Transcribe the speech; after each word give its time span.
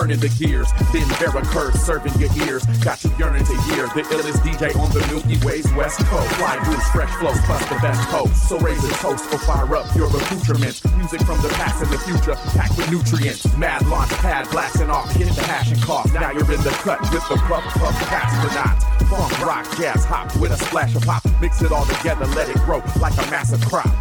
turning 0.00 0.20
the 0.20 0.32
gears. 0.40 0.72
Then 0.92 1.04
curve 1.52 1.74
serving 1.74 2.14
your 2.16 2.32
ears. 2.48 2.64
Got 2.80 3.04
you 3.04 3.10
yearning 3.18 3.44
to 3.44 3.56
hear 3.68 3.84
the 3.92 4.02
illest 4.08 4.40
DJ 4.40 4.74
on 4.76 4.88
the 4.96 5.04
Milky 5.12 5.36
Way's 5.44 5.70
West 5.74 6.00
Coast. 6.06 6.30
Fly 6.36 6.56
blues, 6.64 6.84
fresh 6.88 7.12
flows, 7.20 7.38
plus 7.44 7.60
the 7.68 7.76
best 7.82 8.00
host. 8.08 8.48
So 8.48 8.58
raise 8.58 8.82
a 8.84 8.92
toast 8.94 9.32
or 9.32 9.38
fire 9.38 9.76
up 9.76 9.94
your 9.94 10.08
accoutrements. 10.08 10.80
Music 10.96 11.20
from 11.22 11.40
the 11.42 11.48
past 11.60 11.82
and 11.82 11.92
the 11.92 11.98
future, 11.98 12.34
packed 12.56 12.76
with 12.78 12.90
nutrients. 12.90 13.44
Mad 13.58 13.86
launch 13.86 14.10
pad, 14.24 14.48
blasting 14.50 14.88
off, 14.88 15.10
hit 15.12 15.28
the 15.34 15.42
hash 15.42 15.70
and 15.70 15.82
cough. 15.82 16.12
Now 16.14 16.30
you're 16.30 16.50
in 16.50 16.62
the 16.62 16.74
cut 16.80 17.00
with 17.12 17.26
the 17.28 17.36
puff 17.44 17.64
puff 17.76 17.94
astronauts. 18.08 18.82
Funk, 19.10 19.46
rock, 19.46 19.66
jazz, 19.76 20.04
hop 20.04 20.34
with 20.40 20.52
a 20.52 20.56
splash 20.56 20.94
of 20.96 21.02
pop. 21.02 21.22
Mix 21.40 21.60
it 21.60 21.72
all 21.72 21.84
together, 21.84 22.24
let 22.38 22.48
it 22.48 22.56
grow 22.64 22.82
like 23.00 23.14
a 23.14 23.26
massive 23.30 23.60
crop. 23.66 23.92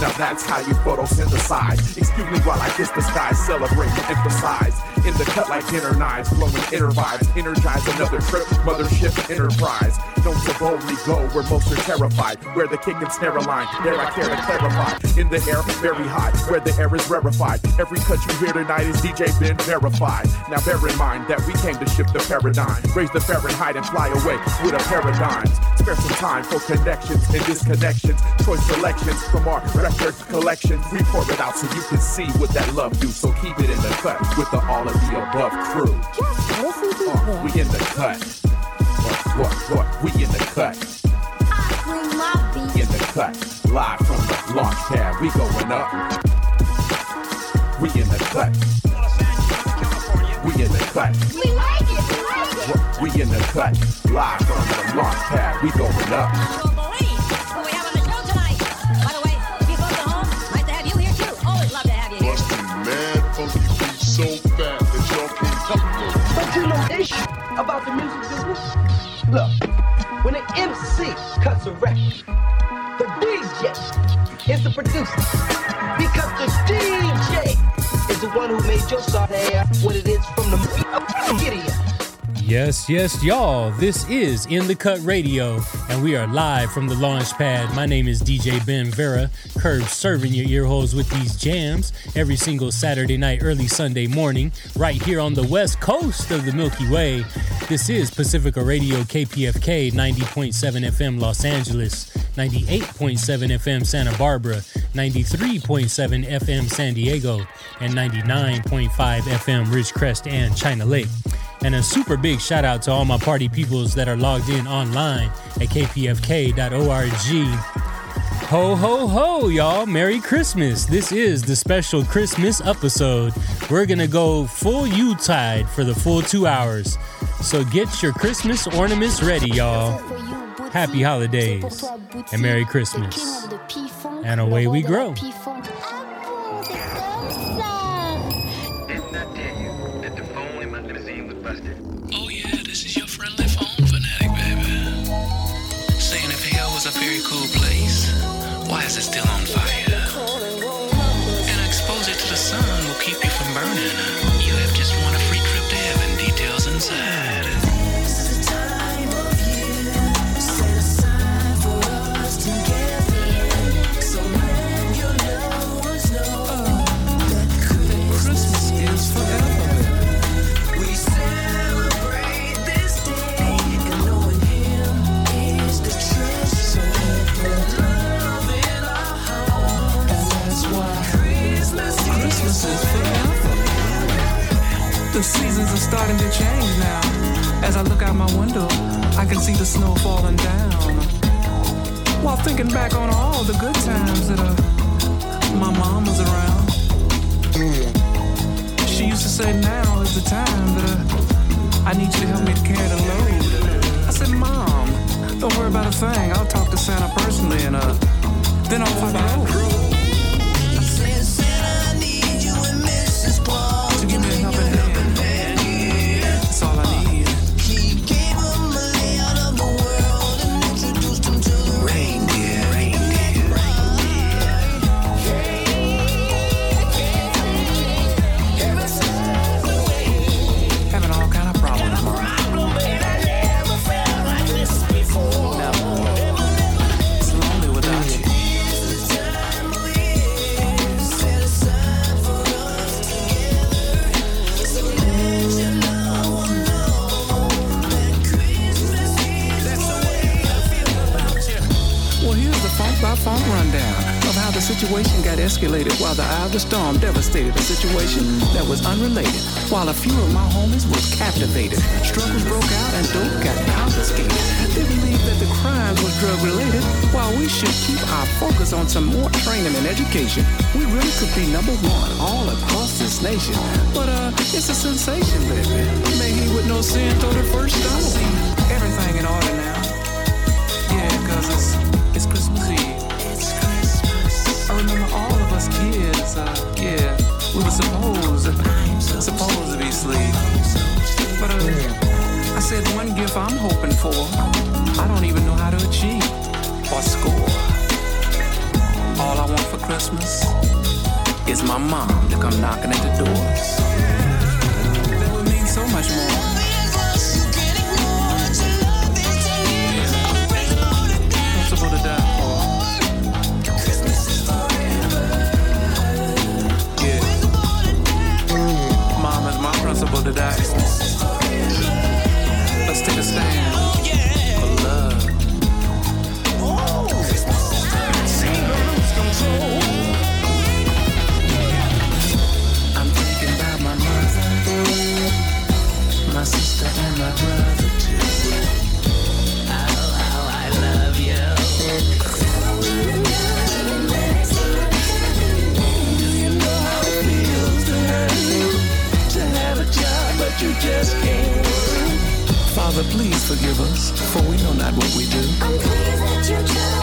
Now 0.00 0.12
that's 0.18 0.44
how 0.44 0.60
you 0.60 0.74
photosynthesize. 0.84 1.96
Excuse 1.96 2.30
me 2.30 2.38
while 2.40 2.60
I 2.60 2.68
kiss 2.76 2.90
the 2.90 3.00
sky, 3.00 3.32
celebrate 3.32 3.88
and 3.88 4.16
emphasize. 4.16 4.76
In 5.06 5.14
the 5.18 5.24
cut 5.24 5.48
like 5.48 5.72
inner 5.72 5.94
knives, 5.94 6.30
blowing 6.30 6.52
inner 6.72 6.90
vibes. 6.90 7.36
Energize 7.36 7.86
another 7.94 8.20
trip, 8.22 8.42
mothership 8.66 9.30
enterprise. 9.30 9.96
Don't 10.26 10.34
so 10.38 10.58
boldly 10.58 10.96
go 11.06 11.22
where 11.30 11.46
most 11.46 11.70
are 11.70 11.76
terrified. 11.86 12.42
Where 12.56 12.66
the 12.66 12.78
kick 12.78 12.96
and 12.96 13.12
snare 13.12 13.38
line, 13.46 13.68
there 13.84 13.94
I 13.94 14.10
care 14.10 14.26
to 14.26 14.34
clarify. 14.42 14.98
In 15.14 15.28
the 15.30 15.38
air, 15.46 15.62
very 15.78 16.02
high, 16.02 16.34
where 16.50 16.58
the 16.58 16.74
air 16.82 16.92
is 16.96 17.08
rarefied. 17.08 17.62
Every 17.78 18.00
cut 18.00 18.18
you 18.26 18.34
hear 18.42 18.52
tonight 18.52 18.90
is 18.90 18.96
DJ 18.96 19.30
Ben 19.38 19.56
verified. 19.58 20.26
Now 20.50 20.58
bear 20.66 20.82
in 20.82 20.98
mind 20.98 21.28
that 21.28 21.38
we 21.46 21.54
came 21.62 21.78
to 21.78 21.86
shift 21.94 22.12
the 22.12 22.18
paradigm. 22.26 22.82
Raise 22.90 23.12
the 23.12 23.20
Fahrenheit 23.20 23.76
and 23.76 23.86
fly 23.86 24.08
away 24.08 24.34
with 24.66 24.74
a 24.74 24.82
paradigms. 24.90 25.54
Spare 25.78 25.94
some 25.94 26.18
time 26.18 26.42
for 26.42 26.58
connections 26.58 27.22
and 27.30 27.42
disconnections. 27.46 28.18
Choice 28.44 28.66
selections 28.66 29.22
from 29.30 29.46
our 29.46 29.62
record 29.78 30.18
collection. 30.26 30.82
We 30.90 31.06
pour 31.14 31.22
it 31.22 31.38
out 31.38 31.54
so 31.56 31.72
you 31.72 31.82
can 31.86 32.00
see 32.00 32.26
what 32.42 32.50
that 32.50 32.66
love 32.74 32.98
do. 32.98 33.06
So 33.14 33.30
keep 33.38 33.56
it 33.60 33.70
in 33.70 33.78
the 33.78 33.94
cut 34.02 34.18
with 34.36 34.50
the 34.50 34.58
all 34.66 34.88
of 34.88 34.94
the 35.06 35.22
above 35.22 35.54
crew. 35.70 35.94
Just 36.18 36.50
listen 36.58 36.90
to 36.98 37.14
Uh, 37.14 37.44
we 37.46 37.60
in 37.60 37.68
the 37.68 37.78
cut. 37.94 38.45
What, 39.36 39.52
what, 39.52 39.76
what? 39.76 39.86
We 40.02 40.10
in 40.24 40.30
the 40.30 40.38
cut. 40.56 40.76
I 41.52 41.68
bring 41.84 42.08
my 42.16 42.32
We 42.56 42.60
beat. 42.72 42.84
in 42.84 42.88
the 42.88 42.98
cut. 43.12 43.36
Live 43.68 43.98
from 44.00 44.16
the 44.24 44.54
launch 44.56 44.78
pad. 44.88 45.20
We 45.20 45.28
going 45.30 45.70
up. 45.72 45.92
We 47.80 47.88
in 48.00 48.08
the 48.08 48.16
cut. 48.32 48.48
Los 48.88 49.20
Angeles, 49.20 49.52
Southern 49.60 49.76
California. 49.76 50.40
We 50.40 50.52
in 50.64 50.72
the 50.72 50.80
cut. 50.96 51.12
We 51.36 51.52
like 51.52 51.84
it, 51.84 52.00
we 52.08 52.18
like 52.24 52.48
it. 52.48 52.64
What? 52.64 52.80
We 53.02 53.08
in 53.20 53.28
the 53.28 53.40
cut. 53.52 53.76
Live 54.08 54.40
from 54.40 54.64
the 54.72 54.96
launch 54.96 55.20
pad. 55.28 55.60
We 55.62 55.68
going 55.76 56.12
up. 56.16 56.32
You'll 56.32 56.72
believe 56.72 57.20
what 57.52 57.64
we 57.66 57.72
have 57.76 57.86
on 57.86 57.92
the 57.92 58.04
show 58.08 58.20
tonight. 58.32 58.56
By 59.04 59.12
the 59.12 59.20
way, 59.20 59.36
if 59.60 59.68
you 59.68 59.76
folks 59.76 60.00
at 60.00 60.08
home, 60.08 60.28
nice 60.56 60.64
to 60.64 60.72
have 60.72 60.86
you 60.88 60.96
here 60.96 61.12
too. 61.12 61.32
Always 61.44 61.72
love 61.76 61.84
to 61.84 61.92
have 61.92 62.08
you 62.12 62.24
here. 62.24 62.32
Busting 62.32 62.64
mad 62.88 63.20
funky 63.36 63.60
beats 63.60 64.00
so 64.16 64.24
fat 64.56 64.80
that 64.80 65.04
y'all 65.12 65.28
can't 65.36 65.60
help 65.68 65.84
it. 66.00 66.12
But 66.32 66.48
you 66.56 66.62
know 66.64 66.80
the 66.88 67.60
about 67.60 67.84
the 67.84 67.92
music 67.92 68.20
business? 68.32 68.85
Look, 69.30 69.50
when 70.24 70.36
an 70.36 70.44
MC 70.54 71.04
cuts 71.42 71.66
a 71.66 71.72
record, 71.72 72.22
the 72.96 73.06
DJ 73.18 74.48
is 74.48 74.62
the 74.62 74.70
producer. 74.70 75.16
Because 75.98 76.30
the 76.38 76.46
DJ 76.68 78.08
is 78.08 78.20
the 78.20 78.28
one 78.28 78.50
who 78.50 78.60
made 78.68 78.88
your 78.88 79.00
song 79.00 79.26
air 79.32 79.64
what 79.82 79.96
it 79.96 80.06
is 80.06 80.24
from 80.26 80.52
the 80.52 81.44
idiot. 81.44 81.85
Yes, 82.46 82.88
yes, 82.88 83.24
y'all. 83.24 83.72
This 83.72 84.08
is 84.08 84.46
In 84.46 84.68
the 84.68 84.74
Cut 84.76 85.00
Radio, 85.00 85.60
and 85.88 86.00
we 86.00 86.14
are 86.14 86.28
live 86.28 86.70
from 86.70 86.86
the 86.86 86.94
launch 86.94 87.32
pad. 87.32 87.74
My 87.74 87.86
name 87.86 88.06
is 88.06 88.22
DJ 88.22 88.64
Ben 88.64 88.86
Vera, 88.86 89.28
curb 89.58 89.82
serving 89.88 90.32
your 90.32 90.46
ear 90.46 90.64
holes 90.64 90.94
with 90.94 91.10
these 91.10 91.34
jams 91.34 91.92
every 92.14 92.36
single 92.36 92.70
Saturday 92.70 93.16
night, 93.16 93.40
early 93.42 93.66
Sunday 93.66 94.06
morning, 94.06 94.52
right 94.76 95.02
here 95.02 95.18
on 95.18 95.34
the 95.34 95.42
west 95.48 95.80
coast 95.80 96.30
of 96.30 96.44
the 96.44 96.52
Milky 96.52 96.88
Way. 96.88 97.24
This 97.68 97.88
is 97.88 98.12
Pacifica 98.12 98.62
Radio 98.62 98.98
KPFK 98.98 99.90
90.7 99.90 100.52
FM 100.88 101.18
Los 101.20 101.44
Angeles, 101.44 102.16
98.7 102.36 103.18
FM 103.58 103.84
Santa 103.84 104.16
Barbara, 104.16 104.58
93.7 104.94 106.24
FM 106.24 106.70
San 106.70 106.94
Diego, 106.94 107.40
and 107.80 107.92
99.5 107.92 108.88
FM 108.88 109.66
Ridgecrest 109.66 110.30
and 110.30 110.56
China 110.56 110.86
Lake. 110.86 111.08
And 111.66 111.74
a 111.74 111.82
super 111.82 112.16
big 112.16 112.40
shout 112.40 112.64
out 112.64 112.80
to 112.82 112.92
all 112.92 113.04
my 113.04 113.18
party 113.18 113.48
peoples 113.48 113.92
that 113.96 114.06
are 114.06 114.16
logged 114.16 114.48
in 114.50 114.68
online 114.68 115.30
at 115.60 115.68
kpfk.org. 115.68 117.10
Ho, 118.46 118.76
ho, 118.76 119.08
ho, 119.08 119.48
y'all. 119.48 119.84
Merry 119.84 120.20
Christmas. 120.20 120.84
This 120.84 121.10
is 121.10 121.42
the 121.42 121.56
special 121.56 122.04
Christmas 122.04 122.60
episode. 122.60 123.32
We're 123.68 123.84
going 123.84 123.98
to 123.98 124.06
go 124.06 124.46
full 124.46 124.86
Yuletide 124.86 125.68
for 125.68 125.82
the 125.82 125.92
full 125.92 126.22
two 126.22 126.46
hours. 126.46 126.98
So 127.42 127.64
get 127.64 128.00
your 128.00 128.12
Christmas 128.12 128.68
ornaments 128.68 129.20
ready, 129.20 129.50
y'all. 129.50 129.98
Happy 130.70 131.02
holidays 131.02 131.84
and 132.30 132.40
Merry 132.40 132.64
Christmas. 132.64 133.48
And 134.22 134.40
away 134.40 134.68
we 134.68 134.82
grow. 134.82 135.16
Why 148.86 148.88
is 148.88 149.04
still 149.04 149.26
on 149.28 149.44
fire? 149.44 149.85
the 256.56 256.60
storm 256.60 256.96
devastated 256.96 257.54
a 257.54 257.60
situation 257.60 258.24
that 258.56 258.64
was 258.64 258.80
unrelated, 258.86 259.44
while 259.68 259.90
a 259.90 259.92
few 259.92 260.16
of 260.24 260.32
my 260.32 260.48
homies 260.56 260.88
was 260.88 261.04
captivated. 261.12 261.76
Struggles 262.00 262.44
broke 262.48 262.64
out 262.80 262.92
and 262.96 263.04
dope 263.12 263.44
got 263.44 263.58
confiscated. 263.76 264.32
They 264.72 264.88
believed 264.88 265.20
that 265.28 265.36
the 265.36 265.52
crimes 265.60 266.00
was 266.00 266.16
drug 266.16 266.40
related, 266.40 266.80
while 267.12 267.28
we 267.36 267.44
should 267.46 267.76
keep 267.84 268.00
our 268.08 268.24
focus 268.40 268.72
on 268.72 268.88
some 268.88 269.04
more 269.04 269.28
training 269.44 269.76
and 269.76 269.84
education. 269.84 270.48
We 270.72 270.88
really 270.88 271.12
could 271.20 271.28
be 271.36 271.44
number 271.52 271.76
one 271.92 272.10
all 272.24 272.48
across 272.48 272.96
this 272.96 273.20
nation. 273.20 273.52
But 273.92 274.08
uh, 274.08 274.32
it's 274.56 274.72
a 274.72 274.76
sensation, 274.88 275.40
baby. 275.52 275.84
May 276.16 276.32
he 276.32 276.48
with 276.56 276.66
no 276.66 276.80
sin 276.80 277.12
throw 277.20 277.36
the 277.36 277.44
first 277.52 277.76
stone. 277.76 278.35
uh, 286.36 286.74
yeah, 286.76 287.16
we 287.54 287.62
were 287.64 287.70
supposed, 287.70 288.44
supposed 289.22 289.72
to 289.72 289.78
be 289.78 289.88
asleep. 289.88 290.34
But 291.40 291.50
uh, 291.50 292.56
I 292.56 292.60
said 292.60 292.86
one 292.94 293.14
gift 293.14 293.36
I'm 293.36 293.56
hoping 293.56 293.92
for, 293.92 294.14
I 295.00 295.06
don't 295.08 295.24
even 295.24 295.44
know 295.46 295.54
how 295.54 295.70
to 295.70 295.76
achieve 295.88 296.24
or 296.92 297.02
score. 297.02 297.48
All 299.20 299.38
I 299.38 299.46
want 299.46 299.60
for 299.60 299.78
Christmas 299.78 300.44
is 301.48 301.62
my 301.62 301.78
mom 301.78 302.28
to 302.30 302.36
come 302.38 302.60
knocking 302.60 302.90
at 302.90 303.02
the 303.02 303.24
door. 303.24 303.34
That 305.18 305.32
would 305.34 305.46
mean 305.46 305.66
so 305.66 305.86
much 305.88 306.10
more. 306.10 306.45
impossible 320.02 320.22
to 320.22 320.32
die. 320.32 320.56
Let's 322.86 323.00
take 323.02 323.18
a 323.18 323.22
stand. 323.22 323.75
Father, 352.96 353.10
please 353.10 353.46
forgive 353.46 353.78
us, 353.78 354.10
for 354.32 354.40
we 354.48 354.56
know 354.56 354.72
not 354.72 354.94
what 354.94 355.14
we 355.16 355.26
do. 355.28 356.95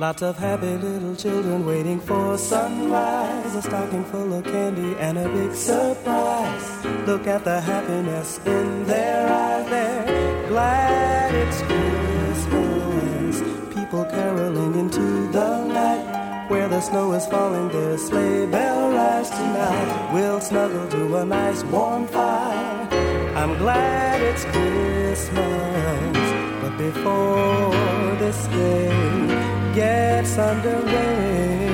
Lots 0.00 0.22
of 0.22 0.38
happy 0.38 0.78
little 0.78 1.14
children 1.14 1.66
waiting 1.66 2.00
for 2.00 2.38
sunrise. 2.38 3.54
A 3.54 3.60
stocking 3.60 4.02
full 4.04 4.32
of 4.32 4.44
candy 4.44 4.96
and 4.98 5.18
a 5.18 5.28
big 5.28 5.52
surprise. 5.52 6.86
Look 7.06 7.26
at 7.26 7.44
the 7.44 7.60
happiness 7.60 8.40
in 8.46 8.86
their 8.86 9.28
eyes. 9.28 9.68
They're 9.68 10.48
glad 10.48 11.34
it's 11.34 11.60
Christmas. 11.68 13.42
People 13.74 14.06
caroling 14.06 14.74
into 14.80 15.30
the 15.32 15.64
night. 15.66 16.48
Where 16.48 16.68
the 16.68 16.80
snow 16.80 17.12
is 17.12 17.26
falling, 17.26 17.68
their 17.68 17.98
sleigh 17.98 18.46
bell 18.46 18.92
rise 18.92 19.28
tonight. 19.28 20.12
We'll 20.14 20.40
snuggle 20.40 20.88
to 20.88 21.16
a 21.16 21.26
nice 21.26 21.62
warm 21.64 22.06
fire. 22.08 22.88
I'm 23.36 23.58
glad 23.58 24.22
it's 24.22 24.46
Christmas. 24.46 26.16
But 26.62 26.78
before 26.78 28.16
this 28.16 28.46
day 28.46 29.29
gets 29.74 30.36
underway, 30.38 31.68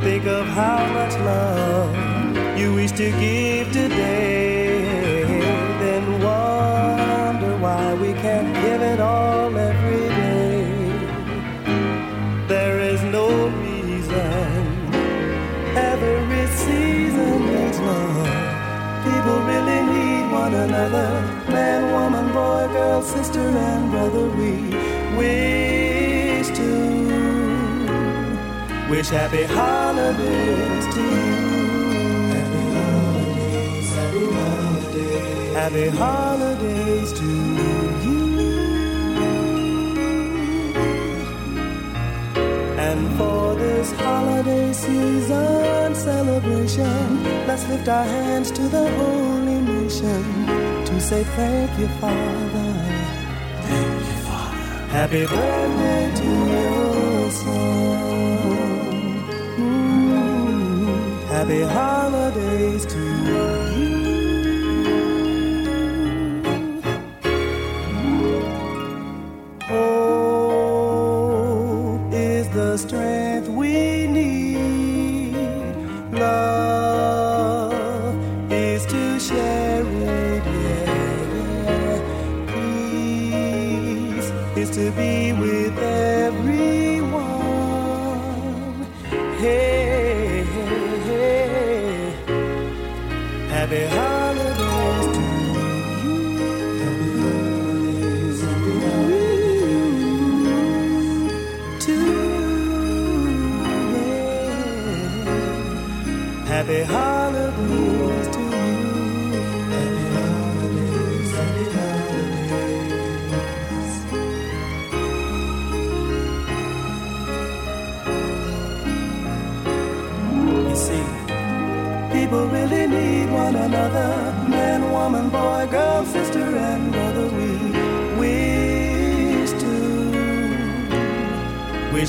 think 0.00 0.24
of 0.26 0.46
how 0.46 0.86
much 0.92 1.14
love 1.18 2.58
you 2.58 2.74
wish 2.74 2.92
to 2.92 3.10
give 3.20 3.70
today. 3.72 5.40
Then 5.80 6.04
wonder 6.22 7.56
why 7.58 7.94
we 7.94 8.12
can't 8.14 8.54
give 8.54 8.80
it 8.80 9.00
all 9.00 9.56
every 9.56 10.08
day. 10.08 10.64
There 12.48 12.80
is 12.80 13.02
no 13.02 13.48
reason 13.48 14.92
every 15.76 16.46
season 16.64 17.46
needs 17.46 17.78
love. 17.80 18.28
People 19.04 19.38
really 19.52 19.80
need 19.94 20.32
one 20.32 20.54
another. 20.54 21.10
Man, 21.48 21.92
woman, 21.92 22.32
boy, 22.32 22.72
girl, 22.72 23.02
sister, 23.02 23.40
and 23.40 23.90
brother. 23.90 24.26
We 24.30 24.52
wish 25.16 25.67
wish 28.88 29.08
happy 29.08 29.44
holidays 29.44 30.94
to 30.94 31.00
you. 31.00 31.48
Happy 32.32 32.62
holidays, 32.76 33.88
happy 33.94 34.24
holidays, 34.38 35.52
happy 35.54 35.88
holidays 35.88 37.12
to 37.12 37.30
you. 38.04 38.18
And 42.88 43.18
for 43.18 43.54
this 43.56 43.92
holiday 43.92 44.72
season 44.72 45.94
celebration, 45.94 47.24
let's 47.46 47.68
lift 47.68 47.88
our 47.88 48.04
hands 48.04 48.50
to 48.52 48.62
the 48.62 48.88
holy 48.96 49.60
nation 49.60 50.22
to 50.86 51.00
say 51.00 51.24
thank 51.24 51.78
you, 51.78 51.88
Father. 52.00 52.72
Thank 53.66 54.00
you, 54.08 54.16
Father. 54.24 54.86
Happy 54.96 55.26
birthday 55.26 56.14
to 56.20 56.30
your 56.52 57.30
son. 57.30 57.87
Happy 61.38 61.62
holidays 61.62 62.84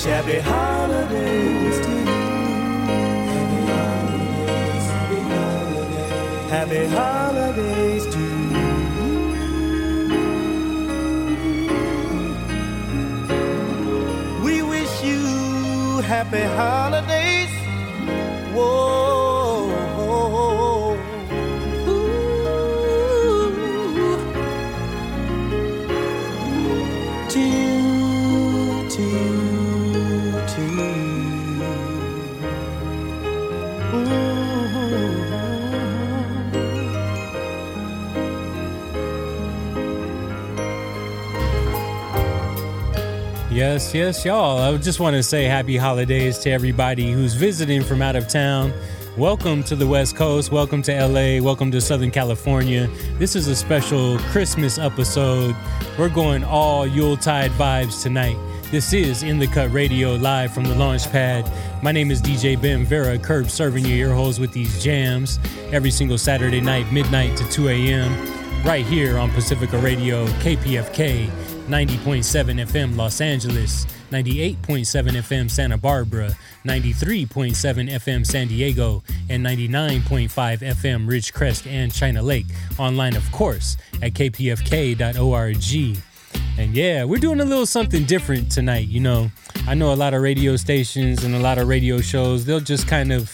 happy 0.09 0.39
holidays 0.39 1.77
to 1.85 1.91
you. 1.91 2.05
Happy 4.89 5.21
holidays, 5.33 6.45
happy 6.49 6.83
holidays, 6.97 8.03
to 8.13 8.23
you. 8.53 8.67
We 14.45 14.55
wish 14.63 14.93
you 15.03 15.21
happy 16.01 16.43
holidays. 16.57 16.88
Yes, 43.79 43.93
yes, 43.95 44.25
y'all. 44.25 44.57
I 44.57 44.75
just 44.75 44.99
want 44.99 45.15
to 45.15 45.23
say 45.23 45.45
happy 45.45 45.77
holidays 45.77 46.37
to 46.39 46.49
everybody 46.49 47.13
who's 47.13 47.33
visiting 47.33 47.81
from 47.81 48.01
out 48.01 48.17
of 48.17 48.27
town. 48.27 48.73
Welcome 49.15 49.63
to 49.63 49.75
the 49.77 49.87
West 49.87 50.17
Coast. 50.17 50.51
Welcome 50.51 50.81
to 50.81 51.07
LA. 51.07 51.41
Welcome 51.41 51.71
to 51.71 51.79
Southern 51.79 52.11
California. 52.11 52.89
This 53.19 53.37
is 53.37 53.47
a 53.47 53.55
special 53.55 54.19
Christmas 54.33 54.77
episode. 54.77 55.55
We're 55.97 56.09
going 56.09 56.43
all 56.43 56.85
Yuletide 56.85 57.51
vibes 57.51 58.03
tonight. 58.03 58.35
This 58.69 58.91
is 58.91 59.23
In 59.23 59.39
the 59.39 59.47
Cut 59.47 59.71
Radio 59.71 60.15
live 60.15 60.53
from 60.53 60.65
the 60.65 60.75
launch 60.75 61.09
pad. 61.09 61.49
My 61.81 61.93
name 61.93 62.11
is 62.11 62.21
DJ 62.21 62.61
Ben 62.61 62.83
Vera, 62.83 63.17
curb 63.17 63.49
serving 63.49 63.85
your 63.85 64.09
ear 64.09 64.13
holes 64.13 64.41
with 64.41 64.51
these 64.51 64.83
jams 64.83 65.39
every 65.71 65.89
single 65.89 66.17
Saturday 66.17 66.59
night, 66.59 66.91
midnight 66.91 67.37
to 67.37 67.49
2 67.49 67.69
a.m., 67.69 68.11
right 68.65 68.85
here 68.85 69.17
on 69.17 69.31
Pacifica 69.31 69.77
Radio, 69.77 70.25
KPFK 70.43 71.48
90.7 71.69 72.65
FM 72.65 72.97
Los 72.97 73.21
Angeles, 73.21 73.85
98.7 74.09 74.55
FM 75.11 75.51
Santa 75.51 75.77
Barbara, 75.77 76.35
93.7 76.65 77.91
FM 77.91 78.25
San 78.25 78.47
Diego, 78.47 79.03
and 79.29 79.45
99.5 79.45 80.29
FM 80.29 81.07
Ridgecrest 81.07 81.67
and 81.67 81.93
China 81.93 82.23
Lake. 82.23 82.47
Online, 82.79 83.15
of 83.15 83.31
course, 83.31 83.77
at 84.01 84.13
kpfk.org. 84.13 86.01
And 86.57 86.75
yeah, 86.75 87.03
we're 87.03 87.19
doing 87.19 87.39
a 87.39 87.45
little 87.45 87.67
something 87.67 88.03
different 88.03 88.51
tonight. 88.51 88.87
You 88.87 89.01
know, 89.01 89.31
I 89.67 89.75
know 89.75 89.93
a 89.93 89.95
lot 89.95 90.15
of 90.15 90.23
radio 90.23 90.55
stations 90.55 91.23
and 91.23 91.35
a 91.35 91.39
lot 91.39 91.59
of 91.59 91.67
radio 91.67 92.01
shows, 92.01 92.45
they'll 92.45 92.59
just 92.59 92.87
kind 92.87 93.11
of 93.13 93.31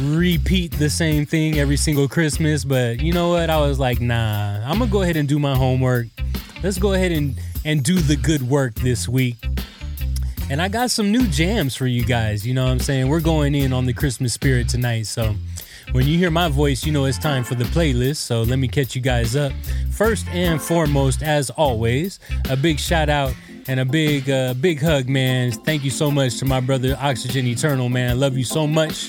repeat 0.00 0.72
the 0.72 0.90
same 0.90 1.24
thing 1.24 1.58
every 1.58 1.76
single 1.76 2.08
Christmas. 2.08 2.64
But 2.64 3.00
you 3.00 3.12
know 3.12 3.28
what? 3.28 3.48
I 3.48 3.60
was 3.60 3.78
like, 3.78 4.00
nah, 4.00 4.60
I'm 4.68 4.80
gonna 4.80 4.90
go 4.90 5.02
ahead 5.02 5.16
and 5.16 5.28
do 5.28 5.38
my 5.38 5.54
homework. 5.54 6.08
Let's 6.62 6.78
go 6.78 6.92
ahead 6.92 7.10
and, 7.10 7.40
and 7.64 7.82
do 7.82 7.98
the 7.98 8.14
good 8.14 8.42
work 8.42 8.74
this 8.76 9.08
week. 9.08 9.36
And 10.48 10.62
I 10.62 10.68
got 10.68 10.92
some 10.92 11.10
new 11.10 11.26
jams 11.26 11.74
for 11.74 11.86
you 11.86 12.04
guys. 12.04 12.46
You 12.46 12.54
know 12.54 12.64
what 12.64 12.70
I'm 12.70 12.78
saying? 12.78 13.08
We're 13.08 13.20
going 13.20 13.54
in 13.54 13.72
on 13.72 13.86
the 13.86 13.92
Christmas 13.92 14.32
spirit 14.32 14.68
tonight. 14.68 15.06
So 15.06 15.34
when 15.90 16.06
you 16.06 16.18
hear 16.18 16.30
my 16.30 16.48
voice, 16.48 16.84
you 16.86 16.92
know 16.92 17.04
it's 17.06 17.18
time 17.18 17.42
for 17.42 17.56
the 17.56 17.64
playlist. 17.64 18.18
So 18.18 18.42
let 18.42 18.60
me 18.60 18.68
catch 18.68 18.94
you 18.94 19.02
guys 19.02 19.34
up. 19.34 19.52
First 19.90 20.28
and 20.28 20.62
foremost, 20.62 21.22
as 21.22 21.50
always, 21.50 22.20
a 22.48 22.56
big 22.56 22.78
shout 22.78 23.08
out 23.08 23.34
and 23.66 23.80
a 23.80 23.84
big, 23.84 24.30
uh, 24.30 24.54
big 24.54 24.80
hug, 24.80 25.08
man. 25.08 25.50
Thank 25.50 25.82
you 25.82 25.90
so 25.90 26.12
much 26.12 26.38
to 26.38 26.44
my 26.44 26.60
brother 26.60 26.96
Oxygen 27.00 27.46
Eternal, 27.46 27.88
man. 27.88 28.10
I 28.10 28.14
love 28.14 28.36
you 28.36 28.44
so 28.44 28.68
much. 28.68 29.08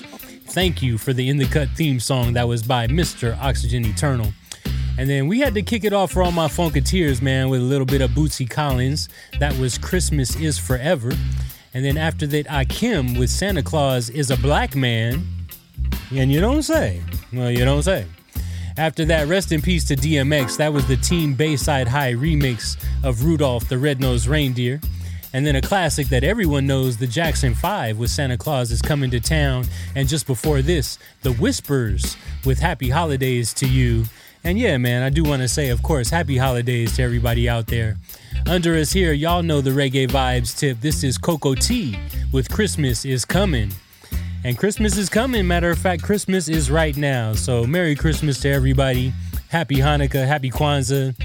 Thank 0.53 0.81
you 0.81 0.97
for 0.97 1.13
the 1.13 1.29
In 1.29 1.37
the 1.37 1.45
Cut 1.45 1.69
theme 1.69 1.99
song 1.99 2.33
that 2.33 2.47
was 2.47 2.63
by 2.63 2.87
Mr. 2.87 3.37
Oxygen 3.39 3.85
Eternal. 3.85 4.33
And 4.97 5.09
then 5.09 5.27
we 5.27 5.39
had 5.39 5.55
to 5.55 5.61
kick 5.61 5.83
it 5.83 5.93
off 5.93 6.11
for 6.11 6.21
all 6.21 6.31
my 6.31 6.47
Funketeers, 6.47 7.21
man, 7.21 7.49
with 7.49 7.61
a 7.61 7.63
little 7.63 7.85
bit 7.85 8.01
of 8.01 8.11
Bootsy 8.11 8.49
Collins. 8.49 9.09
That 9.39 9.57
was 9.57 9.77
Christmas 9.77 10.35
is 10.35 10.59
Forever. 10.59 11.11
And 11.73 11.83
then 11.83 11.97
after 11.97 12.27
that, 12.27 12.45
Akim 12.49 13.15
with 13.15 13.31
Santa 13.31 13.63
Claus 13.63 14.09
is 14.09 14.29
a 14.29 14.37
Black 14.37 14.75
Man. 14.75 15.25
And 16.11 16.31
you 16.31 16.39
don't 16.39 16.61
say. 16.61 17.01
Well, 17.33 17.49
you 17.49 17.65
don't 17.65 17.81
say. 17.81 18.05
After 18.77 19.05
that, 19.05 19.27
rest 19.27 19.51
in 19.51 19.61
peace 19.61 19.83
to 19.85 19.95
DMX. 19.95 20.57
That 20.57 20.73
was 20.73 20.87
the 20.87 20.97
Team 20.97 21.33
Bayside 21.33 21.87
High 21.87 22.13
remix 22.13 22.77
of 23.03 23.23
Rudolph 23.23 23.69
the 23.69 23.77
Red-Nosed 23.77 24.27
Reindeer. 24.27 24.79
And 25.33 25.47
then 25.47 25.55
a 25.55 25.61
classic 25.61 26.07
that 26.09 26.23
everyone 26.23 26.67
knows, 26.67 26.97
the 26.97 27.07
Jackson 27.07 27.55
5 27.55 27.97
with 27.97 28.11
Santa 28.11 28.37
Claus 28.37 28.71
is 28.71 28.83
coming 28.83 29.09
to 29.09 29.19
town. 29.19 29.65
And 29.95 30.07
just 30.07 30.27
before 30.27 30.61
this, 30.61 30.99
the 31.23 31.33
Whispers 31.33 32.15
with 32.45 32.59
Happy 32.59 32.89
Holidays 32.89 33.51
to 33.55 33.67
you. 33.67 34.05
And 34.45 34.59
yeah, 34.59 34.77
man, 34.77 35.03
I 35.03 35.09
do 35.09 35.23
want 35.23 35.41
to 35.41 35.47
say, 35.47 35.69
of 35.69 35.81
course, 35.83 36.09
happy 36.09 36.37
holidays 36.37 36.97
to 36.97 37.03
everybody 37.03 37.47
out 37.47 37.67
there. 37.67 37.95
Under 38.45 38.75
us 38.75 38.91
here, 38.91 39.13
y'all 39.13 39.41
know 39.41 39.61
the 39.61 39.69
reggae 39.69 40.07
vibes 40.07 40.57
tip. 40.57 40.81
This 40.81 41.03
is 41.03 41.17
Coco 41.17 41.55
Tea 41.55 41.97
with 42.33 42.49
Christmas 42.49 43.05
is 43.05 43.23
Coming. 43.23 43.71
And 44.43 44.57
Christmas 44.57 44.97
is 44.97 45.07
coming. 45.07 45.47
Matter 45.47 45.69
of 45.69 45.77
fact, 45.77 46.03
Christmas 46.03 46.49
is 46.49 46.69
right 46.69 46.97
now. 46.97 47.31
So 47.31 47.65
Merry 47.65 47.95
Christmas 47.95 48.41
to 48.41 48.49
everybody. 48.49 49.13
Happy 49.47 49.75
Hanukkah, 49.75 50.27
Happy 50.27 50.49
Kwanzaa. 50.49 51.15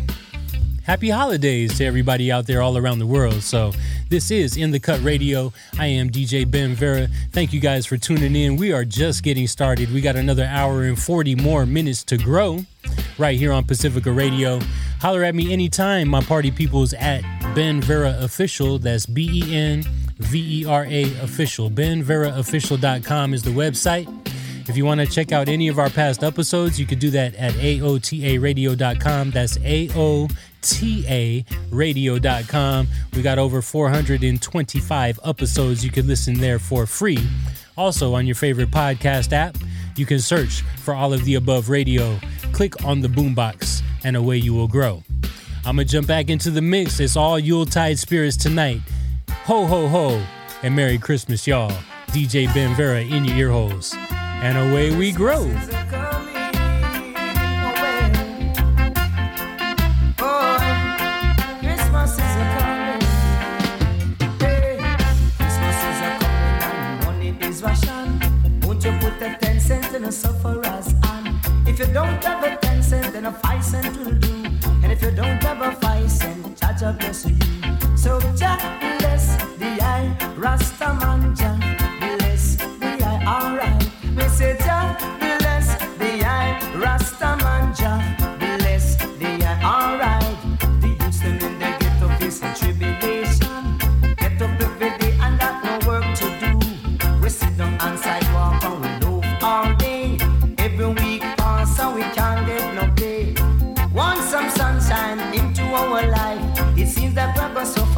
Happy 0.89 1.11
holidays 1.11 1.77
to 1.77 1.85
everybody 1.85 2.33
out 2.33 2.47
there 2.47 2.63
all 2.63 2.79
around 2.79 2.99
the 2.99 3.07
world. 3.07 3.43
So, 3.43 3.75
this 4.09 4.31
is 4.31 4.57
In 4.57 4.71
the 4.71 4.81
Cut 4.81 5.03
Radio. 5.03 5.53
I 5.79 5.85
am 5.85 6.09
DJ 6.09 6.51
Ben 6.51 6.75
Vera. 6.75 7.09
Thank 7.31 7.53
you 7.53 7.61
guys 7.61 7.85
for 7.85 7.99
tuning 7.99 8.35
in. 8.35 8.57
We 8.57 8.73
are 8.73 8.87
just 8.87 9.23
getting 9.23 9.47
started. 9.47 9.93
We 9.93 10.01
got 10.01 10.17
another 10.17 10.47
hour 10.47 10.85
and 10.85 10.99
40 10.99 11.35
more 11.35 11.67
minutes 11.67 12.03
to 12.05 12.17
grow 12.17 12.65
right 13.19 13.39
here 13.39 13.53
on 13.53 13.65
Pacifica 13.65 14.11
Radio. 14.11 14.61
Holler 15.03 15.25
at 15.25 15.35
me 15.35 15.53
anytime. 15.53 16.09
My 16.09 16.23
party 16.23 16.51
people's 16.51 16.95
at 16.95 17.21
Ben 17.55 17.83
Vera 17.83 18.17
Official. 18.21 18.79
That's 18.79 19.05
B 19.05 19.43
E 19.45 19.55
N 19.55 19.83
V 20.17 20.63
E 20.63 20.65
R 20.65 20.87
A 20.87 21.03
Official. 21.21 21.71
BenVeraOfficial.com 21.71 23.35
is 23.35 23.43
the 23.43 23.51
website. 23.51 24.09
If 24.69 24.77
you 24.77 24.85
want 24.85 25.01
to 25.01 25.07
check 25.07 25.33
out 25.33 25.49
any 25.49 25.69
of 25.69 25.79
our 25.79 25.89
past 25.89 26.23
episodes, 26.23 26.79
you 26.79 26.85
could 26.85 26.99
do 26.99 27.09
that 27.11 27.35
at 27.37 27.53
AOTARadio.com. 27.55 29.31
That's 29.31 29.57
AOTARadio.com. 30.63 32.89
We 33.15 33.23
got 33.23 33.39
over 33.39 33.63
425 33.63 35.21
episodes 35.25 35.85
you 35.85 35.91
can 35.91 36.07
listen 36.07 36.39
there 36.39 36.59
for 36.59 36.87
free. 36.87 37.19
Also, 37.77 38.15
on 38.15 38.27
your 38.27 38.35
favorite 38.35 38.71
podcast 38.71 39.33
app, 39.33 39.57
you 39.97 40.07
can 40.07 40.19
search 40.19 40.63
for 40.79 40.95
all 40.95 41.13
of 41.13 41.25
the 41.25 41.37
above 41.37 41.69
radio. 41.69 42.19
Click 42.53 42.85
on 42.85 43.01
the 43.01 43.09
boombox, 43.09 43.83
and 44.05 44.17
away 44.17 44.37
you 44.37 44.55
will 44.55 44.69
grow. 44.69 45.03
I'm 45.65 45.77
going 45.77 45.87
to 45.87 45.93
jump 45.93 46.07
back 46.07 46.31
into 46.31 46.51
the 46.51 46.63
mix. 46.63 46.99
It's 46.99 47.17
all 47.17 47.39
Yuletide 47.39 47.99
spirits 47.99 48.37
tonight. 48.37 48.81
Ho, 49.31 49.67
ho, 49.67 49.89
ho, 49.89 50.23
and 50.63 50.75
Merry 50.75 50.99
Christmas, 50.99 51.47
y'all. 51.47 51.73
DJ 52.09 52.53
Ben 52.55 52.75
Vera 52.75 53.03
in 53.03 53.25
your 53.25 53.37
ear 53.37 53.51
holes. 53.51 53.95
And 54.21 54.57
away 54.57 54.97
we 54.97 55.13
grow. 55.13 55.45
A 70.09 70.13
sufferer's 70.13 70.91
hand? 71.05 71.37
If 71.69 71.79
you 71.79 71.87
don't 71.93 72.25
have 72.25 72.43
a 72.43 72.57
ten 72.57 72.83
cent, 72.83 73.13
then 73.13 73.27
a 73.27 73.33
five 73.33 73.63
cent 73.63 73.95
will 73.99 74.15
do. 74.15 74.35
And 74.83 74.91
if 74.91 75.03
you 75.03 75.11
don't 75.11 75.43
have 75.43 75.61
a 75.61 75.73
five 75.73 76.11
cent, 76.11 76.59
Jah 76.59 76.97
bless 76.99 77.27
you. 77.27 77.37
So 77.95 78.19
Jah 78.35 78.57
bless 78.81 79.37
the 79.59 79.71
eye, 79.83 80.17
Rastaman 80.39 81.37
Jah 81.37 81.58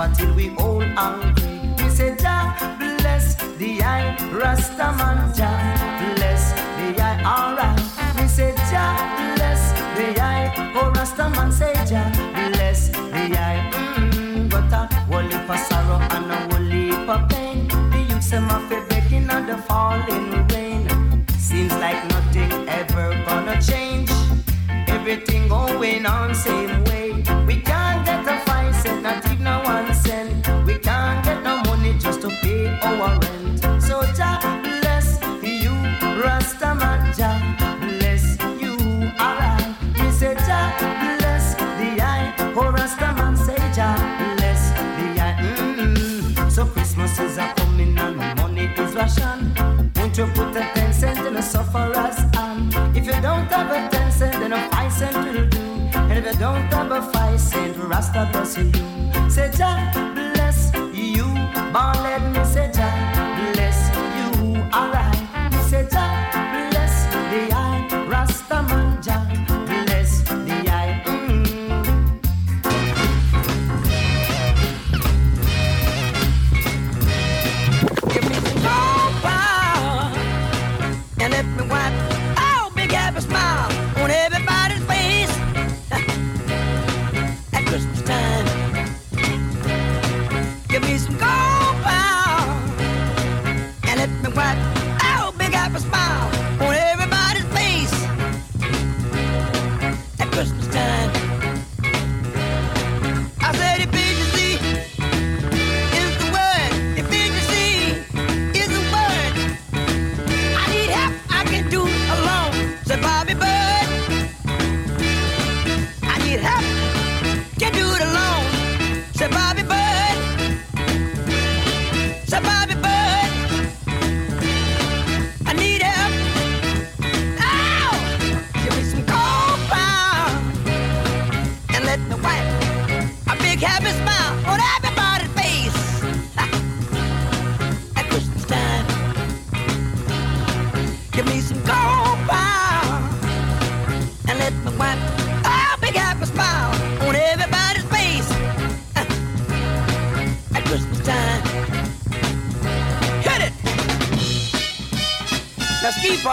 till 0.09 0.35
we 0.35 0.49
all 0.57 0.81
hungry. 0.81 1.75
We 1.79 1.91
say, 1.91 2.17
Jah 2.17 2.57
bless 2.79 3.35
the 3.59 3.83
eye, 3.83 4.17
Rastaman 4.33 5.37
Jah 5.37 5.57
bless 6.15 6.53
the 6.79 7.03
eye. 7.03 7.21
Alright, 7.25 7.79
we 8.17 8.27
say, 8.27 8.55
Jah 8.71 8.97
bless 9.37 9.73
the 9.97 10.21
eye, 10.21 10.73
oh 10.75 10.91
Rastaman 10.97 11.53
say 11.53 11.75
Jah 11.85 12.11
bless 12.35 12.89
the 12.89 13.25
eye. 13.39 13.71
Mm, 13.75 14.49
but 14.49 14.73
a 14.73 14.87
whole 15.09 15.35
of 15.35 15.59
sorrow 15.69 16.01
and 16.17 16.33
a 16.33 16.37
whole 16.49 16.65
heap 16.65 17.09
of 17.09 17.29
pain. 17.29 17.69
The 17.91 18.01
youths 18.09 18.31
them 18.31 18.49
off 18.49 18.73
a 18.73 18.81
begging 18.89 19.29
and 19.29 19.49
the 19.49 19.59
falling 19.59 20.47
rain. 20.49 20.89
Seems 21.39 21.75
like 21.75 22.03
nothing 22.09 22.53
ever 22.69 23.23
gonna 23.27 23.61
change. 23.61 24.11
Everything 24.89 25.49
going 25.49 26.07
on 26.07 26.35
same 26.35 26.85
way. 26.85 26.89
Don't 56.40 56.72
have 56.72 56.90
a 56.90 57.03
five 57.12 57.38
cent, 57.38 57.76
Rasta 57.76 58.26
bless 58.33 58.57
you. 58.57 58.72
Say 59.29 59.50
Jah 59.55 60.00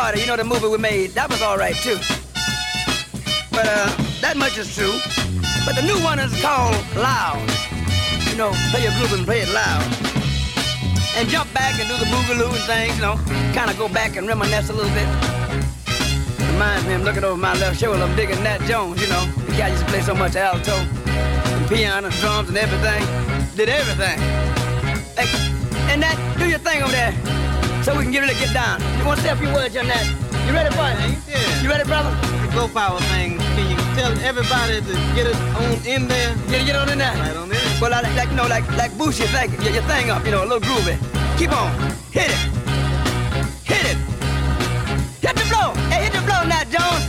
Party, 0.08 0.22
you 0.22 0.28
know 0.28 0.38
the 0.38 0.44
movie 0.46 0.70
we 0.70 0.78
made, 0.78 1.12
that 1.20 1.28
was 1.28 1.42
all 1.42 1.58
right 1.58 1.76
too. 1.84 2.00
But 3.52 3.68
uh, 3.68 3.92
that 4.24 4.40
much 4.40 4.56
is 4.56 4.72
true. 4.72 4.96
But 5.68 5.76
the 5.76 5.84
new 5.84 6.00
one 6.00 6.16
is 6.16 6.32
called 6.40 6.80
Loud. 6.96 7.44
You 8.32 8.40
know, 8.40 8.56
play 8.72 8.88
your 8.88 8.96
groove 8.96 9.12
and 9.12 9.28
play 9.28 9.44
it 9.44 9.52
loud. 9.52 9.84
And 11.20 11.28
jump 11.28 11.52
back 11.52 11.76
and 11.76 11.92
do 11.92 12.00
the 12.00 12.08
boogaloo 12.08 12.56
and 12.56 12.64
things, 12.64 12.96
you 12.96 13.04
know, 13.04 13.20
kind 13.52 13.68
of 13.68 13.76
go 13.76 13.92
back 13.92 14.16
and 14.16 14.24
reminisce 14.26 14.70
a 14.70 14.74
little 14.80 14.96
bit. 14.96 15.12
Reminds 16.56 16.88
me, 16.88 16.96
I'm 16.96 17.04
looking 17.04 17.28
over 17.28 17.36
my 17.36 17.60
left 17.60 17.76
shoulder, 17.76 18.00
I'm 18.00 18.16
digging 18.16 18.42
Nat 18.48 18.64
Jones, 18.64 19.04
you 19.04 19.12
know. 19.12 19.28
The 19.52 19.60
guy 19.60 19.76
used 19.76 19.84
to 19.84 19.92
play 19.92 20.00
so 20.08 20.16
much 20.16 20.38
alto, 20.38 20.72
and 20.72 21.68
piano, 21.68 22.08
drums, 22.24 22.48
and 22.48 22.58
everything. 22.58 23.04
Did 23.60 23.68
everything. 23.68 24.24
Hey, 25.20 25.28
and 25.92 26.00
that, 26.00 26.16
do 26.40 26.48
your 26.48 26.64
thing 26.64 26.80
over 26.82 26.96
there, 26.96 27.12
so 27.88 27.96
we 27.96 28.04
can 28.04 28.12
get 28.12 28.20
ready 28.20 28.34
to 28.34 28.40
get 28.44 28.54
down. 28.54 28.84
You 29.00 29.06
want 29.08 29.18
to 29.20 29.24
say 29.24 29.32
a 29.32 29.36
few 29.38 29.48
words 29.56 29.72
on 29.78 29.88
that? 29.88 30.04
You 30.44 30.52
ready, 30.52 30.68
boy? 30.76 30.92
Yeah. 31.24 31.64
You 31.64 31.70
ready, 31.70 31.88
brother? 31.88 32.12
The 32.44 32.52
Go 32.52 32.68
Power 32.68 33.00
thing. 33.16 33.40
Can 33.56 33.64
you 33.72 33.80
tell 33.96 34.12
everybody 34.28 34.84
to 34.84 34.94
get 35.16 35.24
it 35.24 35.40
on 35.56 35.72
in 35.88 36.04
there? 36.12 36.36
Get, 36.52 36.68
get 36.68 36.76
on 36.76 36.90
in 36.92 36.98
there. 37.00 37.16
Right 37.16 37.38
on 37.38 37.48
there. 37.48 37.64
Well, 37.80 37.92
like, 37.92 38.04
like 38.20 38.28
you 38.28 38.36
know, 38.36 38.48
like 38.48 38.68
like 38.76 38.92
boost 38.98 39.20
your 39.20 39.30
thing, 39.30 39.56
your, 39.64 39.72
your 39.72 39.88
thing 39.88 40.10
up, 40.12 40.26
you 40.26 40.32
know, 40.32 40.44
a 40.44 40.48
little 40.52 40.60
groovy. 40.60 41.00
Keep 41.40 41.56
on, 41.56 41.72
hit 42.12 42.28
it, 42.28 42.42
hit 43.64 43.86
it, 43.88 43.98
hit 45.24 45.36
the 45.40 45.48
blow. 45.48 45.72
Hey, 45.88 46.04
hit 46.04 46.12
the 46.12 46.20
blow, 46.28 46.44
Nat 46.44 46.68
Jones. 46.68 47.08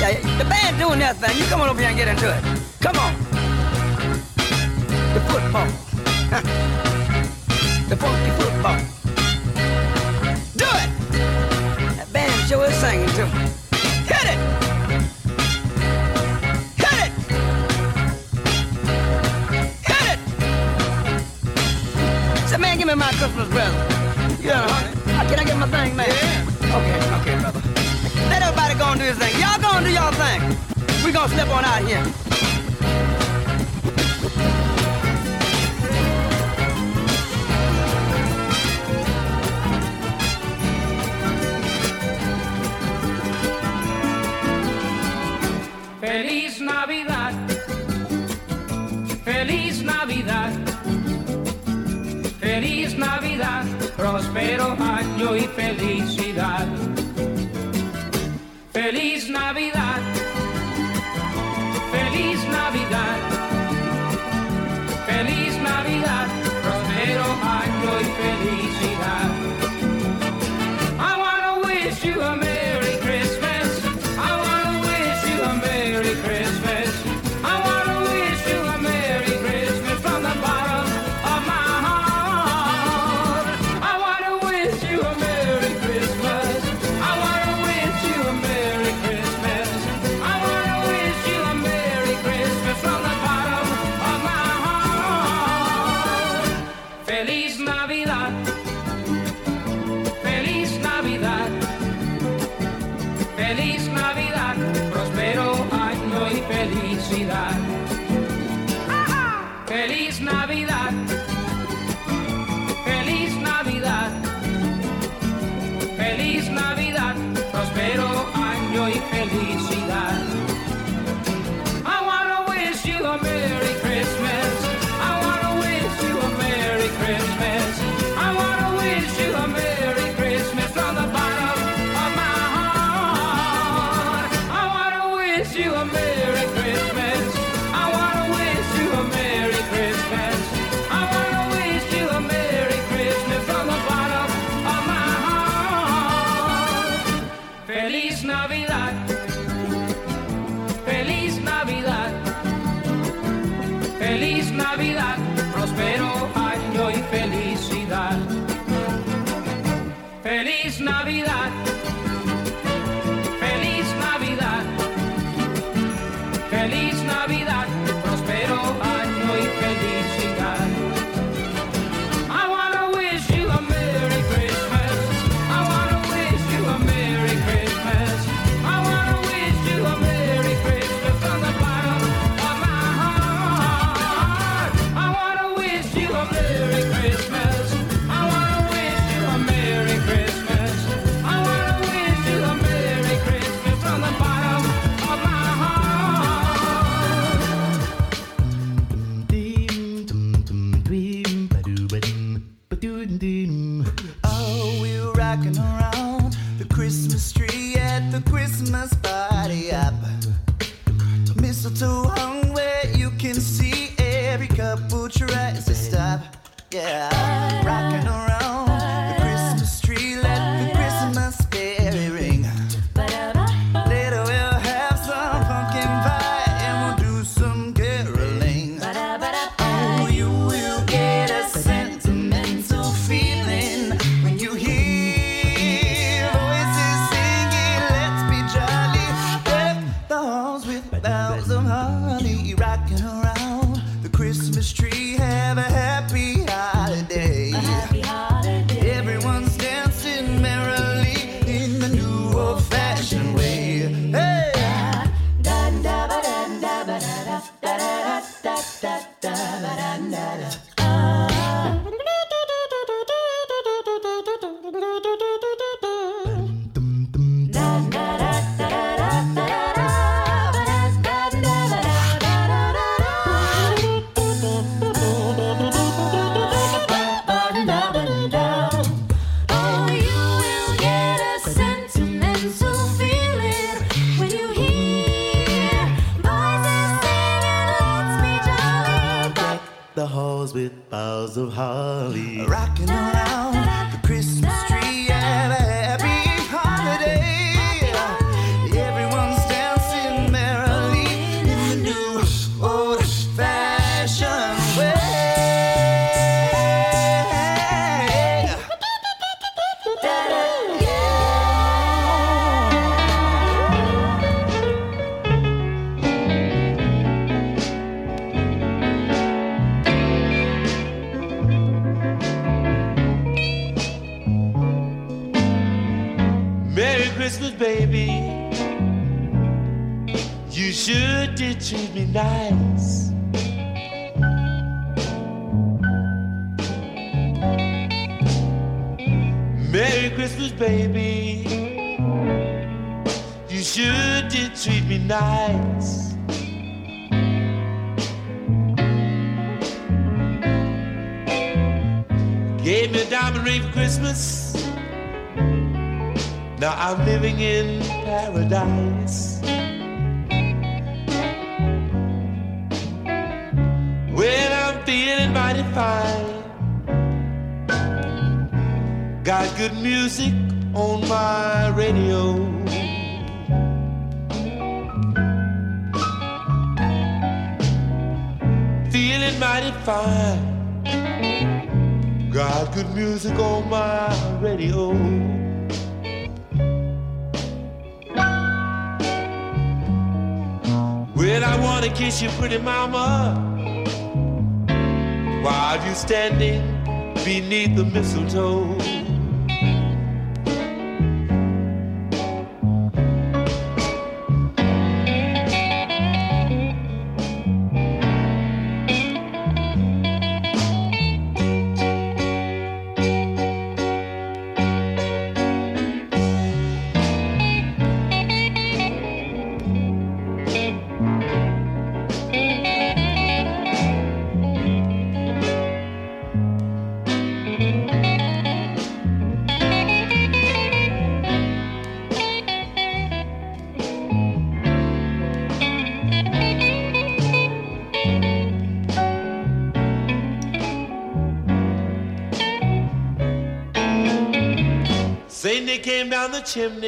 Yeah, 0.00 0.16
the 0.40 0.48
band 0.48 0.80
doing 0.80 1.00
their 1.00 1.12
thing. 1.12 1.36
You 1.36 1.44
come 1.52 1.60
on 1.60 1.68
over 1.68 1.78
here 1.78 1.90
and 1.90 1.98
get 1.98 2.08
into 2.08 2.32
it. 2.32 2.40
Come 2.80 2.96
on. 2.96 3.12
The 5.12 5.20
football. 5.28 5.68
Huh. 6.32 6.40
The 7.90 7.96
funky 7.96 8.30
football. 8.40 8.97
Christmas 23.18 23.48
present. 23.48 24.40
You 24.40 24.50
know, 24.50 24.62
huh? 24.62 25.28
Can 25.28 25.40
I 25.40 25.44
get 25.44 25.56
my 25.58 25.66
thing, 25.66 25.96
man? 25.96 26.06
Yeah. 26.06 26.76
Okay, 26.76 26.98
okay, 27.18 27.40
brother. 27.40 27.60
Let 28.30 28.42
everybody 28.42 28.78
go 28.78 28.92
and 28.92 29.00
do 29.00 29.06
his 29.06 29.18
thing. 29.18 29.34
Y'all 29.42 29.60
go 29.60 29.74
and 29.74 29.84
do 29.84 29.90
y'all 29.90 30.12
thing. 30.12 31.04
We 31.04 31.10
gonna 31.10 31.28
slip 31.28 31.48
on 31.48 31.64
out 31.64 31.82
here. 31.82 32.27
yo 55.18 55.36
y 55.36 55.40
feliz. 55.48 56.27
die. 358.48 358.97
your 392.20 392.30
you, 392.30 392.38
pretty 392.38 392.58
mama. 392.58 393.44
While 395.42 395.86
you 395.86 395.94
standing 395.94 396.62
beneath 397.24 397.76
the 397.76 397.84
mistletoe. 397.84 398.97
Chimney. 446.48 446.87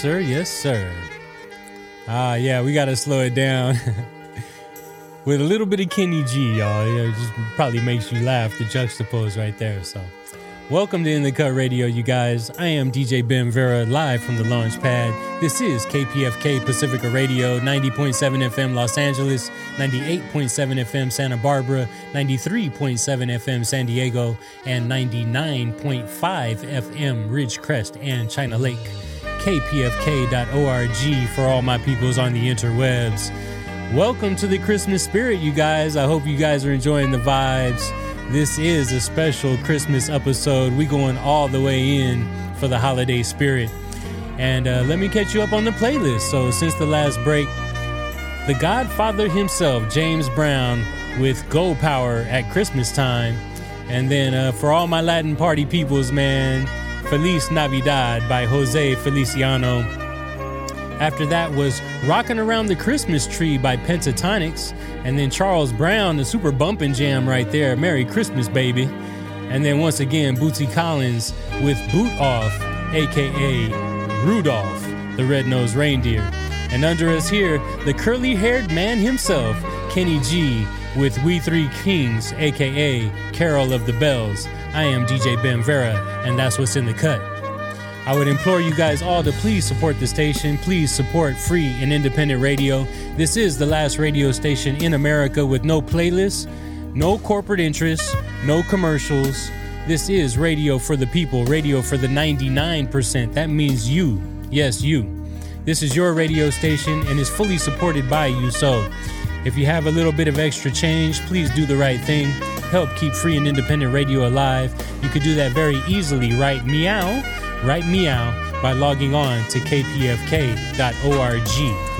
sir. 0.00 0.18
Yes, 0.18 0.48
sir. 0.48 0.90
Ah, 2.08 2.32
yeah, 2.32 2.62
we 2.62 2.72
gotta 2.72 2.96
slow 2.96 3.20
it 3.20 3.34
down. 3.34 3.74
With 5.26 5.42
a 5.42 5.44
little 5.44 5.66
bit 5.66 5.78
of 5.80 5.90
Kenny 5.90 6.24
G, 6.24 6.56
y'all. 6.56 6.86
It 6.86 7.12
just 7.12 7.32
probably 7.54 7.82
makes 7.82 8.10
you 8.10 8.20
laugh, 8.20 8.56
the 8.56 8.64
juxtapose 8.64 9.36
right 9.36 9.56
there. 9.58 9.84
So, 9.84 10.00
welcome 10.70 11.04
to 11.04 11.10
In 11.10 11.22
the 11.22 11.30
Cut 11.30 11.52
Radio, 11.52 11.84
you 11.84 12.02
guys. 12.02 12.48
I 12.52 12.68
am 12.68 12.90
DJ 12.90 13.28
Ben 13.28 13.50
Vera, 13.50 13.84
live 13.84 14.22
from 14.22 14.38
the 14.38 14.44
launch 14.44 14.80
pad. 14.80 15.12
This 15.42 15.60
is 15.60 15.84
KPFK 15.84 16.64
Pacifica 16.64 17.10
Radio, 17.10 17.60
90.7 17.60 18.48
FM 18.48 18.72
Los 18.72 18.96
Angeles, 18.96 19.50
98.7 19.76 20.82
FM 20.82 21.12
Santa 21.12 21.36
Barbara, 21.36 21.86
93.7 22.12 22.70
FM 23.34 23.66
San 23.66 23.84
Diego, 23.84 24.34
and 24.64 24.90
99.5 24.90 26.06
FM 26.08 27.28
Ridgecrest 27.28 28.02
and 28.02 28.30
China 28.30 28.56
Lake. 28.56 28.78
KPFK.org 29.40 31.28
for 31.30 31.42
all 31.42 31.62
my 31.62 31.78
peoples 31.78 32.18
on 32.18 32.34
the 32.34 32.50
interwebs. 32.50 33.30
Welcome 33.94 34.36
to 34.36 34.46
the 34.46 34.58
Christmas 34.58 35.02
spirit, 35.02 35.40
you 35.40 35.50
guys. 35.50 35.96
I 35.96 36.04
hope 36.04 36.26
you 36.26 36.36
guys 36.36 36.66
are 36.66 36.72
enjoying 36.72 37.10
the 37.10 37.18
vibes. 37.18 37.90
This 38.30 38.58
is 38.58 38.92
a 38.92 39.00
special 39.00 39.56
Christmas 39.58 40.10
episode. 40.10 40.74
We 40.74 40.84
going 40.84 41.16
all 41.16 41.48
the 41.48 41.60
way 41.60 41.96
in 41.96 42.28
for 42.56 42.68
the 42.68 42.78
holiday 42.78 43.22
spirit. 43.22 43.70
And 44.36 44.68
uh, 44.68 44.82
let 44.86 44.98
me 44.98 45.08
catch 45.08 45.34
you 45.34 45.40
up 45.40 45.54
on 45.54 45.64
the 45.64 45.70
playlist. 45.72 46.30
So, 46.30 46.50
since 46.50 46.74
the 46.74 46.86
last 46.86 47.18
break, 47.24 47.48
the 48.46 48.56
Godfather 48.60 49.26
himself, 49.28 49.90
James 49.90 50.28
Brown, 50.28 50.84
with 51.18 51.48
Go 51.48 51.74
Power 51.76 52.26
at 52.28 52.50
Christmas 52.52 52.92
time. 52.92 53.36
And 53.88 54.10
then 54.10 54.34
uh, 54.34 54.52
for 54.52 54.70
all 54.70 54.86
my 54.86 55.00
Latin 55.00 55.34
party 55.34 55.64
peoples, 55.64 56.12
man, 56.12 56.68
Feliz 57.08 57.50
Navidad 57.50 58.28
by 58.28 58.44
Jose 58.46 58.94
Feliciano. 58.96 59.80
After 61.00 61.24
that 61.26 61.50
was 61.52 61.80
Rockin' 62.04 62.38
Around 62.38 62.66
the 62.66 62.76
Christmas 62.76 63.26
Tree 63.26 63.56
by 63.56 63.76
Pentatonix. 63.76 64.74
And 65.04 65.18
then 65.18 65.30
Charles 65.30 65.72
Brown, 65.72 66.16
the 66.16 66.24
super 66.24 66.52
bumpin' 66.52 66.92
jam 66.92 67.28
right 67.28 67.50
there. 67.50 67.74
Merry 67.74 68.04
Christmas, 68.04 68.48
baby. 68.48 68.84
And 69.48 69.64
then 69.64 69.78
once 69.78 70.00
again, 70.00 70.36
Bootsy 70.36 70.70
Collins 70.72 71.32
with 71.62 71.78
Boot 71.90 72.12
Off, 72.20 72.52
aka 72.92 73.68
Rudolph, 74.24 74.82
the 75.16 75.24
red-nosed 75.24 75.74
reindeer. 75.74 76.30
And 76.70 76.84
under 76.84 77.08
us 77.08 77.28
here, 77.28 77.58
the 77.84 77.94
curly-haired 77.94 78.70
man 78.70 78.98
himself, 78.98 79.56
Kenny 79.90 80.20
G, 80.20 80.66
with 80.96 81.20
We 81.24 81.38
Three 81.38 81.68
Kings, 81.82 82.32
aka 82.34 83.10
Carol 83.32 83.72
of 83.72 83.86
the 83.86 83.94
Bells. 83.94 84.46
I 84.72 84.84
am 84.84 85.04
DJ 85.04 85.42
Ben 85.42 85.62
Vera, 85.64 85.96
and 86.24 86.38
that's 86.38 86.56
what's 86.56 86.76
in 86.76 86.86
the 86.86 86.94
cut. 86.94 87.20
I 88.06 88.16
would 88.16 88.28
implore 88.28 88.60
you 88.60 88.72
guys 88.72 89.02
all 89.02 89.22
to 89.24 89.32
please 89.32 89.64
support 89.64 89.98
the 89.98 90.06
station. 90.06 90.58
Please 90.58 90.94
support 90.94 91.36
free 91.36 91.74
and 91.82 91.92
independent 91.92 92.40
radio. 92.40 92.84
This 93.16 93.36
is 93.36 93.58
the 93.58 93.66
last 93.66 93.98
radio 93.98 94.30
station 94.30 94.76
in 94.76 94.94
America 94.94 95.44
with 95.44 95.64
no 95.64 95.82
playlists, 95.82 96.46
no 96.94 97.18
corporate 97.18 97.58
interests, 97.58 98.14
no 98.44 98.62
commercials. 98.62 99.50
This 99.88 100.08
is 100.08 100.38
radio 100.38 100.78
for 100.78 100.96
the 100.96 101.06
people, 101.08 101.44
radio 101.46 101.82
for 101.82 101.96
the 101.96 102.06
99%. 102.06 103.34
That 103.34 103.50
means 103.50 103.90
you. 103.90 104.22
Yes, 104.50 104.82
you. 104.82 105.26
This 105.64 105.82
is 105.82 105.96
your 105.96 106.14
radio 106.14 106.48
station 106.48 107.04
and 107.08 107.18
is 107.18 107.28
fully 107.28 107.58
supported 107.58 108.08
by 108.08 108.26
you. 108.26 108.52
So, 108.52 108.88
if 109.44 109.58
you 109.58 109.66
have 109.66 109.86
a 109.86 109.90
little 109.90 110.12
bit 110.12 110.28
of 110.28 110.38
extra 110.38 110.70
change, 110.70 111.20
please 111.22 111.52
do 111.56 111.66
the 111.66 111.76
right 111.76 112.00
thing. 112.00 112.59
Help 112.70 112.94
keep 112.94 113.12
free 113.14 113.36
and 113.36 113.48
independent 113.48 113.92
radio 113.92 114.28
alive. 114.28 114.72
You 115.02 115.08
could 115.08 115.22
do 115.22 115.34
that 115.34 115.52
very 115.52 115.82
easily. 115.88 116.32
Right 116.32 116.64
meow, 116.64 117.20
right 117.64 117.84
meow 117.84 118.32
by 118.62 118.72
logging 118.72 119.14
on 119.14 119.42
to 119.48 119.58
kpfk.org. 119.58 120.78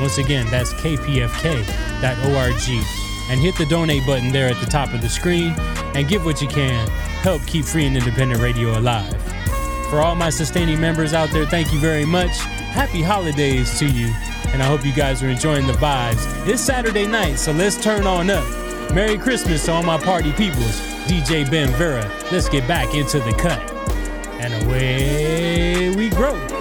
Once 0.01 0.19
again, 0.19 0.47
that's 0.51 0.73
kpfk.org. 0.75 1.71
And 3.31 3.41
hit 3.41 3.57
the 3.57 3.67
donate 3.67 4.07
button 4.07 4.33
there 4.33 4.49
at 4.49 4.61
the 4.61 4.67
top 4.67 4.93
of 4.95 5.01
the 5.01 5.09
screen 5.09 5.55
and 5.95 6.09
give 6.09 6.25
what 6.25 6.41
you 6.41 6.49
can. 6.49 6.89
Help 7.23 7.45
keep 7.47 7.65
free 7.65 7.87
and 7.87 7.97
independent 7.97 8.41
radio 8.41 8.79
alive. 8.79 9.21
For 9.91 10.01
all 10.01 10.15
my 10.15 10.31
sustaining 10.31 10.81
members 10.81 11.13
out 11.13 11.31
there, 11.31 11.47
thank 11.47 11.73
you 11.73 11.81
very 11.81 12.05
much. 12.05 12.37
Happy 12.71 13.03
holidays 13.03 13.77
to 13.81 13.87
you. 13.87 14.07
And 14.53 14.63
I 14.63 14.67
hope 14.67 14.85
you 14.85 14.93
guys 14.93 15.23
are 15.23 15.29
enjoying 15.29 15.67
the 15.67 15.73
vibes. 15.75 16.49
It's 16.49 16.63
Saturday 16.63 17.07
night, 17.07 17.39
so 17.39 17.51
let's 17.53 17.81
turn 17.83 18.07
on 18.07 18.31
up. 18.31 18.70
Merry 18.93 19.19
Christmas 19.19 19.65
to 19.67 19.73
all 19.73 19.83
my 19.83 19.99
party 19.99 20.33
peoples. 20.33 20.81
DJ 21.07 21.49
Ben 21.51 21.69
Vera. 21.75 22.11
Let's 22.33 22.49
get 22.49 22.67
back 22.67 22.95
into 22.95 23.19
the 23.21 23.33
cut. 23.33 23.61
And 24.41 24.65
away 24.65 25.91
we 25.91 26.11
grow. 26.11 26.60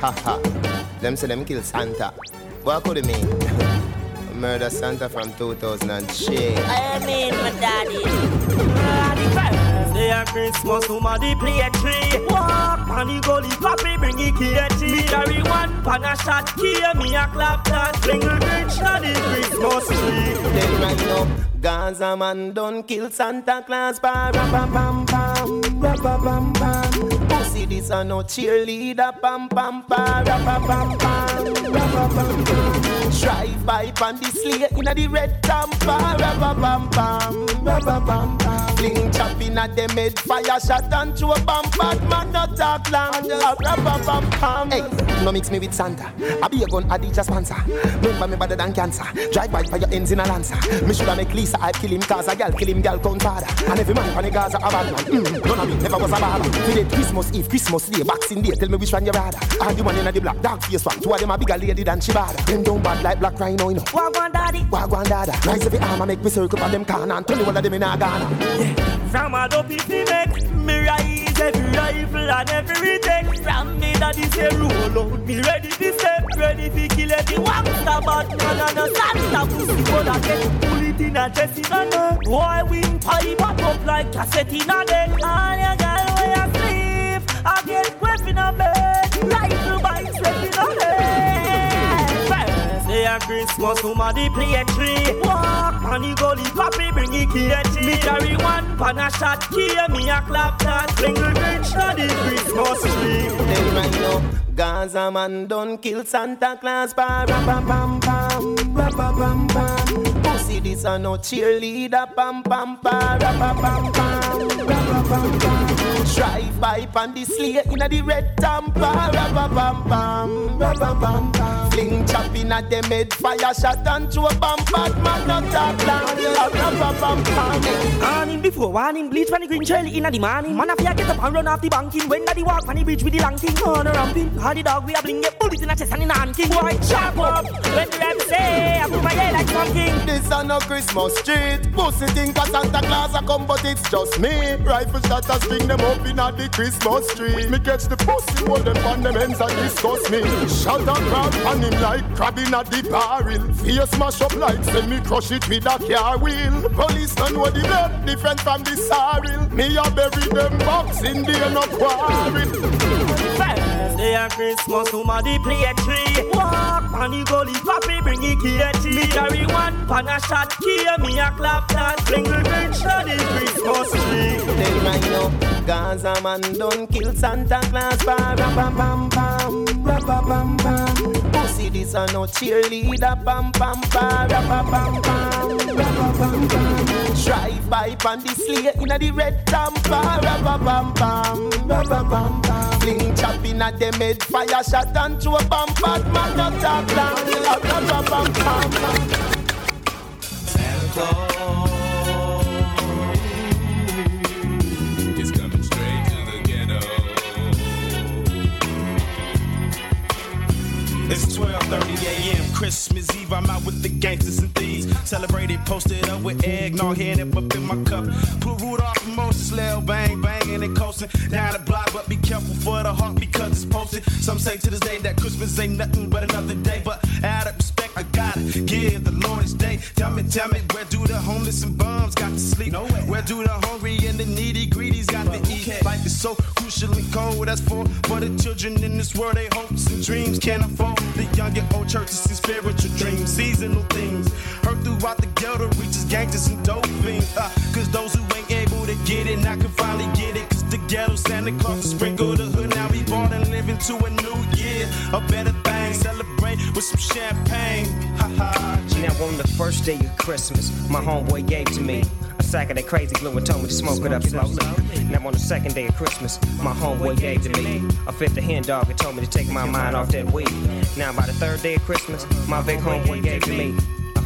Ha 0.00 0.10
ha. 0.24 0.38
Them 1.00 1.16
say 1.16 1.28
them 1.28 1.44
kill 1.44 1.62
Santa. 1.62 2.12
What 2.64 2.84
could 2.84 2.98
it 2.98 3.06
mean? 3.06 3.26
Murder 4.34 4.70
Santa 4.70 5.08
from 5.08 5.32
2003. 5.34 6.56
I 6.56 6.98
mean, 7.06 7.34
my 7.34 7.50
daddy. 7.60 8.02
Say 9.92 10.10
a 10.10 10.24
Christmas, 10.24 10.86
somebody 10.86 11.34
play 11.34 11.60
a 11.60 11.70
tree. 11.70 12.26
Walk 12.28 12.88
on 12.88 13.08
the 13.08 13.20
gully, 13.20 13.48
papi 13.48 13.98
bring 13.98 14.18
it 14.18 14.36
here. 14.36 14.68
Me 14.90 15.02
carry 15.02 15.42
one 15.42 15.82
pan 15.84 16.04
a 16.04 16.16
shot, 16.24 16.46
kill 16.56 16.94
me 16.94 17.14
a 17.14 17.26
clap 17.28 17.64
that. 17.64 18.00
Bring 18.00 18.24
a 18.24 18.34
rich 18.34 18.80
on 18.80 19.02
the 19.02 19.12
Christmas 19.28 19.86
tree. 19.88 20.32
Then 20.54 20.80
right 20.80 20.98
now, 20.98 21.28
Gaza 21.60 22.16
man 22.16 22.54
done 22.54 22.82
kill 22.84 23.10
Santa 23.10 23.62
Claus. 23.66 23.98
Ba 24.00 24.30
ra 24.32 24.44
ba 24.50 24.66
bam 24.72 25.04
bam, 25.04 25.80
ra 25.80 25.94
ba 25.96 26.18
bam 26.24 26.52
bam. 26.54 27.28
Pussy 27.28 27.66
this 27.66 27.90
a 27.90 28.02
no 28.02 28.22
cheerleader. 28.22 29.20
Pam 29.20 29.48
pam 29.50 29.79
bam 30.00 30.44
bam, 30.44 30.66
bam 30.66 30.98
bam. 30.98 31.44
Drive 33.20 33.66
by 33.66 33.92
on 34.02 34.16
the 34.16 34.28
sleigh 34.32 34.68
inna 34.76 34.94
the 34.94 35.06
red 35.08 35.42
ba 36.40 36.54
bam 36.60 36.88
bam, 36.90 37.46
ra 37.64 37.78
ba 37.80 38.00
bam 38.06 38.38
bam. 38.38 38.76
Fling 38.76 39.10
chop 39.12 39.40
inna 39.40 39.68
them 39.68 39.90
head, 39.90 40.18
fire 40.18 40.60
shot 40.60 40.92
and 40.92 41.16
throw 41.16 41.32
a 41.32 41.40
bomb. 41.40 41.66
Bad 41.78 42.02
man 42.08 42.32
no 42.32 42.46
talk 42.56 42.90
long. 42.90 43.28
Ra 43.28 43.76
ba 43.76 43.94
bam 44.06 44.24
bam. 44.40 45.09
No 45.22 45.32
mix 45.32 45.50
me 45.50 45.58
with 45.58 45.74
Santa. 45.74 46.10
I 46.42 46.48
be 46.48 46.62
a 46.62 46.66
gun, 46.66 46.90
I 46.90 46.96
DJ 46.96 47.22
sponsor. 47.22 47.54
Remember 48.00 48.26
me 48.26 48.36
better 48.36 48.56
than 48.56 48.72
cancer. 48.72 49.04
Drive 49.32 49.52
by 49.52 49.62
fire 49.64 49.84
ends 49.92 50.12
in 50.12 50.20
a 50.20 50.24
lancer. 50.24 50.56
Me 50.86 50.94
shoulda 50.94 51.14
make 51.14 51.32
Lisa 51.34 51.60
I 51.60 51.72
kill 51.72 51.90
him 51.90 52.00
cause 52.00 52.26
a 52.28 52.34
gal 52.34 52.50
kill 52.52 52.68
him 52.68 52.80
gal 52.80 52.98
count 52.98 53.22
father. 53.22 53.46
And 53.70 53.80
every 53.80 53.94
man 53.94 54.12
from 54.14 54.24
the 54.24 54.30
Gaza 54.30 54.56
a 54.56 54.60
bad 54.60 54.92
man. 54.92 55.04
Mm, 55.04 55.44
none 55.44 55.60
of 55.60 55.68
me 55.68 55.76
never 55.82 55.98
was 55.98 56.12
a 56.12 56.16
baller. 56.16 56.66
Today 56.66 56.84
Christmas 56.96 57.32
Eve, 57.34 57.48
Christmas 57.48 57.88
Day, 57.88 58.02
Boxing 58.02 58.42
Day. 58.42 58.50
Tell 58.52 58.68
me 58.68 58.76
which 58.76 58.92
one 58.92 59.04
you 59.04 59.12
rather. 59.12 59.38
And 59.62 59.76
the 59.76 59.82
one 59.82 59.96
in 59.96 60.14
the 60.14 60.20
black 60.20 60.40
dark 60.40 60.62
face 60.62 60.84
one. 60.84 61.00
Two 61.00 61.12
of 61.12 61.20
them 61.20 61.30
a 61.30 61.38
bigger 61.38 61.58
lady 61.58 61.84
than 61.84 62.00
she 62.00 62.12
bad. 62.12 62.36
Them 62.46 62.62
down 62.62 62.82
bad 62.82 63.02
like 63.02 63.20
black 63.20 63.38
rhino, 63.38 63.68
you 63.68 63.74
know. 63.76 63.82
Wagwan 63.82 64.32
daddy. 64.32 64.60
Wagwan 64.70 65.04
dada. 65.04 65.32
Rise 65.46 65.66
every 65.66 65.78
arm 65.80 66.00
and 66.00 66.08
make 66.08 66.24
me 66.24 66.30
circle 66.30 66.62
on 66.62 66.72
them 66.72 66.84
corner 66.84 67.14
and 67.14 67.26
tell 67.26 67.36
me 67.36 67.44
all 67.44 67.56
of 67.56 67.62
them 67.62 67.74
in 67.74 67.82
a 67.82 67.96
Ghana. 67.96 69.08
From 69.10 69.34
a 69.34 69.48
dopey 69.48 69.76
make 69.86 70.50
me 70.52 70.86
rise 70.86 71.19
every 71.40 71.70
rifle 71.70 72.30
and 72.30 72.50
every 72.50 72.98
take. 72.98 73.42
From 73.42 73.80
me 73.80 73.92
daddy 73.94 74.24
say 74.30 74.48
roll 74.56 74.98
out, 74.98 75.20
me 75.26 75.40
ready 75.40 75.68
to 75.68 75.98
step, 75.98 76.24
ready 76.36 76.68
to 76.68 76.94
kill 76.94 77.12
every 77.12 77.38
wangster 77.38 78.00
bad 78.06 78.28
man 78.38 78.60
and 78.66 78.78
a 78.78 78.94
Santa 78.94 79.46
pussy 79.46 79.82
but 79.90 80.08
I 80.08 80.18
get 80.20 80.60
bullet 80.60 81.00
in 81.00 81.16
a 81.16 81.30
chest 81.30 81.58
in 81.58 81.72
a 81.72 81.84
neck. 81.90 82.20
Boy 82.24 82.62
wing 82.70 82.98
pipe 82.98 83.40
up 83.40 83.86
like 83.86 84.12
cassette 84.12 84.52
in 84.52 84.70
a 84.70 84.84
deck. 84.84 85.10
All 85.22 85.56
your 85.64 85.76
girl 85.82 86.06
where 86.16 86.30
you 86.36 86.46
sleep, 86.54 87.22
I 87.44 87.62
get 87.66 88.00
in 88.28 88.38
a 88.38 88.52
bed. 88.52 89.32
Rifle 89.32 89.80
bites 89.80 90.18
in 90.18 90.54
a 90.54 90.84
head. 90.84 91.29
First 93.00 93.08
day 93.08 93.14
of 93.14 93.22
Christmas, 93.22 93.80
somebody 93.80 94.28
play 94.28 94.54
a 94.54 94.64
tree. 94.66 95.20
Walk 95.20 95.82
on 95.84 96.02
the 96.02 96.14
gully, 96.14 96.42
papi 96.52 96.92
bring 96.92 97.14
it 97.14 97.30
key. 97.32 97.86
Me 97.86 97.96
carry 97.96 98.36
one 98.36 98.76
pan 98.76 98.98
a 98.98 99.10
shot, 99.10 99.40
kill 99.48 99.88
me 99.88 100.10
a 100.10 100.20
clap 100.20 100.58
that. 100.58 100.94
Bring 100.96 101.14
the 101.14 101.28
rich 101.40 101.70
to 101.72 101.94
the 101.96 102.06
Christmas 102.22 102.80
tree. 102.82 103.28
Then 103.48 103.74
right 103.74 103.92
now, 103.92 104.20
Gaza 104.54 105.10
man 105.10 105.46
done 105.46 105.78
kill 105.78 106.04
Santa 106.04 106.58
Claus. 106.60 106.92
Ba 106.92 107.24
ra 107.26 107.40
ba 107.46 107.62
bam 107.66 108.00
bam, 108.00 108.74
ra 108.74 108.90
ba 108.90 109.12
bam 109.16 109.46
bam. 109.46 110.22
Pussy 110.22 110.60
this 110.60 110.84
a 110.84 110.98
no 110.98 111.12
cheerleader. 111.16 112.14
Pam 112.14 112.42
pam 112.42 112.76
pa 112.80 113.16
ra 113.18 113.32
ba 113.40 113.54
bam 113.62 113.92
bam, 113.92 114.48
ra 114.68 114.78
ba 114.88 115.08
bam 115.08 115.38
bam. 115.38 115.80
Drive 116.14 116.60
by 116.60 116.88
on 116.96 117.14
the 117.14 117.24
sleigh 117.24 117.62
inna 117.72 117.88
the 117.88 118.02
red 118.02 118.36
tampa. 118.36 118.59
Pa, 118.72 119.10
rapa 119.12 119.48
pam 119.54 119.84
pam, 119.88 120.58
rapa 120.58 121.00
pam 121.00 121.32
pam. 121.32 121.70
Fling 121.70 122.06
chop 122.06 122.34
inna 122.34 122.62
them 122.68 122.84
head, 122.84 123.12
fire 123.14 123.54
shot 123.54 123.86
and 123.86 124.12
throw 124.12 124.26
a 124.26 124.34
bomb, 124.36 124.58
bad 124.72 124.94
man 125.02 125.26
not 125.28 125.44
talk 125.52 125.86
long. 125.86 126.16
Rapa 126.36 127.00
pam 127.00 127.24
pam. 127.24 128.00
Morning 128.00 128.40
before 128.40 128.72
warning, 128.72 129.10
bleach 129.10 129.30
when 129.30 129.40
the 129.42 129.46
green 129.46 129.64
trail 129.64 129.86
inna 129.86 130.10
the 130.10 130.18
morning. 130.18 130.56
Man, 130.56 130.70
if 130.70 130.80
you 130.80 130.94
get 130.94 131.08
up 131.08 131.22
and 131.22 131.34
run 131.34 131.46
off 131.46 131.60
the 131.60 131.68
banking, 131.68 132.08
when 132.08 132.24
the 132.24 132.42
walk 132.44 132.68
on 132.68 132.76
the 132.76 132.84
bridge 132.84 133.02
with 133.02 133.12
the 133.12 133.20
long 133.20 133.36
thing, 133.36 133.54
oh, 133.58 133.76
on 133.76 133.86
a 133.86 133.92
ramping. 133.92 134.30
How 134.38 134.54
the 134.54 134.62
dog 134.62 134.86
we 134.86 134.94
a 134.94 135.02
bling, 135.02 135.20
get 135.20 135.38
bullet 135.38 135.60
in 135.62 135.68
the 135.68 135.74
chest 135.74 135.92
and 135.92 136.02
in 136.02 136.10
hand 136.10 136.36
king. 136.36 136.50
White 136.50 136.82
chop 136.88 137.18
up, 137.18 137.44
when 137.74 137.88
the 137.90 137.98
rap 137.98 138.20
say, 138.22 138.80
I 138.80 138.88
put 138.88 139.02
my 139.02 139.12
head 139.12 139.32
like 139.34 139.72
king. 139.72 140.06
This 140.06 140.30
a 140.30 140.44
no 140.44 140.58
Christmas 140.60 141.16
street. 141.18 141.72
Pussy 141.72 142.06
think 142.06 142.36
a 142.36 142.46
Santa 142.46 142.80
Claus 142.86 143.14
a 143.14 143.22
come, 143.22 143.46
but 143.46 143.64
it's 143.64 143.88
just 143.90 144.18
me. 144.18 144.54
Rifle 144.56 145.00
shot 145.02 145.28
a 145.28 145.40
string 145.40 145.66
them 145.68 145.80
up 145.80 146.06
inna 146.06 146.32
the 146.32 146.48
Christmas 146.48 147.06
tree. 147.14 147.46
Me 147.48 147.58
catch 147.58 147.84
the 147.84 147.96
pussy, 147.96 148.44
hold 148.60 148.76
them 148.76 148.86
on 148.86 149.02
them 149.02 149.16
ends 149.16 149.40
and 149.40 149.50
discuss 149.56 150.10
me. 150.10 150.20
Shot 150.48 150.80
a 150.80 150.94
crab 151.08 151.46
on 151.46 151.62
him 151.62 151.82
like 151.82 152.16
crab 152.16 152.38
inna 152.38 152.64
the 152.64 152.88
barrel. 152.90 153.52
Face 153.54 153.90
smash 153.90 154.20
up 154.20 154.34
like 154.36 154.62
send 154.64 154.90
me 154.90 155.00
crush 155.00 155.30
it 155.30 155.48
with 155.48 155.66
a 155.66 155.78
car 155.94 156.18
wheel. 156.18 156.68
Police 156.70 157.14
don't 157.14 157.34
know 157.34 157.50
the 157.50 157.60
blood 157.60 158.06
different 158.06 158.40
from 158.40 158.62
the 158.62 158.76
sorrel. 158.76 159.48
Me 159.54 159.76
a 159.76 159.90
bury 159.90 160.28
them 160.28 160.58
box 160.58 161.02
in 161.02 161.22
the 161.22 161.50
no 161.50 161.62
quarry. 161.78 162.44
First 163.38 163.96
day 163.96 164.16
of 164.16 164.30
Christmas, 164.32 164.90
somebody 164.90 165.38
play 165.38 165.64
a 165.64 165.74
tree. 165.74 166.39
Walk 166.92 167.02
on 167.02 167.10
the 167.12 167.24
gully, 167.24 167.52
papi 167.52 168.02
bring 168.02 168.22
it 168.22 168.38
kitty. 168.40 168.96
Me 168.96 169.06
carry 169.06 169.46
one 169.46 169.86
pan 169.86 170.08
a 170.08 170.20
shot, 170.20 170.50
key 170.60 170.84
me 170.98 171.18
a 171.18 171.30
clap 171.36 171.68
that. 171.68 172.02
Bring 172.06 172.24
the 172.24 172.40
bridge 172.42 172.78
to 172.78 172.94
the 173.06 173.16
Christmas 173.30 173.90
tree. 173.90 174.38
Tell 174.56 174.80
right 174.80 175.02
now, 175.02 175.66
Gaza 175.66 176.20
man 176.22 176.40
don't 176.54 176.86
kill 176.88 177.12
Santa 177.12 177.60
Claus. 177.70 178.02
Ba 178.04 178.34
pam 178.36 179.10
pam 181.60 181.60
pam, 181.60 181.60
pam 181.60 181.60
pam. 181.60 181.60
Pussy 181.60 181.68
this 181.70 181.94
a 181.94 182.06
no 182.12 182.22
cheerleader. 182.22 183.24
Pam 183.24 183.52
pam 183.52 183.80
pam, 183.82 184.28
pam 184.28 185.02
pam, 185.02 185.58
rapa 185.76 186.18
pam 186.18 186.48
pam. 186.48 186.86
Drive 187.24 187.70
by 187.70 187.94
pan 187.96 188.20
the 188.20 188.34
sleigh 188.34 188.72
inna 188.82 188.98
the 188.98 189.10
red 189.10 189.46
tamper. 189.46 189.90
Rapa 189.90 190.64
pam 190.64 190.94
pam, 190.94 191.50
rapa 191.68 192.08
pam 192.08 192.42
pam. 192.42 192.80
Fling 192.80 193.14
chop 193.14 193.44
inna 193.44 193.72
them 193.78 193.94
head, 193.94 194.22
fire 194.22 194.62
shot 194.64 194.96
and 194.96 195.20
throw 195.20 195.38
bomb. 195.48 195.68
Bad 195.82 196.04
man 196.12 196.36
not 196.36 196.60
talk 196.60 196.96
long. 196.96 197.16
Rapa 197.44 197.78
pam 198.08 198.32
pam 198.32 198.70
pam. 198.70 199.00
Santa 200.20 201.06
Claus 201.28 201.39
It's 211.12 211.26
12:30 211.36 212.06
a.m. 212.06 212.49
Christmas 212.60 213.08
Eve. 213.16 213.32
I'm 213.32 213.48
out 213.48 213.64
with 213.64 213.80
the 213.80 213.88
gangsters 213.88 214.40
and 214.40 214.54
thieves. 214.54 214.86
Celebrated, 215.08 215.64
posted 215.64 216.06
up 216.10 216.20
with 216.20 216.46
eggnog, 216.46 216.98
headed 216.98 217.34
up 217.34 217.54
in 217.54 217.62
my 217.62 217.82
cup. 217.84 218.04
Put 218.42 218.60
Rudolph 218.60 219.06
and 219.06 219.16
Moses, 219.16 219.50
Lil 219.50 219.80
Bang, 219.80 220.20
banging 220.20 220.62
and 220.62 220.76
coasting 220.76 221.08
down 221.30 221.54
the 221.54 221.58
block. 221.60 221.90
But 221.94 222.06
be 222.06 222.16
careful 222.16 222.54
for 222.56 222.82
the 222.82 222.92
heart 222.92 223.18
because 223.18 223.50
it's 223.52 223.64
posted. 223.64 224.04
Some 224.22 224.38
say 224.38 224.58
to 224.58 224.68
this 224.68 224.80
day 224.80 224.98
that 224.98 225.16
Christmas 225.16 225.58
ain't 225.58 225.78
nothing 225.78 226.10
but 226.10 226.24
another 226.24 226.54
day. 226.54 226.82
But 226.84 227.02
out 227.24 227.46
of 227.46 227.56
respect, 227.56 227.96
I 227.96 228.02
gotta 228.02 228.40
give 228.40 229.04
the 229.04 229.12
Lord 229.26 229.40
his 229.40 229.54
day. 229.54 229.78
Tell 229.96 230.10
me, 230.10 230.22
tell 230.24 230.48
me, 230.50 230.60
where 230.74 230.84
do 230.84 230.98
the 231.06 231.16
homeless 231.16 231.62
and 231.64 231.78
bums 231.78 232.14
got 232.14 232.28
to 232.28 232.38
sleep? 232.38 232.72
Nowhere. 232.72 233.04
Where 233.08 233.22
do 233.22 233.42
the 233.42 233.56
hungry 233.68 233.96
and 234.06 234.18
the 234.18 234.26
needy 234.26 234.66
greedies 234.66 235.06
got 235.06 235.24
to 235.32 235.40
eat? 235.50 235.82
Life 235.82 236.04
is 236.04 236.20
so 236.20 236.34
crucial 236.34 236.92
and 236.92 237.10
cold. 237.10 237.48
That's 237.48 237.62
for 237.62 237.86
for 238.04 238.20
the 238.20 238.28
children 238.36 238.84
in 238.84 238.98
this 238.98 239.14
world. 239.14 239.36
They 239.36 239.48
hopes 239.50 239.86
and 239.86 240.04
dreams 240.04 240.38
can't 240.38 240.62
afford 240.62 240.98
the 241.16 241.24
young 241.34 241.56
and 241.56 241.74
old 241.74 241.88
churches 241.88 242.26
and 242.26 242.36
spiritual 242.50 242.90
dreams, 242.96 243.32
seasonal 243.32 243.82
things. 243.90 244.32
Heard 244.64 244.82
throughout 244.82 245.18
the 245.18 245.28
ghetto 245.40 245.68
reaches 245.78 246.04
gangsters 246.04 246.48
and 246.48 246.62
dope 246.64 246.86
fiends. 247.04 247.36
Uh, 247.36 247.48
Cause 247.72 247.88
those 247.90 248.14
who 248.14 248.22
ain't 248.36 248.50
able 248.50 248.84
to 248.86 248.94
get 249.04 249.28
it 249.28 249.38
now 249.38 249.54
can 249.54 249.68
finally 249.68 250.06
get 250.16 250.36
it. 250.36 250.48
Cause 250.50 250.64
the 250.64 250.78
ghetto 250.88 251.14
Santa 251.14 251.52
Claus 251.60 251.90
sprinkle 251.90 252.34
the 252.34 252.44
hood. 252.44 252.70
Now 252.74 252.88
we 252.90 253.02
born 253.04 253.32
and 253.32 253.48
living 253.50 253.78
to 253.78 253.96
a 254.04 254.10
new 254.10 254.38
year. 254.56 254.88
A 255.12 255.20
better 255.28 255.52
thing. 255.62 255.94
Celebrate 255.94 256.58
with 256.74 256.84
some 256.84 256.98
champagne. 256.98 257.86
Ha 258.18 258.28
ha. 258.36 258.80
Now 259.00 259.24
on 259.24 259.36
the 259.36 259.46
first 259.56 259.84
day 259.84 259.98
of 260.00 260.16
Christmas, 260.16 260.70
my 260.90 261.00
homeboy 261.00 261.46
gave 261.46 261.66
to 261.76 261.80
me 261.80 262.02
sack 262.50 262.68
of 262.68 262.76
that 262.76 262.86
crazy 262.86 263.14
glue 263.14 263.36
and 263.36 263.46
told 263.46 263.62
me 263.62 263.68
to 263.68 263.74
smoke 263.74 264.04
it 264.04 264.12
up 264.12 264.24
slowly. 264.24 265.04
Now 265.04 265.24
on 265.24 265.32
the 265.32 265.38
second 265.38 265.74
day 265.76 265.86
of 265.86 265.94
Christmas, 265.94 266.40
my 266.58 266.72
homeboy 266.72 267.20
gave 267.20 267.42
to 267.42 267.62
me. 267.62 267.80
a 268.08 268.12
fifth 268.12 268.36
of 268.36 268.42
hen 268.42 268.64
dog 268.64 268.90
and 268.90 268.98
told 268.98 269.14
me 269.14 269.24
to 269.24 269.30
take 269.30 269.48
my 269.48 269.64
mind 269.64 269.94
off 269.94 270.08
that 270.08 270.32
weed. 270.32 270.50
Now 270.96 271.12
by 271.12 271.26
the 271.26 271.32
third 271.32 271.62
day 271.62 271.76
of 271.76 271.82
Christmas, 271.82 272.26
my 272.48 272.60
big 272.62 272.80
homeboy 272.80 273.22
gave 273.22 273.44
to 273.44 273.50
me 273.50 273.99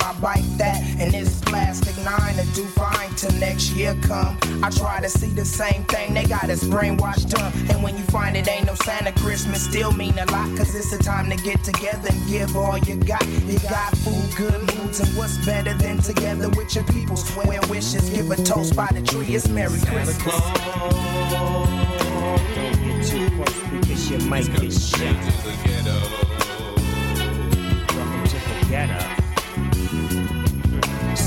My 0.00 0.12
bike 0.20 0.44
that 0.58 0.80
and 0.98 1.12
this 1.12 1.40
plastic 1.40 1.96
nine 2.04 2.34
to 2.36 2.44
do 2.54 2.64
fine 2.64 3.10
till 3.16 3.32
next 3.40 3.72
year 3.72 3.96
come. 4.02 4.38
I 4.62 4.70
try 4.70 5.00
to 5.00 5.08
see 5.08 5.30
the 5.30 5.44
same 5.44 5.84
thing, 5.84 6.14
they 6.14 6.24
got 6.24 6.48
us 6.50 6.64
brainwashed 6.64 7.34
up. 7.38 7.54
And 7.70 7.82
when 7.82 7.96
you 7.96 8.04
find 8.04 8.36
it 8.36 8.48
ain't 8.48 8.66
no 8.66 8.74
Santa 8.74 9.12
Christmas, 9.20 9.62
still 9.64 9.92
mean 9.92 10.18
a 10.18 10.24
lot. 10.30 10.48
Cause 10.56 10.74
it's 10.74 10.90
the 10.96 11.02
time 11.02 11.28
to 11.30 11.36
get 11.36 11.62
together 11.64 12.08
and 12.10 12.28
give 12.28 12.56
all 12.56 12.78
you 12.78 12.96
got. 12.96 13.26
You 13.46 13.58
got 13.60 13.96
food, 13.98 14.36
good 14.36 14.60
moods, 14.76 15.00
and 15.00 15.08
what's 15.16 15.44
better 15.44 15.74
than 15.74 15.98
together 15.98 16.48
with 16.50 16.74
your 16.74 16.84
people? 16.84 17.16
Swear 17.16 17.60
wishes, 17.68 18.08
give 18.10 18.30
a 18.30 18.36
toast 18.36 18.76
by 18.76 18.88
the 18.92 19.02
tree. 19.02 19.34
It's 19.34 19.48
Merry 19.48 19.78
Christmas. 19.80 20.18
Don't 22.54 22.76
get 22.82 23.06
too 23.06 23.30
close 23.36 23.60
because 23.70 24.10
you 24.10 24.18
might 24.28 24.46
get 24.46 24.72
shot. 24.72 25.16
Welcome 27.94 28.24
to 28.26 28.36
the 28.36 28.66
ghetto. 28.68 29.27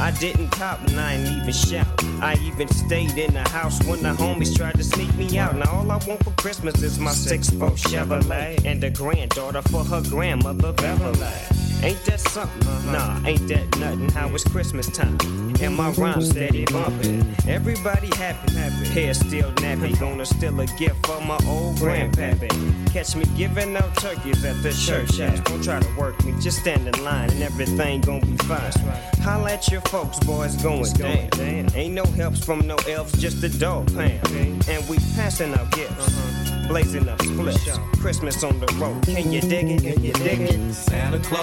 I 0.00 0.12
didn't 0.12 0.48
cop 0.48 0.80
and 0.88 0.98
I 0.98 1.14
ain't 1.14 1.28
even 1.28 1.52
shout. 1.52 1.86
I 2.22 2.34
even 2.42 2.68
stayed 2.68 3.18
in 3.18 3.34
the 3.34 3.46
house 3.50 3.84
when 3.84 4.02
the 4.02 4.08
homies 4.08 4.56
tried 4.56 4.76
to 4.76 4.82
sneak 4.82 5.14
me 5.14 5.36
out. 5.36 5.54
Now 5.54 5.70
all 5.70 5.90
I 5.90 5.98
want 6.06 6.24
for 6.24 6.30
Christmas 6.38 6.82
is 6.82 6.98
my 6.98 7.12
six 7.12 7.50
foot 7.50 7.74
Chevrolet 7.74 8.64
and 8.64 8.82
a 8.82 8.88
granddaughter 8.88 9.60
for 9.62 9.84
her 9.84 10.02
grandmother 10.08 10.72
Beverly. 10.72 11.60
Ain't 11.82 12.02
that 12.04 12.20
something? 12.20 12.66
Uh-huh. 12.66 12.92
Nah, 12.92 13.26
ain't 13.28 13.46
that 13.48 13.78
nothing. 13.78 14.10
How 14.10 14.28
it's 14.34 14.44
Christmas 14.44 14.86
time 14.86 15.18
and 15.62 15.76
my 15.76 15.90
rhyme 15.92 16.20
steady 16.22 16.64
bumping. 16.66 17.34
Everybody 17.48 18.08
happy, 18.16 18.54
happy. 18.54 18.86
Hair 18.88 19.14
still 19.14 19.52
nappy, 19.52 19.98
gonna 19.98 20.26
steal 20.26 20.58
a 20.60 20.66
gift 20.66 21.06
for 21.06 21.20
my 21.22 21.38
old 21.46 21.76
grandpappy. 21.76 22.92
Catch 22.92 23.16
me 23.16 23.24
giving 23.36 23.76
out 23.76 23.94
turkeys 23.96 24.44
at 24.44 24.62
the 24.62 24.72
church 24.72 25.18
house. 25.18 25.40
Don't 25.40 25.62
try 25.62 25.80
to 25.80 25.98
work 25.98 26.22
me, 26.24 26.34
just 26.40 26.60
stand 26.60 26.86
in 26.86 27.04
line 27.04 27.30
and 27.30 27.42
everything 27.42 28.00
gonna 28.02 28.24
be 28.24 28.36
fine. 28.38 28.72
Holla 29.22 29.52
at 29.52 29.70
your 29.70 29.80
folks, 29.90 30.20
boys, 30.20 30.54
going 30.62 30.84
down. 31.30 31.74
Ain't 31.74 31.94
no 31.94 32.04
helps 32.04 32.44
from 32.44 32.64
no 32.64 32.76
elves, 32.88 33.20
just 33.20 33.40
the 33.40 33.48
dog 33.48 33.92
pound. 33.92 34.24
And 34.68 34.88
we 34.88 34.98
passing 35.16 35.52
out 35.54 35.68
gifts, 35.72 36.06
uh-huh. 36.06 36.68
blazing 36.68 37.08
up 37.08 37.20
splits. 37.22 37.76
Christmas 37.98 38.44
on 38.44 38.60
the 38.60 38.72
road, 38.78 39.04
can 39.04 39.32
you 39.32 39.40
dig 39.40 39.68
it? 39.68 39.82
Can 39.82 40.04
you 40.04 40.12
dig 40.12 40.40
it? 40.42 40.74
Santa 40.74 41.18
Claus 41.18 41.42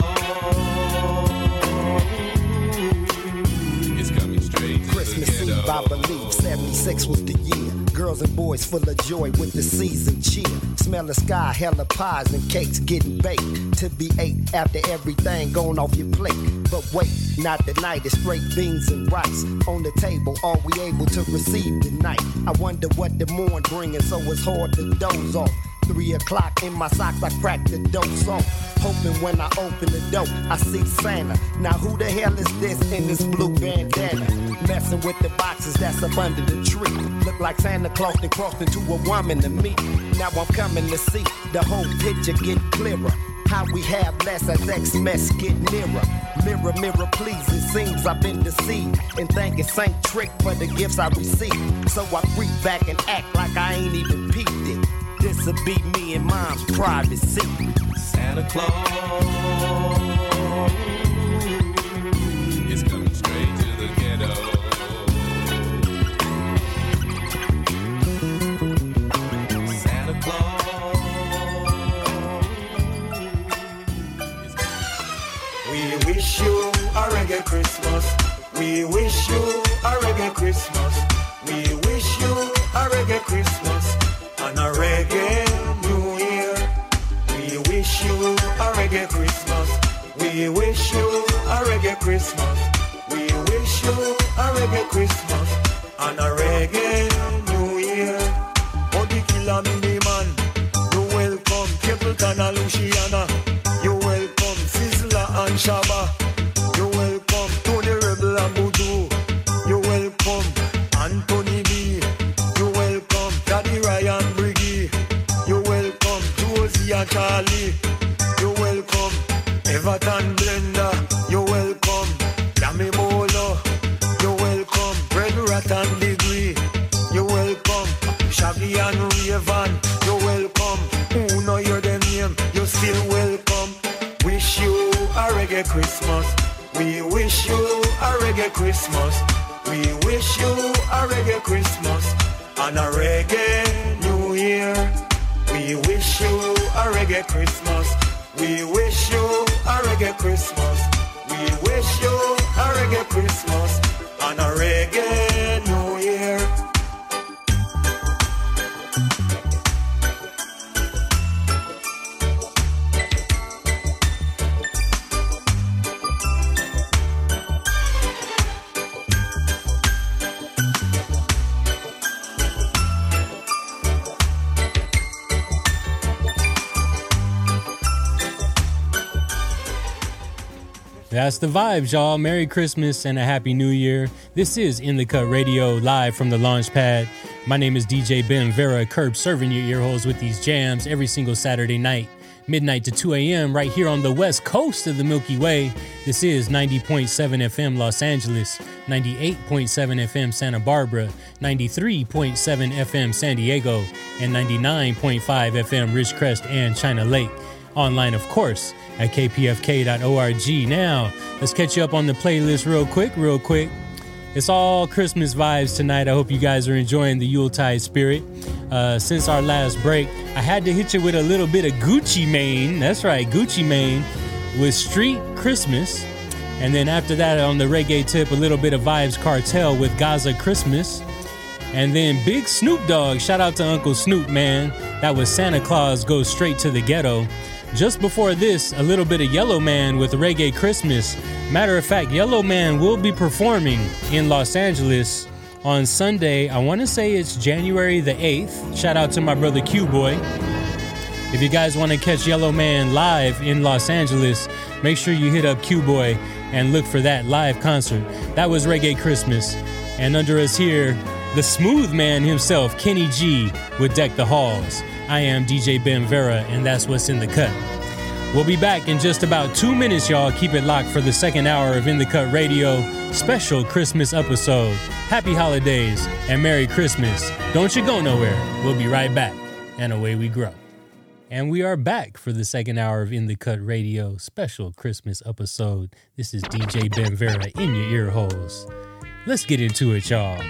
is 4.00 4.12
coming 4.12 4.40
straight 4.40 4.82
to 4.82 4.90
Christmas. 4.92 5.42
Eve, 5.42 5.70
I 5.70 5.86
believe 5.86 6.32
76 6.32 7.06
was 7.06 7.26
the 7.26 7.34
year. 7.34 7.77
Girls 7.98 8.22
and 8.22 8.36
boys 8.36 8.64
full 8.64 8.88
of 8.88 8.98
joy 9.06 9.32
with 9.40 9.54
the 9.54 9.64
season 9.64 10.22
cheer. 10.22 10.46
Smell 10.76 11.08
the 11.08 11.16
sky, 11.16 11.52
hella 11.52 11.84
pies 11.84 12.32
and 12.32 12.48
cakes 12.48 12.78
getting 12.78 13.18
baked 13.18 13.76
to 13.80 13.90
be 13.90 14.12
ate 14.20 14.54
after 14.54 14.78
everything 14.92 15.52
gone 15.52 15.80
off 15.80 15.96
your 15.96 16.08
plate. 16.12 16.38
But 16.70 16.88
wait, 16.94 17.10
not 17.40 17.66
tonight. 17.66 18.06
It's 18.06 18.16
straight 18.20 18.44
beans 18.56 18.92
and 18.92 19.12
rice 19.12 19.44
on 19.68 19.82
the 19.82 19.92
table. 19.98 20.38
Are 20.44 20.60
we 20.64 20.80
able 20.80 21.08
to 21.08 21.22
receive 21.32 21.82
tonight? 21.82 22.22
I 22.46 22.52
wonder 22.60 22.88
what 22.98 23.18
the 23.18 23.26
morn 23.34 23.64
bringing, 23.64 24.04
so 24.04 24.20
it's 24.20 24.46
hard 24.46 24.74
to 24.74 24.94
doze 24.94 25.36
off. 25.36 25.50
Three 25.88 26.14
o'clock 26.14 26.64
in 26.64 26.74
my 26.74 26.88
socks, 26.90 27.24
I 27.24 27.30
crack 27.40 27.64
the 27.64 27.80
dose 27.80 28.28
off. 28.28 28.46
Hoping 28.82 29.20
when 29.22 29.40
I 29.40 29.48
open 29.58 29.90
the 29.90 30.06
door, 30.12 30.28
I 30.50 30.58
see 30.58 30.86
Santa. 30.86 31.40
Now 31.60 31.74
who 31.74 31.98
the 31.98 32.06
hell 32.06 32.38
is 32.38 32.60
this 32.60 32.80
in 32.92 33.08
this 33.08 33.24
blue 33.24 33.54
bandana? 33.56 34.28
Messing 34.68 35.00
with 35.02 35.18
the 35.20 35.30
boxes 35.38 35.74
that's 35.76 36.04
up 36.04 36.18
under 36.18 36.42
the 36.42 36.64
tree. 36.64 36.92
Look 37.26 37.40
like 37.40 37.60
Santa 37.60 37.90
Claus 37.90 38.16
and 38.22 38.32
crossed 38.32 38.62
into 38.62 38.80
a 38.80 38.98
woman 39.10 39.40
to 39.40 39.50
me. 39.50 39.76
Now 40.18 40.30
I'm 40.38 40.46
coming 40.48 40.88
to 40.90 40.98
see 40.98 41.24
the 41.54 41.64
whole 41.64 41.86
picture 42.00 42.34
get 42.34 42.60
clearer. 42.72 43.12
How 43.48 43.64
we 43.72 43.82
have 43.84 44.22
less 44.26 44.48
as 44.50 44.68
X-Mess 44.68 45.32
get 45.34 45.56
nearer. 45.72 46.02
Mirror, 46.44 46.74
mirror, 46.82 47.10
please, 47.14 47.48
it 47.48 47.62
seems 47.70 48.06
I've 48.06 48.22
been 48.22 48.44
deceived. 48.44 49.00
And 49.18 49.30
thank 49.30 49.58
it's 49.58 49.72
Saint 49.72 49.96
Trick 50.04 50.30
for 50.42 50.54
the 50.54 50.68
gifts 50.68 51.00
I 51.00 51.08
received. 51.10 51.90
So 51.90 52.04
I 52.04 52.22
freak 52.36 52.50
back 52.62 52.88
and 52.90 53.00
act 53.08 53.34
like 53.36 53.56
I 53.56 53.76
ain't 53.76 53.96
even 53.96 54.30
peeped 54.32 54.52
it. 54.52 54.87
This'll 55.28 55.52
be 55.66 55.76
me 55.94 56.16
and 56.16 56.26
mom's 56.26 56.64
privacy. 56.72 57.42
Santa 57.98 58.48
Claus 58.50 58.72
is 62.72 62.82
coming 62.84 63.14
straight 63.14 63.58
to 63.60 63.66
the 63.76 63.90
ghetto. 63.98 64.34
Santa 69.74 70.16
Claus 70.22 70.96
We 75.70 75.82
wish 76.14 76.40
you 76.40 76.72
a 76.96 77.04
reggae 77.12 77.44
Christmas. 77.44 78.06
We 78.58 78.86
wish 78.86 79.28
you 79.28 79.44
a 79.84 79.92
reggae 80.06 80.34
Christmas. 80.34 80.96
We 81.46 81.76
wish 81.86 82.22
you 82.22 82.32
a 82.32 82.88
reggae 82.88 83.20
Christmas 83.20 83.77
and 84.48 84.60
a 84.60 84.72
reggae 84.80 85.44
New 85.84 86.18
Year. 86.24 86.56
We 87.36 87.58
wish 87.70 88.06
you 88.06 88.16
a 88.16 88.68
reggae 88.78 89.10
Christmas. 89.10 89.70
We 90.20 90.48
wish 90.48 90.94
you 90.94 91.08
a 91.54 91.58
reggae 91.68 92.00
Christmas. 92.00 92.60
We 93.12 93.24
wish 93.52 93.84
you 93.84 94.16
a 94.44 94.46
reggae 94.56 94.88
Christmas 94.90 95.50
and 96.00 96.20
a 96.20 96.30
reggae 96.40 97.10
New 97.52 97.80
Year. 97.80 98.20
Body 98.92 99.22
killer 99.28 99.62
mini 99.64 100.00
man, 100.06 100.28
you 100.94 101.02
welcome 101.18 101.72
Capleton 101.84 102.40
and 102.40 102.58
Luciano. 102.58 103.28
You 103.84 103.96
welcome 103.96 104.60
Sizzla 104.72 105.24
and 105.44 105.56
Shabba. 105.56 106.27
Charlie. 117.18 117.74
You 118.42 118.52
welcome 118.62 119.14
Everton 119.74 120.36
Blender. 120.38 120.94
you're 121.32 121.44
welcome 121.44 122.10
Yami 122.62 122.92
Bolo. 122.96 123.58
you're 124.22 124.38
welcome 124.46 124.98
Red 125.18 125.34
Rat 125.50 125.72
and 125.72 126.00
Degree. 126.00 126.54
you're 127.12 127.26
welcome 127.26 127.90
Shaggy 128.30 128.78
and 128.78 129.00
Raven. 129.16 129.72
you're 130.06 130.22
welcome. 130.30 130.80
Who 131.14 131.42
know 131.42 131.58
your 131.58 131.82
name? 131.82 132.36
you're 132.54 132.68
still 132.78 133.02
welcome. 133.10 133.70
Wish 134.24 134.60
you 134.62 134.76
a 135.22 135.26
reggae 135.38 135.68
Christmas. 135.68 136.28
We 136.78 137.02
wish 137.02 137.50
you 137.50 137.82
a 138.08 138.10
reggae 138.22 138.54
Christmas. 138.54 139.16
We 139.66 139.80
wish 140.06 140.38
you 140.38 140.54
a 140.94 141.02
reggae 141.10 141.42
Christmas 141.42 142.06
and 142.60 142.78
a 142.78 142.92
reggae 142.92 143.87
reggae 147.08 147.28
Christmas. 147.28 147.88
We 148.40 148.64
wish 148.66 149.12
you 149.12 149.46
a 149.66 149.76
reggae 149.88 150.18
Christmas. 150.18 150.80
We 151.30 151.38
wish 151.64 152.02
you 152.02 152.36
a 152.58 152.66
reggae 152.76 153.10
Christmas 153.10 153.80
and 154.22 154.40
a 154.40 154.44
reggae 154.44 155.27
That's 181.28 181.40
the 181.40 181.48
vibes, 181.48 181.92
y'all. 181.92 182.18
Merry 182.18 182.48
Christmas 182.48 183.04
and 183.04 183.20
a 183.20 183.22
Happy 183.22 183.54
New 183.54 183.68
Year. 183.68 184.10
This 184.34 184.56
is 184.56 184.80
In 184.80 184.96
the 184.96 185.04
Cut 185.04 185.28
Radio, 185.28 185.74
live 185.74 186.16
from 186.16 186.30
the 186.30 186.38
launch 186.38 186.72
pad. 186.72 187.10
My 187.46 187.58
name 187.58 187.76
is 187.76 187.86
DJ 187.86 188.26
Ben 188.26 188.50
Vera, 188.54 188.86
curb 188.86 189.18
serving 189.18 189.52
your 189.52 189.82
earholes 189.82 190.06
with 190.06 190.18
these 190.22 190.40
jams 190.40 190.88
every 190.88 191.06
single 191.06 191.36
Saturday 191.36 191.78
night, 191.78 192.08
midnight 192.48 192.86
to 192.86 192.92
2 192.92 193.16
a.m., 193.16 193.54
right 193.54 193.70
here 193.70 193.90
on 193.90 194.02
the 194.02 194.10
west 194.10 194.46
coast 194.46 194.88
of 194.88 194.96
the 194.96 195.04
Milky 195.04 195.36
Way. 195.36 195.74
This 196.06 196.24
is 196.24 196.48
90.7 196.48 197.10
FM 197.10 197.78
Los 197.78 198.02
Angeles, 198.02 198.58
98.7 198.86 199.36
FM 199.38 200.34
Santa 200.34 200.62
Barbara, 200.62 201.10
93.7 201.42 202.38
FM 202.72 203.14
San 203.14 203.36
Diego, 203.36 203.84
and 204.22 204.34
99.5 204.34 205.20
FM 205.20 205.92
Ridgecrest 205.92 206.50
and 206.50 206.74
China 206.74 207.04
Lake 207.04 207.32
online, 207.78 208.14
of 208.14 208.28
course, 208.30 208.74
at 209.00 209.12
kpfk.org. 209.12 210.70
Now, 210.70 211.14
let's 211.40 211.54
catch 211.54 211.78
you 211.78 211.84
up 211.84 211.94
on 211.94 212.08
the 212.08 212.14
playlist 212.14 212.66
real 212.66 212.86
quick, 212.86 213.12
real 213.16 213.40
quick. 213.40 213.70
It's 214.36 214.50
all 214.50 214.88
Christmas 214.88 215.34
vibes 215.34 215.76
tonight. 215.76 216.08
I 216.08 216.12
hope 216.12 216.30
you 216.30 216.38
guys 216.38 216.68
are 216.68 216.76
enjoying 216.76 217.18
the 217.18 217.26
Yuletide 217.26 217.82
spirit. 217.82 218.22
Uh, 218.72 219.00
since 219.00 219.28
our 219.28 219.42
last 219.42 219.82
break, 219.82 220.08
I 220.36 220.42
had 220.42 220.64
to 220.66 220.74
hit 220.74 220.94
you 220.94 221.02
with 221.02 221.16
a 221.16 221.24
little 221.24 221.48
bit 221.48 221.66
of 221.66 221.72
Gucci 221.80 222.30
Mane. 222.30 222.80
That's 222.80 223.04
right, 223.04 223.28
Gucci 223.28 223.66
Mane 223.66 224.04
with 224.60 224.74
Street 224.74 225.20
Christmas. 225.36 226.06
And 226.60 226.74
then 226.74 226.88
after 226.90 227.16
that, 227.16 227.40
on 227.40 227.58
the 227.58 227.66
reggae 227.66 228.06
tip, 228.06 228.32
a 228.32 228.36
little 228.36 228.58
bit 228.58 228.74
of 228.74 228.82
Vybz 228.82 229.18
Kartel 229.18 229.80
with 229.80 229.98
Gaza 229.98 230.34
Christmas. 230.34 231.02
And 231.74 231.96
then 231.96 232.24
Big 232.26 232.48
Snoop 232.48 232.86
Dogg, 232.88 233.20
shout 233.20 233.42
out 233.42 233.56
to 233.58 233.66
Uncle 233.66 233.94
Snoop, 233.94 234.30
man. 234.30 234.70
That 235.02 235.16
was 235.16 235.30
Santa 235.30 235.60
Claus 235.60 236.04
Goes 236.04 236.30
Straight 236.30 236.58
to 236.60 236.72
the 236.72 236.82
Ghetto. 236.82 237.28
Just 237.78 238.02
before 238.02 238.34
this, 238.34 238.74
a 238.74 238.82
little 238.82 239.06
bit 239.06 239.22
of 239.22 239.32
Yellowman 239.32 239.98
with 239.98 240.14
Reggae 240.14 240.52
Christmas. 240.52 241.16
Matter 241.52 241.78
of 241.78 241.86
fact, 241.86 242.10
Yellowman 242.10 242.80
will 242.80 242.98
be 242.98 243.12
performing 243.12 243.80
in 244.12 244.30
Los 244.30 244.56
Angeles 244.56 245.28
on 245.64 245.86
Sunday. 245.86 246.50
I 246.50 246.58
want 246.58 246.82
to 246.82 246.88
say 246.88 247.14
it's 247.14 247.36
January 247.36 248.00
the 248.00 248.16
8th. 248.16 248.76
Shout 248.76 248.98
out 248.98 249.12
to 249.12 249.22
my 249.22 249.36
brother 249.36 249.62
Q 249.62 249.86
Boy. 249.86 250.18
If 251.32 251.40
you 251.40 251.50
guys 251.50 251.78
want 251.78 251.92
to 251.92 252.00
catch 252.00 252.26
Yellowman 252.26 252.96
live 252.96 253.40
in 253.44 253.62
Los 253.62 253.92
Angeles, 253.92 254.50
make 254.82 254.98
sure 254.98 255.14
you 255.14 255.32
hit 255.32 255.46
up 255.46 255.62
Q 255.62 255.84
Boy 255.84 256.16
and 256.52 256.74
look 256.74 256.84
for 256.84 257.02
that 257.02 257.26
live 257.26 257.60
concert. 257.60 258.04
That 258.34 258.50
was 258.50 258.66
Reggae 258.66 258.98
Christmas. 258.98 259.54
And 260.00 260.16
under 260.16 260.40
us 260.40 260.58
here, 260.58 260.98
the 261.36 261.44
smooth 261.44 261.94
man 261.94 262.24
himself, 262.24 262.78
Kenny 262.78 263.08
G, 263.10 263.52
would 263.80 263.94
Deck 263.94 264.16
the 264.16 264.26
Halls. 264.26 264.82
I 265.08 265.20
am 265.20 265.46
DJ 265.46 265.84
Ben 265.84 266.06
Vera, 266.06 266.42
and 266.50 266.66
that's 266.66 266.88
what's 266.88 267.10
in 267.10 267.20
the 267.20 267.28
cut. 267.28 267.52
We'll 268.34 268.44
be 268.44 268.58
back 268.58 268.88
in 268.88 269.00
just 269.00 269.24
about 269.24 269.56
two 269.56 269.74
minutes, 269.74 270.10
y'all. 270.10 270.32
Keep 270.32 270.54
it 270.54 270.64
locked 270.64 270.90
for 270.90 271.00
the 271.00 271.14
second 271.14 271.48
hour 271.48 271.78
of 271.78 271.88
In 271.88 271.98
the 271.98 272.06
Cut 272.06 272.32
Radio 272.34 273.12
special 273.14 273.64
Christmas 273.64 274.14
episode. 274.14 274.74
Happy 275.08 275.34
holidays 275.34 276.06
and 276.28 276.44
Merry 276.44 276.68
Christmas. 276.68 277.32
Don't 277.54 277.74
you 277.76 277.86
go 277.86 278.02
nowhere. 278.02 278.36
We'll 278.66 278.78
be 278.78 278.88
right 278.88 279.14
back. 279.16 279.34
And 279.78 279.94
away 279.94 280.16
we 280.16 280.28
grow. 280.28 280.54
And 281.32 281.50
we 281.50 281.62
are 281.62 281.78
back 281.78 282.18
for 282.18 282.34
the 282.34 282.44
second 282.46 282.78
hour 282.78 283.02
of 283.02 283.14
In 283.14 283.28
the 283.28 283.36
Cut 283.36 283.66
Radio 283.66 284.18
special 284.18 284.74
Christmas 284.74 285.24
episode. 285.26 285.96
This 286.18 286.34
is 286.34 286.44
DJ 286.44 286.94
Ben 286.94 287.16
Vera 287.16 287.48
in 287.58 287.76
your 287.76 287.90
ear 287.90 288.10
holes. 288.10 288.68
Let's 289.26 289.46
get 289.46 289.62
into 289.62 289.94
it, 289.94 290.10
y'all. 290.10 290.42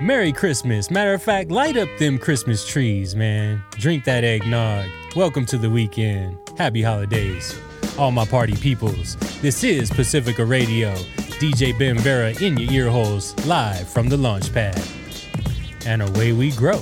Merry 0.00 0.32
Christmas. 0.32 0.90
Matter 0.90 1.14
of 1.14 1.22
fact, 1.22 1.50
light 1.50 1.76
up 1.76 1.88
them 1.98 2.18
Christmas 2.18 2.66
trees, 2.66 3.14
man. 3.14 3.62
Drink 3.72 4.04
that 4.04 4.24
eggnog. 4.24 4.88
Welcome 5.14 5.46
to 5.46 5.58
the 5.58 5.70
weekend. 5.70 6.38
Happy 6.58 6.82
holidays. 6.82 7.58
All 7.98 8.10
my 8.10 8.24
party 8.24 8.54
peoples. 8.56 9.16
This 9.42 9.62
is 9.62 9.90
Pacifica 9.90 10.44
Radio. 10.44 10.94
DJ 11.38 11.76
Ben 11.78 11.98
Vera 11.98 12.30
in 12.42 12.56
your 12.56 12.72
ear 12.72 12.90
holes, 12.90 13.34
live 13.46 13.88
from 13.88 14.08
the 14.08 14.16
launch 14.16 14.52
pad. 14.52 14.80
and 15.84 16.00
away 16.02 16.32
we 16.32 16.52
grow. 16.52 16.80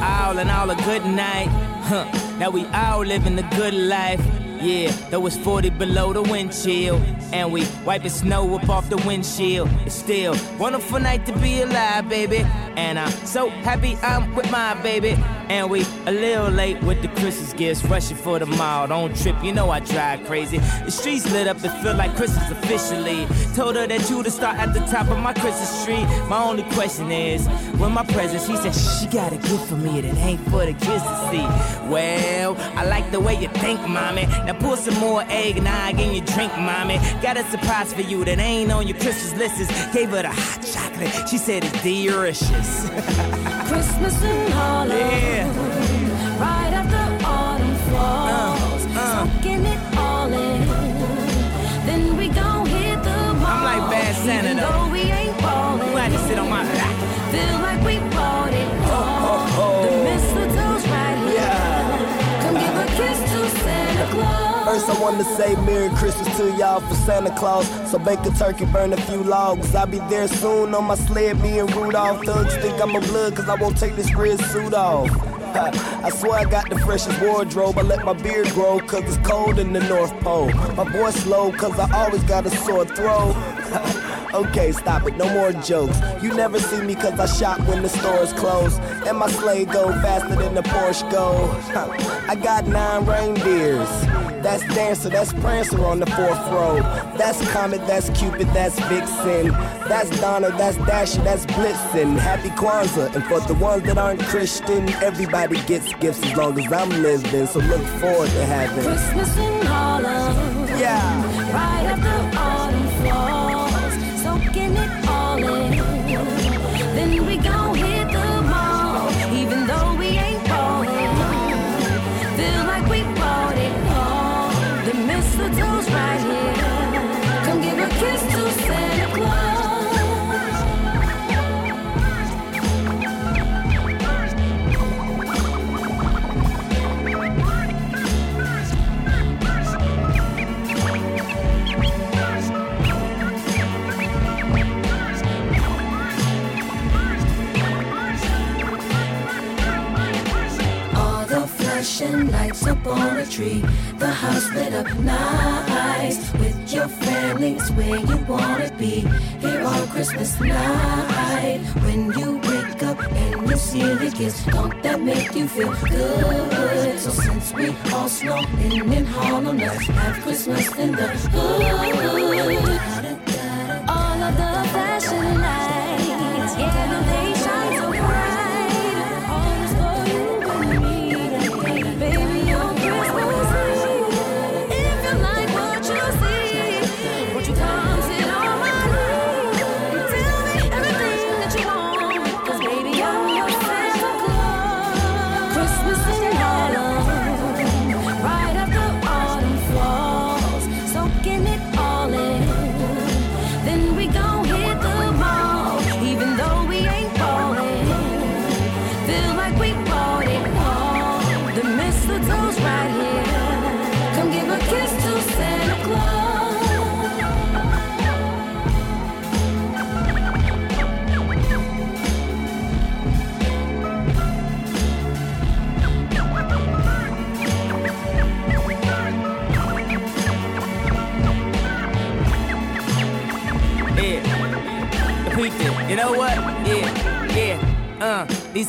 Owl 0.00 0.38
and 0.38 0.50
all 0.50 0.70
a 0.70 0.76
good 0.76 1.04
night. 1.04 1.48
Huh. 1.82 2.04
Now 2.38 2.50
we 2.50 2.64
all 2.66 3.00
living 3.04 3.36
the 3.36 3.42
good 3.56 3.74
life. 3.74 4.20
Yeah, 4.60 4.90
though 5.08 5.26
it's 5.26 5.38
40 5.38 5.70
below 5.70 6.12
the 6.12 6.22
wind 6.22 6.52
chill. 6.52 6.96
And 7.32 7.52
we 7.52 7.66
wiping 7.84 8.10
snow 8.10 8.56
up 8.56 8.68
off 8.68 8.90
the 8.90 8.98
windshield. 8.98 9.70
It's 9.86 9.94
still 9.94 10.36
wonderful 10.58 11.00
night 11.00 11.24
to 11.26 11.38
be 11.38 11.62
alive, 11.62 12.08
baby. 12.08 12.38
And 12.76 12.98
I'm 12.98 13.10
so 13.26 13.48
happy 13.48 13.96
I'm 14.02 14.34
with 14.34 14.50
my 14.50 14.74
baby. 14.82 15.16
And 15.50 15.68
we 15.68 15.84
a 16.06 16.12
little 16.12 16.48
late 16.48 16.80
with 16.84 17.02
the 17.02 17.08
Christmas 17.08 17.52
gifts, 17.54 17.84
rushing 17.84 18.16
for 18.16 18.38
the 18.38 18.46
mall. 18.46 18.86
Don't 18.86 19.20
trip, 19.20 19.34
you 19.42 19.52
know 19.52 19.68
I 19.68 19.80
drive 19.80 20.24
crazy. 20.24 20.58
The 20.58 20.92
streets 20.92 21.28
lit 21.32 21.48
up, 21.48 21.56
it 21.64 21.70
feel 21.82 21.96
like 21.96 22.14
Christmas 22.14 22.48
officially. 22.52 23.26
Told 23.56 23.74
her 23.74 23.88
that 23.88 24.08
you 24.08 24.22
to 24.22 24.30
start 24.30 24.58
at 24.58 24.72
the 24.72 24.78
top 24.86 25.08
of 25.08 25.18
my 25.18 25.32
Christmas 25.32 25.84
tree. 25.84 26.04
My 26.28 26.40
only 26.44 26.62
question 26.74 27.10
is, 27.10 27.48
when 27.80 27.90
my 27.90 28.04
presents, 28.04 28.46
she 28.46 28.54
said 28.58 28.72
she 28.72 29.08
got 29.08 29.32
a 29.32 29.38
gift 29.38 29.66
for 29.66 29.74
me 29.74 30.00
that 30.00 30.16
ain't 30.18 30.40
for 30.50 30.64
the 30.64 30.72
kids 30.72 31.02
to 31.02 31.28
see. 31.32 31.90
Well, 31.90 32.56
I 32.78 32.84
like 32.84 33.10
the 33.10 33.18
way 33.18 33.34
you 33.34 33.48
think, 33.48 33.80
mommy. 33.88 34.26
Now 34.26 34.56
pour 34.56 34.76
some 34.76 34.94
more 35.00 35.24
eggnog 35.28 35.98
in 35.98 36.14
your 36.14 36.24
drink, 36.26 36.56
mommy. 36.58 36.98
Got 37.22 37.38
a 37.38 37.44
surprise 37.50 37.92
for 37.92 38.02
you 38.02 38.24
that 38.24 38.38
ain't 38.38 38.70
on 38.70 38.86
your 38.86 38.98
Christmas 38.98 39.34
list. 39.34 39.92
Gave 39.92 40.10
her 40.10 40.22
the 40.22 40.30
hot 40.30 40.62
chocolate. 40.62 41.28
She 41.28 41.38
said 41.38 41.64
it's 41.64 41.82
delicious. 41.82 42.88
Christmas 43.70 44.22
in 44.22 44.52
Harlem. 44.52 44.98
Yeah. 44.98 45.39
Right 45.46 46.72
after 46.72 47.26
autumn 47.26 47.74
falls, 47.90 48.86
uh, 48.86 49.00
uh. 49.00 49.26
soaking 49.26 49.64
it 49.64 49.96
all 49.96 50.32
in. 50.32 50.66
Then 51.86 52.16
we 52.16 52.28
gon' 52.28 52.66
hit 52.66 53.02
the 53.02 53.34
mall. 53.34 53.46
I'm 53.46 53.64
like 53.64 53.90
Bad 53.90 54.14
Santa, 54.16 54.54
though. 54.54 54.68
though 54.70 54.92
we 54.92 55.00
ain't 55.00 55.36
ballin'. 55.38 55.88
You 55.90 55.96
had 55.96 56.12
to 56.12 56.18
sit 56.28 56.38
on 56.38 56.48
my 56.50 56.62
lap. 56.62 56.96
Feel 57.32 57.58
like 57.60 57.80
we 57.84 57.98
bought 58.14 58.52
it 58.52 58.68
oh, 58.84 58.92
all. 58.92 59.46
Oh, 59.48 59.62
oh. 59.62 59.82
The 59.86 59.92
mistletoe's 60.08 60.86
right 60.88 61.18
here. 61.24 61.34
Yeah. 61.34 62.42
Come 62.42 62.54
give 62.54 62.76
a 62.76 62.86
kiss 62.96 63.18
to 63.32 63.60
Santa 63.60 64.12
Claus. 64.12 64.50
First, 64.66 64.88
I 64.90 65.02
want 65.02 65.18
to 65.18 65.24
say 65.24 65.56
Merry 65.64 65.88
Christmas 65.96 66.36
to 66.36 66.52
y'all 66.56 66.80
for 66.80 66.94
Santa 66.94 67.34
Claus. 67.36 67.66
So 67.90 67.98
bake 67.98 68.20
a 68.20 68.30
turkey, 68.30 68.66
burn 68.66 68.92
a 68.92 68.96
few 68.96 69.22
logs. 69.24 69.74
I'll 69.74 69.86
be 69.86 69.98
there 70.10 70.28
soon 70.28 70.74
on 70.74 70.84
my 70.84 70.94
sled. 70.96 71.40
Me 71.40 71.58
and 71.58 71.74
Rudolph 71.74 72.24
thugs 72.24 72.54
think 72.56 72.80
I'm 72.80 72.94
a 72.94 73.00
blood, 73.00 73.34
cause 73.34 73.48
I 73.48 73.54
won't 73.54 73.78
take 73.78 73.96
this 73.96 74.14
red 74.14 74.38
suit 74.38 74.74
off. 74.74 75.08
I 76.04 76.10
swear 76.10 76.38
I 76.38 76.44
got 76.44 76.70
the 76.70 76.78
freshest 76.78 77.20
wardrobe. 77.20 77.76
I 77.76 77.82
let 77.82 78.04
my 78.04 78.12
beard 78.12 78.48
grow, 78.50 78.78
cause 78.78 79.02
it's 79.02 79.28
cold 79.28 79.58
in 79.58 79.72
the 79.72 79.80
North 79.80 80.12
Pole. 80.20 80.52
My 80.74 80.88
voice 80.88 81.26
low, 81.26 81.50
cause 81.50 81.76
I 81.78 81.90
always 82.04 82.22
got 82.24 82.46
a 82.46 82.50
sore 82.50 82.84
throat. 82.84 83.34
Okay, 84.32 84.70
stop 84.70 85.06
it, 85.06 85.16
no 85.16 85.28
more 85.34 85.52
jokes. 85.52 85.98
You 86.22 86.32
never 86.34 86.60
see 86.60 86.80
me 86.82 86.94
cause 86.94 87.18
I 87.18 87.26
shop 87.26 87.58
when 87.68 87.82
the 87.82 87.88
stores 87.88 88.32
close. 88.32 88.78
And 89.06 89.18
my 89.18 89.28
sleigh 89.28 89.64
go 89.64 89.88
faster 90.02 90.36
than 90.36 90.54
the 90.54 90.62
Porsche 90.62 91.10
go. 91.10 91.50
I 92.28 92.36
got 92.36 92.66
nine 92.66 93.04
reindeers. 93.06 93.88
That's 94.42 94.62
Dancer, 94.74 95.10
that's 95.10 95.32
Prancer 95.34 95.84
on 95.84 96.00
the 96.00 96.06
fourth 96.06 96.38
row. 96.48 96.76
That's 97.18 97.46
Comet, 97.50 97.86
that's 97.86 98.08
Cupid, 98.18 98.46
that's 98.48 98.78
Vixen. 98.88 99.48
That's 99.88 100.08
Donner, 100.20 100.50
that's 100.50 100.78
Dasher, 100.78 101.22
that's 101.22 101.44
Blitzen. 101.46 102.16
Happy 102.16 102.48
Kwanzaa. 102.50 103.14
And 103.14 103.24
for 103.24 103.40
the 103.40 103.54
ones 103.54 103.82
that 103.82 103.98
aren't 103.98 104.22
Christian, 104.22 104.88
everybody 105.02 105.60
gets 105.64 105.92
gifts 105.94 106.22
as 106.22 106.36
long 106.36 106.58
as 106.58 106.72
I'm 106.72 106.88
living. 107.02 107.46
So 107.46 107.58
look 107.58 107.82
forward 108.00 108.30
to 108.30 108.46
having 108.46 108.84
Christmas 108.84 109.36
in 109.36 109.66
Harlem. 109.66 110.68
Yeah. 110.78 111.52
Right 111.52 111.84
after 111.84 112.38
autumn 112.38 112.88
falls, 113.04 113.49
flashing 151.80 152.30
lights 152.30 152.66
up 152.66 152.86
on 152.86 153.16
a 153.16 153.26
tree. 153.26 153.64
The 153.98 154.08
house 154.08 154.52
lit 154.52 154.74
up 154.74 154.86
nice. 154.98 156.30
With 156.34 156.72
your 156.72 156.88
family, 156.88 157.54
it's 157.54 157.70
where 157.70 157.98
you 157.98 158.16
wanna 158.28 158.70
be. 158.76 159.00
Here 159.40 159.62
on 159.62 159.88
Christmas 159.88 160.38
night. 160.40 161.60
When 161.84 162.12
you 162.18 162.36
wake 162.50 162.82
up 162.82 163.00
and 163.00 163.48
you 163.48 163.56
see 163.56 163.82
the 163.82 164.10
gifts, 164.10 164.44
don't 164.44 164.82
that 164.82 165.00
make 165.00 165.34
you 165.34 165.48
feel 165.48 165.72
good? 165.88 166.98
So 166.98 167.10
since 167.10 167.54
we 167.54 167.74
all 167.94 168.08
snow 168.10 168.44
in 168.60 168.92
in 168.92 169.06
Harlem, 169.06 169.56
let's 169.56 169.86
have 169.86 170.22
Christmas 170.22 170.68
in 170.76 170.92
the 170.92 171.08
hood. 171.32 171.62
All 173.88 174.22
of 174.28 174.36
the 174.36 174.52
flashing 174.72 175.34
lights, 175.46 176.54
yeah, 176.58 177.29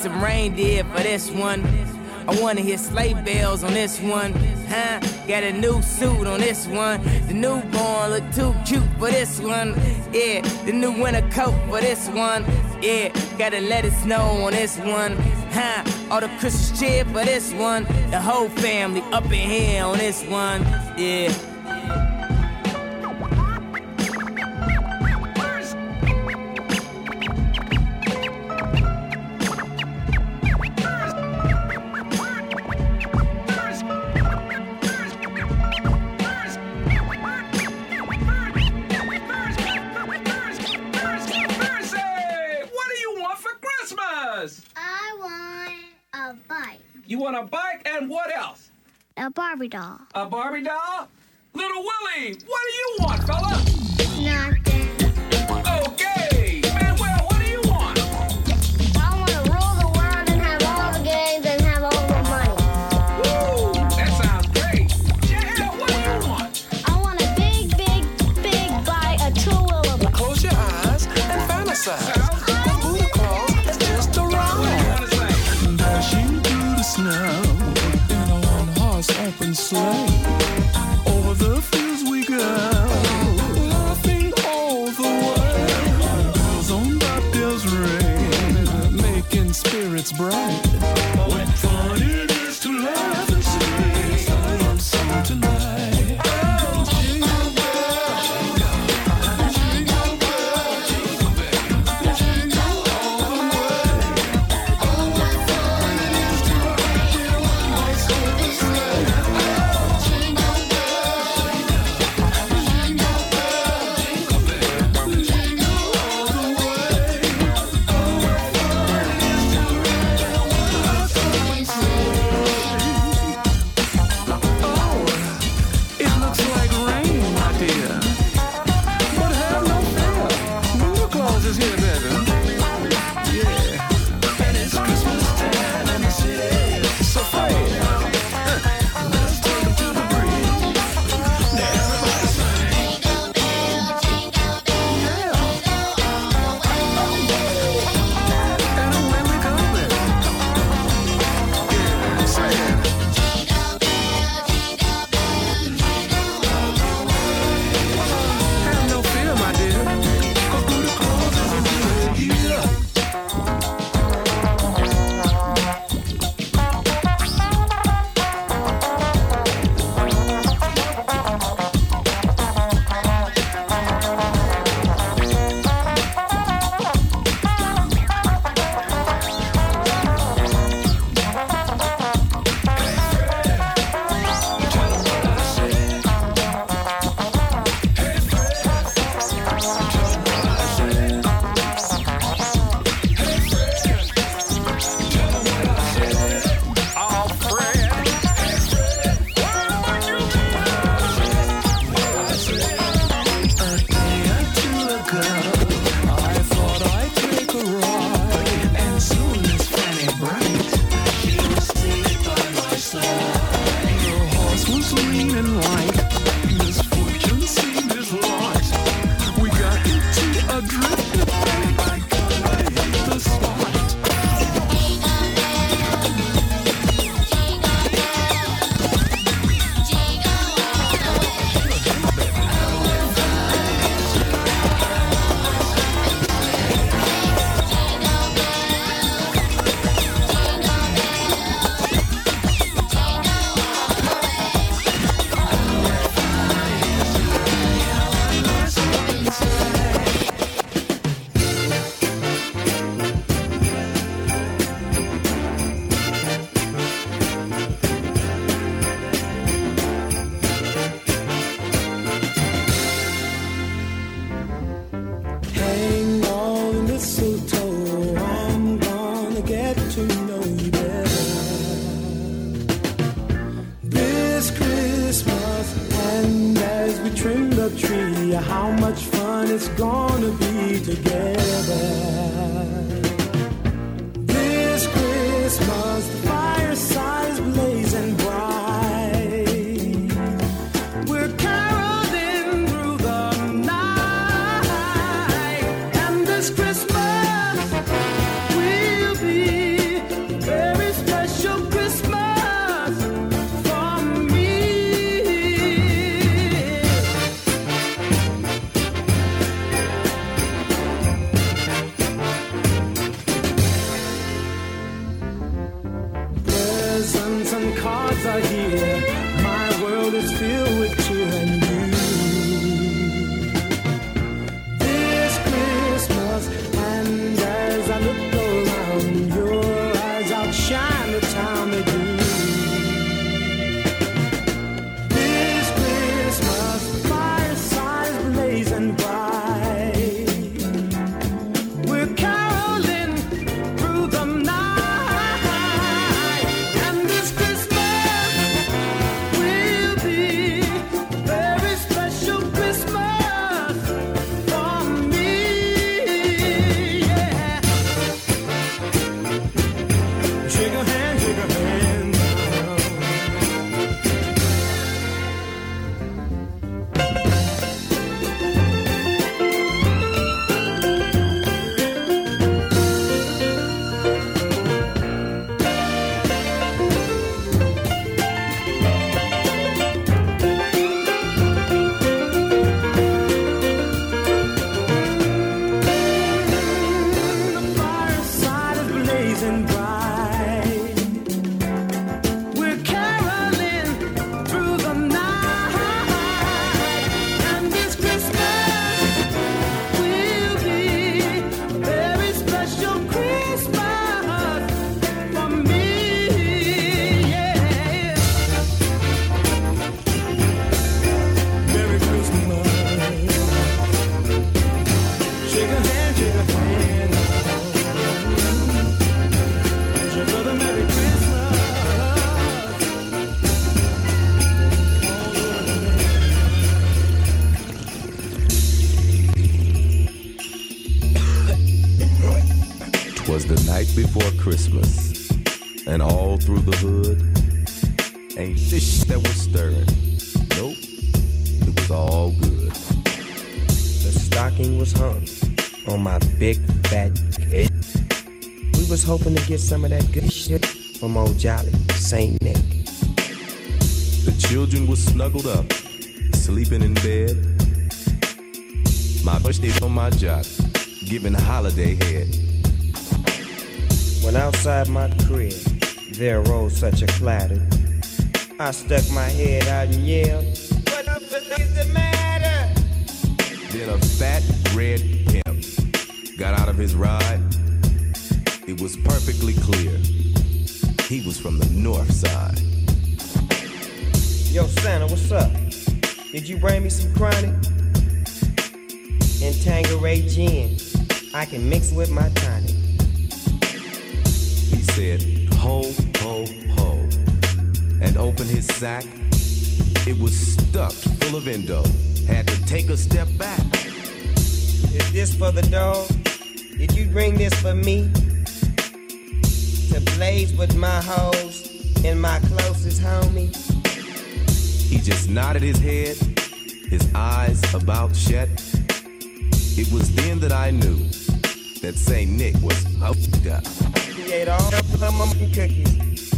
some 0.01 0.23
reindeer 0.23 0.83
for 0.85 1.03
this 1.03 1.29
one. 1.29 1.63
I 2.27 2.35
wanna 2.41 2.61
hear 2.61 2.79
sleigh 2.79 3.13
bells 3.13 3.63
on 3.63 3.73
this 3.73 3.99
one. 3.99 4.33
Huh? 4.67 4.99
Got 5.27 5.43
a 5.43 5.53
new 5.53 5.79
suit 5.83 6.25
on 6.25 6.39
this 6.39 6.65
one. 6.65 7.03
The 7.27 7.33
newborn 7.35 8.09
look 8.09 8.23
too 8.33 8.55
cute 8.65 8.89
for 8.97 9.11
this 9.11 9.39
one. 9.39 9.75
Yeah, 10.11 10.41
the 10.65 10.71
new 10.71 10.91
winter 10.91 11.21
coat 11.29 11.53
for 11.67 11.81
this 11.81 12.07
one. 12.09 12.45
Yeah, 12.81 13.09
gotta 13.37 13.61
let 13.61 13.85
it 13.85 13.93
snow 13.93 14.23
on 14.45 14.53
this 14.53 14.77
one. 14.79 15.15
Huh? 15.51 15.83
All 16.09 16.19
the 16.19 16.29
Christmas 16.39 16.79
cheer 16.79 17.05
for 17.05 17.23
this 17.23 17.53
one. 17.53 17.83
The 18.09 18.19
whole 18.19 18.49
family 18.49 19.03
up 19.11 19.25
in 19.25 19.49
here 19.49 19.83
on 19.83 19.99
this 19.99 20.23
one. 20.23 20.63
Yeah. 20.97 21.50
Barbie 49.61 49.69
doll. 49.69 49.99
A 50.15 50.25
Barbie 50.25 50.63
doll? 50.63 51.07
Little 51.53 51.83
Willie, 51.83 52.33
what 52.47 52.61
do 52.65 52.73
you 52.77 52.97
hoping 449.17 449.35
to 449.35 449.45
get 449.45 449.59
some 449.59 449.83
of 449.83 449.89
that 449.89 450.09
good 450.13 450.31
shit 450.31 450.65
from 450.65 451.17
old 451.17 451.37
Jolly 451.37 451.73
Saint 451.95 452.41
Nick. 452.41 452.55
The 454.23 454.33
children 454.39 454.87
were 454.87 454.95
snuggled 454.95 455.47
up, 455.47 455.69
sleeping 456.33 456.81
in 456.81 456.93
bed. 456.93 457.35
My 459.25 459.37
birthday 459.39 459.73
on 459.85 459.91
my 459.91 460.11
job, 460.11 460.45
giving 461.03 461.33
holiday 461.33 461.95
head. 461.95 462.29
When 464.23 464.37
outside 464.37 464.87
my 464.87 465.09
crib, 465.27 465.59
there 466.13 466.39
rose 466.43 466.77
such 466.77 467.01
a 467.01 467.07
clatter. 467.07 467.67
I 468.61 468.71
stuck 468.71 469.03
my 469.11 469.27
head 469.27 469.67
out 469.67 469.93
and 469.93 470.07
yelled, 470.07 470.45
What 470.87 471.09
up 471.09 471.21
is 471.21 471.75
the 471.75 471.83
matter? 471.91 472.81
Then 473.73 473.89
a 473.89 473.97
fat 473.97 474.41
red 474.73 475.01
pimp 475.27 476.37
got 476.37 476.57
out 476.57 476.69
of 476.69 476.77
his 476.77 476.95
ride. 476.95 477.50
Perfectly 479.03 479.53
clear. 479.53 479.97
He 481.07 481.25
was 481.25 481.39
from 481.39 481.59
the 481.59 481.69
north 481.71 482.11
side. 482.11 482.59
Yo, 484.53 484.65
Santa, 484.67 485.07
what's 485.07 485.31
up? 485.31 485.51
Did 486.31 486.47
you 486.47 486.57
bring 486.57 486.83
me 486.83 486.89
some 486.89 487.13
chronic? 487.13 487.53
And 489.43 489.55
Tanqueray 489.63 490.27
gin. 490.27 490.77
I 491.33 491.45
can 491.45 491.69
mix 491.69 491.91
with 491.91 492.11
my 492.11 492.29
tonic. 492.29 492.75
He 494.71 494.81
said, 494.83 495.21
ho, 495.55 495.83
ho, 496.17 496.45
ho, 496.75 497.09
and 498.01 498.17
opened 498.17 498.49
his 498.49 498.65
sack. 498.67 499.05
It 500.07 500.19
was 500.19 500.35
stuffed 500.35 501.07
full 501.23 501.37
of 501.37 501.47
endo. 501.47 501.83
Had 502.27 502.47
to 502.47 502.65
take 502.65 502.89
a 502.89 502.97
step 502.97 503.27
back. 503.37 503.61
Is 504.35 505.11
this 505.13 505.33
for 505.33 505.51
the 505.51 505.61
dog? 505.63 506.07
Did 506.77 506.93
you 506.93 507.07
bring 507.07 507.35
this 507.35 507.53
for 507.61 507.73
me? 507.73 508.09
With 510.21 510.77
my 510.77 511.01
hoes 511.01 511.67
and 512.05 512.21
my 512.21 512.37
closest 512.41 513.01
homie? 513.01 513.49
He 514.87 514.99
just 514.99 515.27
nodded 515.27 515.63
his 515.63 515.79
head, 515.79 516.15
his 516.87 517.11
eyes 517.15 517.59
about 517.73 518.15
shut. 518.15 518.47
It 519.75 519.91
was 519.91 520.13
then 520.13 520.39
that 520.41 520.51
I 520.51 520.69
knew 520.69 520.97
that 521.81 521.95
St. 521.95 522.29
Nick 522.29 522.53
was 522.61 522.77
hooked 522.99 523.47
up. 523.47 523.65
He 523.97 524.31
ate 524.31 524.47
all 524.47 524.69
the 524.69 525.49
cookies 525.55 526.31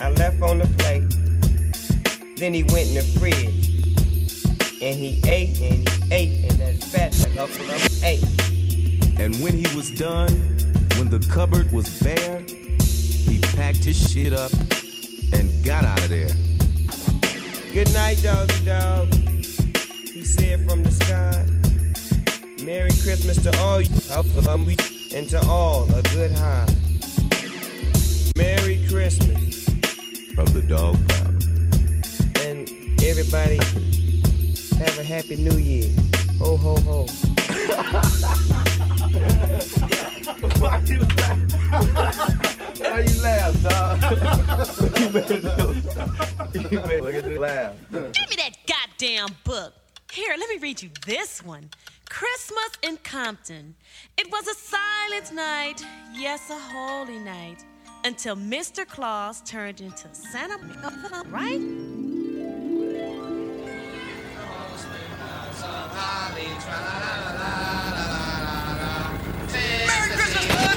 I 0.00 0.10
left 0.10 0.40
on 0.40 0.58
the 0.58 0.68
plate. 0.78 2.36
Then 2.36 2.54
he 2.54 2.62
went 2.62 2.90
in 2.90 2.94
the 2.94 3.18
fridge 3.18 3.74
and 4.80 4.96
he 4.96 5.20
ate 5.28 5.60
and 5.60 5.88
he 5.88 6.14
ate 6.14 6.44
and 6.44 6.60
that 6.60 6.84
fat 6.84 7.18
like 7.26 7.36
up 7.36 7.50
ate. 8.04 8.22
And 9.18 9.34
when 9.42 9.54
he 9.54 9.66
was 9.74 9.90
done, 9.90 10.30
when 10.96 11.10
the 11.10 11.18
cupboard 11.28 11.72
was 11.72 12.00
bare, 12.00 12.44
packed 13.56 13.82
his 13.84 13.96
shit 14.12 14.34
up 14.34 14.52
and 15.32 15.48
got 15.64 15.82
out 15.82 15.98
of 16.02 16.10
there. 16.10 16.28
Good 17.72 17.90
night, 17.94 18.20
doggy 18.22 18.64
dog. 18.66 19.12
He 19.14 20.22
said 20.24 20.68
from 20.68 20.82
the 20.82 20.90
sky. 20.90 21.46
Merry 22.62 22.90
Christmas 22.90 23.42
to 23.42 23.58
all 23.60 23.80
you 23.80 23.88
um, 24.48 24.66
we- 24.66 24.76
and 25.14 25.26
to 25.30 25.40
all 25.48 25.84
a 25.94 26.02
good 26.14 26.32
high. 26.32 26.66
Merry 28.36 28.84
Christmas. 28.88 29.64
From 30.34 30.46
the 30.52 30.60
dog 30.68 30.96
pound. 31.08 31.44
And 32.44 32.68
everybody 33.02 33.56
have 34.76 34.98
a 34.98 35.02
happy 35.02 35.36
new 35.36 35.56
year. 35.56 35.90
Ho 36.40 36.58
ho 36.58 36.76
ho. 36.76 37.06
Why 40.58 40.82
you 40.86 41.00
laugh? 42.96 42.96
Why 42.96 43.02
you 43.02 43.22
laugh, 43.22 43.62
dog? 43.62 45.00
you 45.00 45.08
better 45.10 45.40
do. 45.40 45.48
You 46.58 46.80
better 46.80 47.02
look 47.02 47.14
at 47.14 47.24
the 47.24 47.38
laugh. 47.38 47.74
Give 47.90 48.30
me 48.30 48.36
that 48.36 48.56
goddamn 48.66 49.28
book. 49.44 49.74
Here, 50.12 50.34
let 50.38 50.48
me 50.48 50.58
read 50.58 50.82
you 50.82 50.90
this 51.06 51.42
one. 51.44 51.68
Christmas 52.08 52.70
in 52.82 52.96
Compton. 52.98 53.74
It 54.16 54.30
was 54.30 54.46
a 54.46 54.54
silent 54.54 55.32
night, 55.34 55.84
yes, 56.14 56.48
a 56.50 56.58
holy 56.58 57.18
night, 57.18 57.64
until 58.04 58.36
Mr. 58.36 58.86
Claus 58.86 59.42
turned 59.42 59.80
into 59.80 60.08
Santa, 60.14 60.58
oh, 60.84 61.22
right? 61.28 61.60
Making 69.86 70.75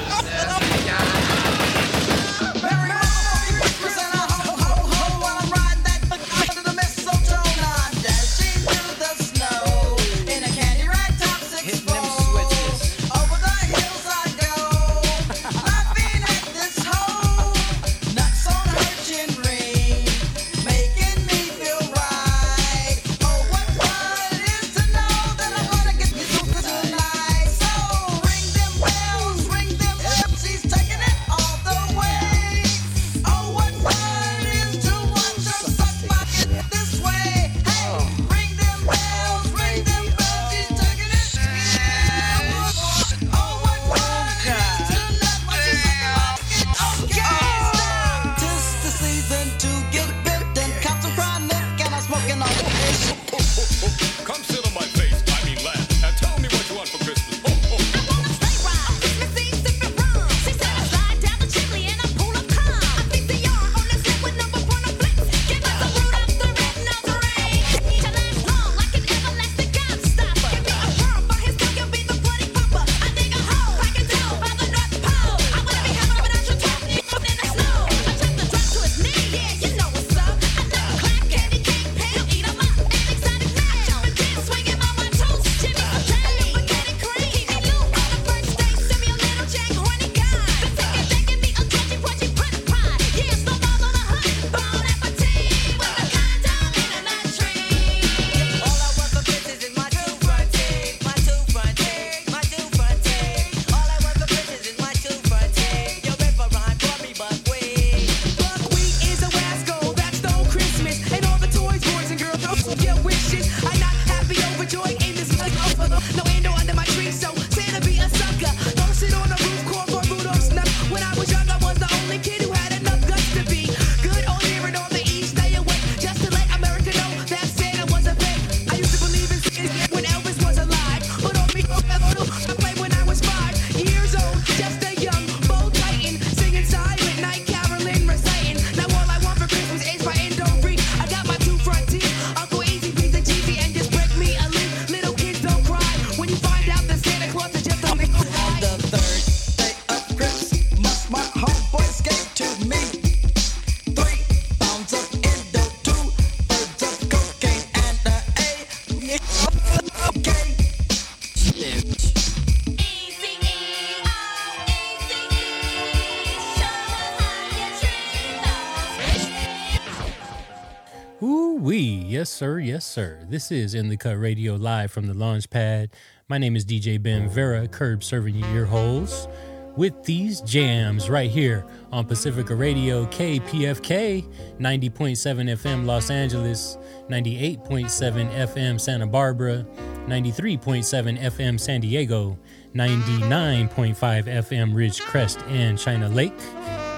sir, 172.40 172.58
yes 172.58 172.86
sir. 172.86 173.18
This 173.28 173.52
is 173.52 173.74
In 173.74 173.90
the 173.90 173.98
Cut 173.98 174.18
Radio 174.18 174.54
live 174.54 174.90
from 174.90 175.06
the 175.06 175.12
launch 175.12 175.50
pad. 175.50 175.90
My 176.26 176.38
name 176.38 176.56
is 176.56 176.64
DJ 176.64 176.96
Ben 177.02 177.28
Vera, 177.28 177.68
curb 177.68 178.02
serving 178.02 178.34
your 178.34 178.48
ear 178.48 178.64
holes 178.64 179.28
with 179.76 180.04
these 180.04 180.40
jams 180.40 181.10
right 181.10 181.30
here 181.30 181.66
on 181.92 182.06
Pacifica 182.06 182.54
Radio 182.54 183.04
KPFK 183.08 184.24
90.7 184.58 184.58
FM 184.58 185.84
Los 185.84 186.08
Angeles, 186.08 186.78
98.7 187.10 188.30
FM 188.30 188.80
Santa 188.80 189.06
Barbara, 189.06 189.66
93.7 190.06 191.18
FM 191.18 191.60
San 191.60 191.82
Diego, 191.82 192.38
99.5 192.74 193.94
FM 193.94 194.72
Ridgecrest 194.72 195.46
and 195.50 195.78
China 195.78 196.08
Lake. 196.08 196.32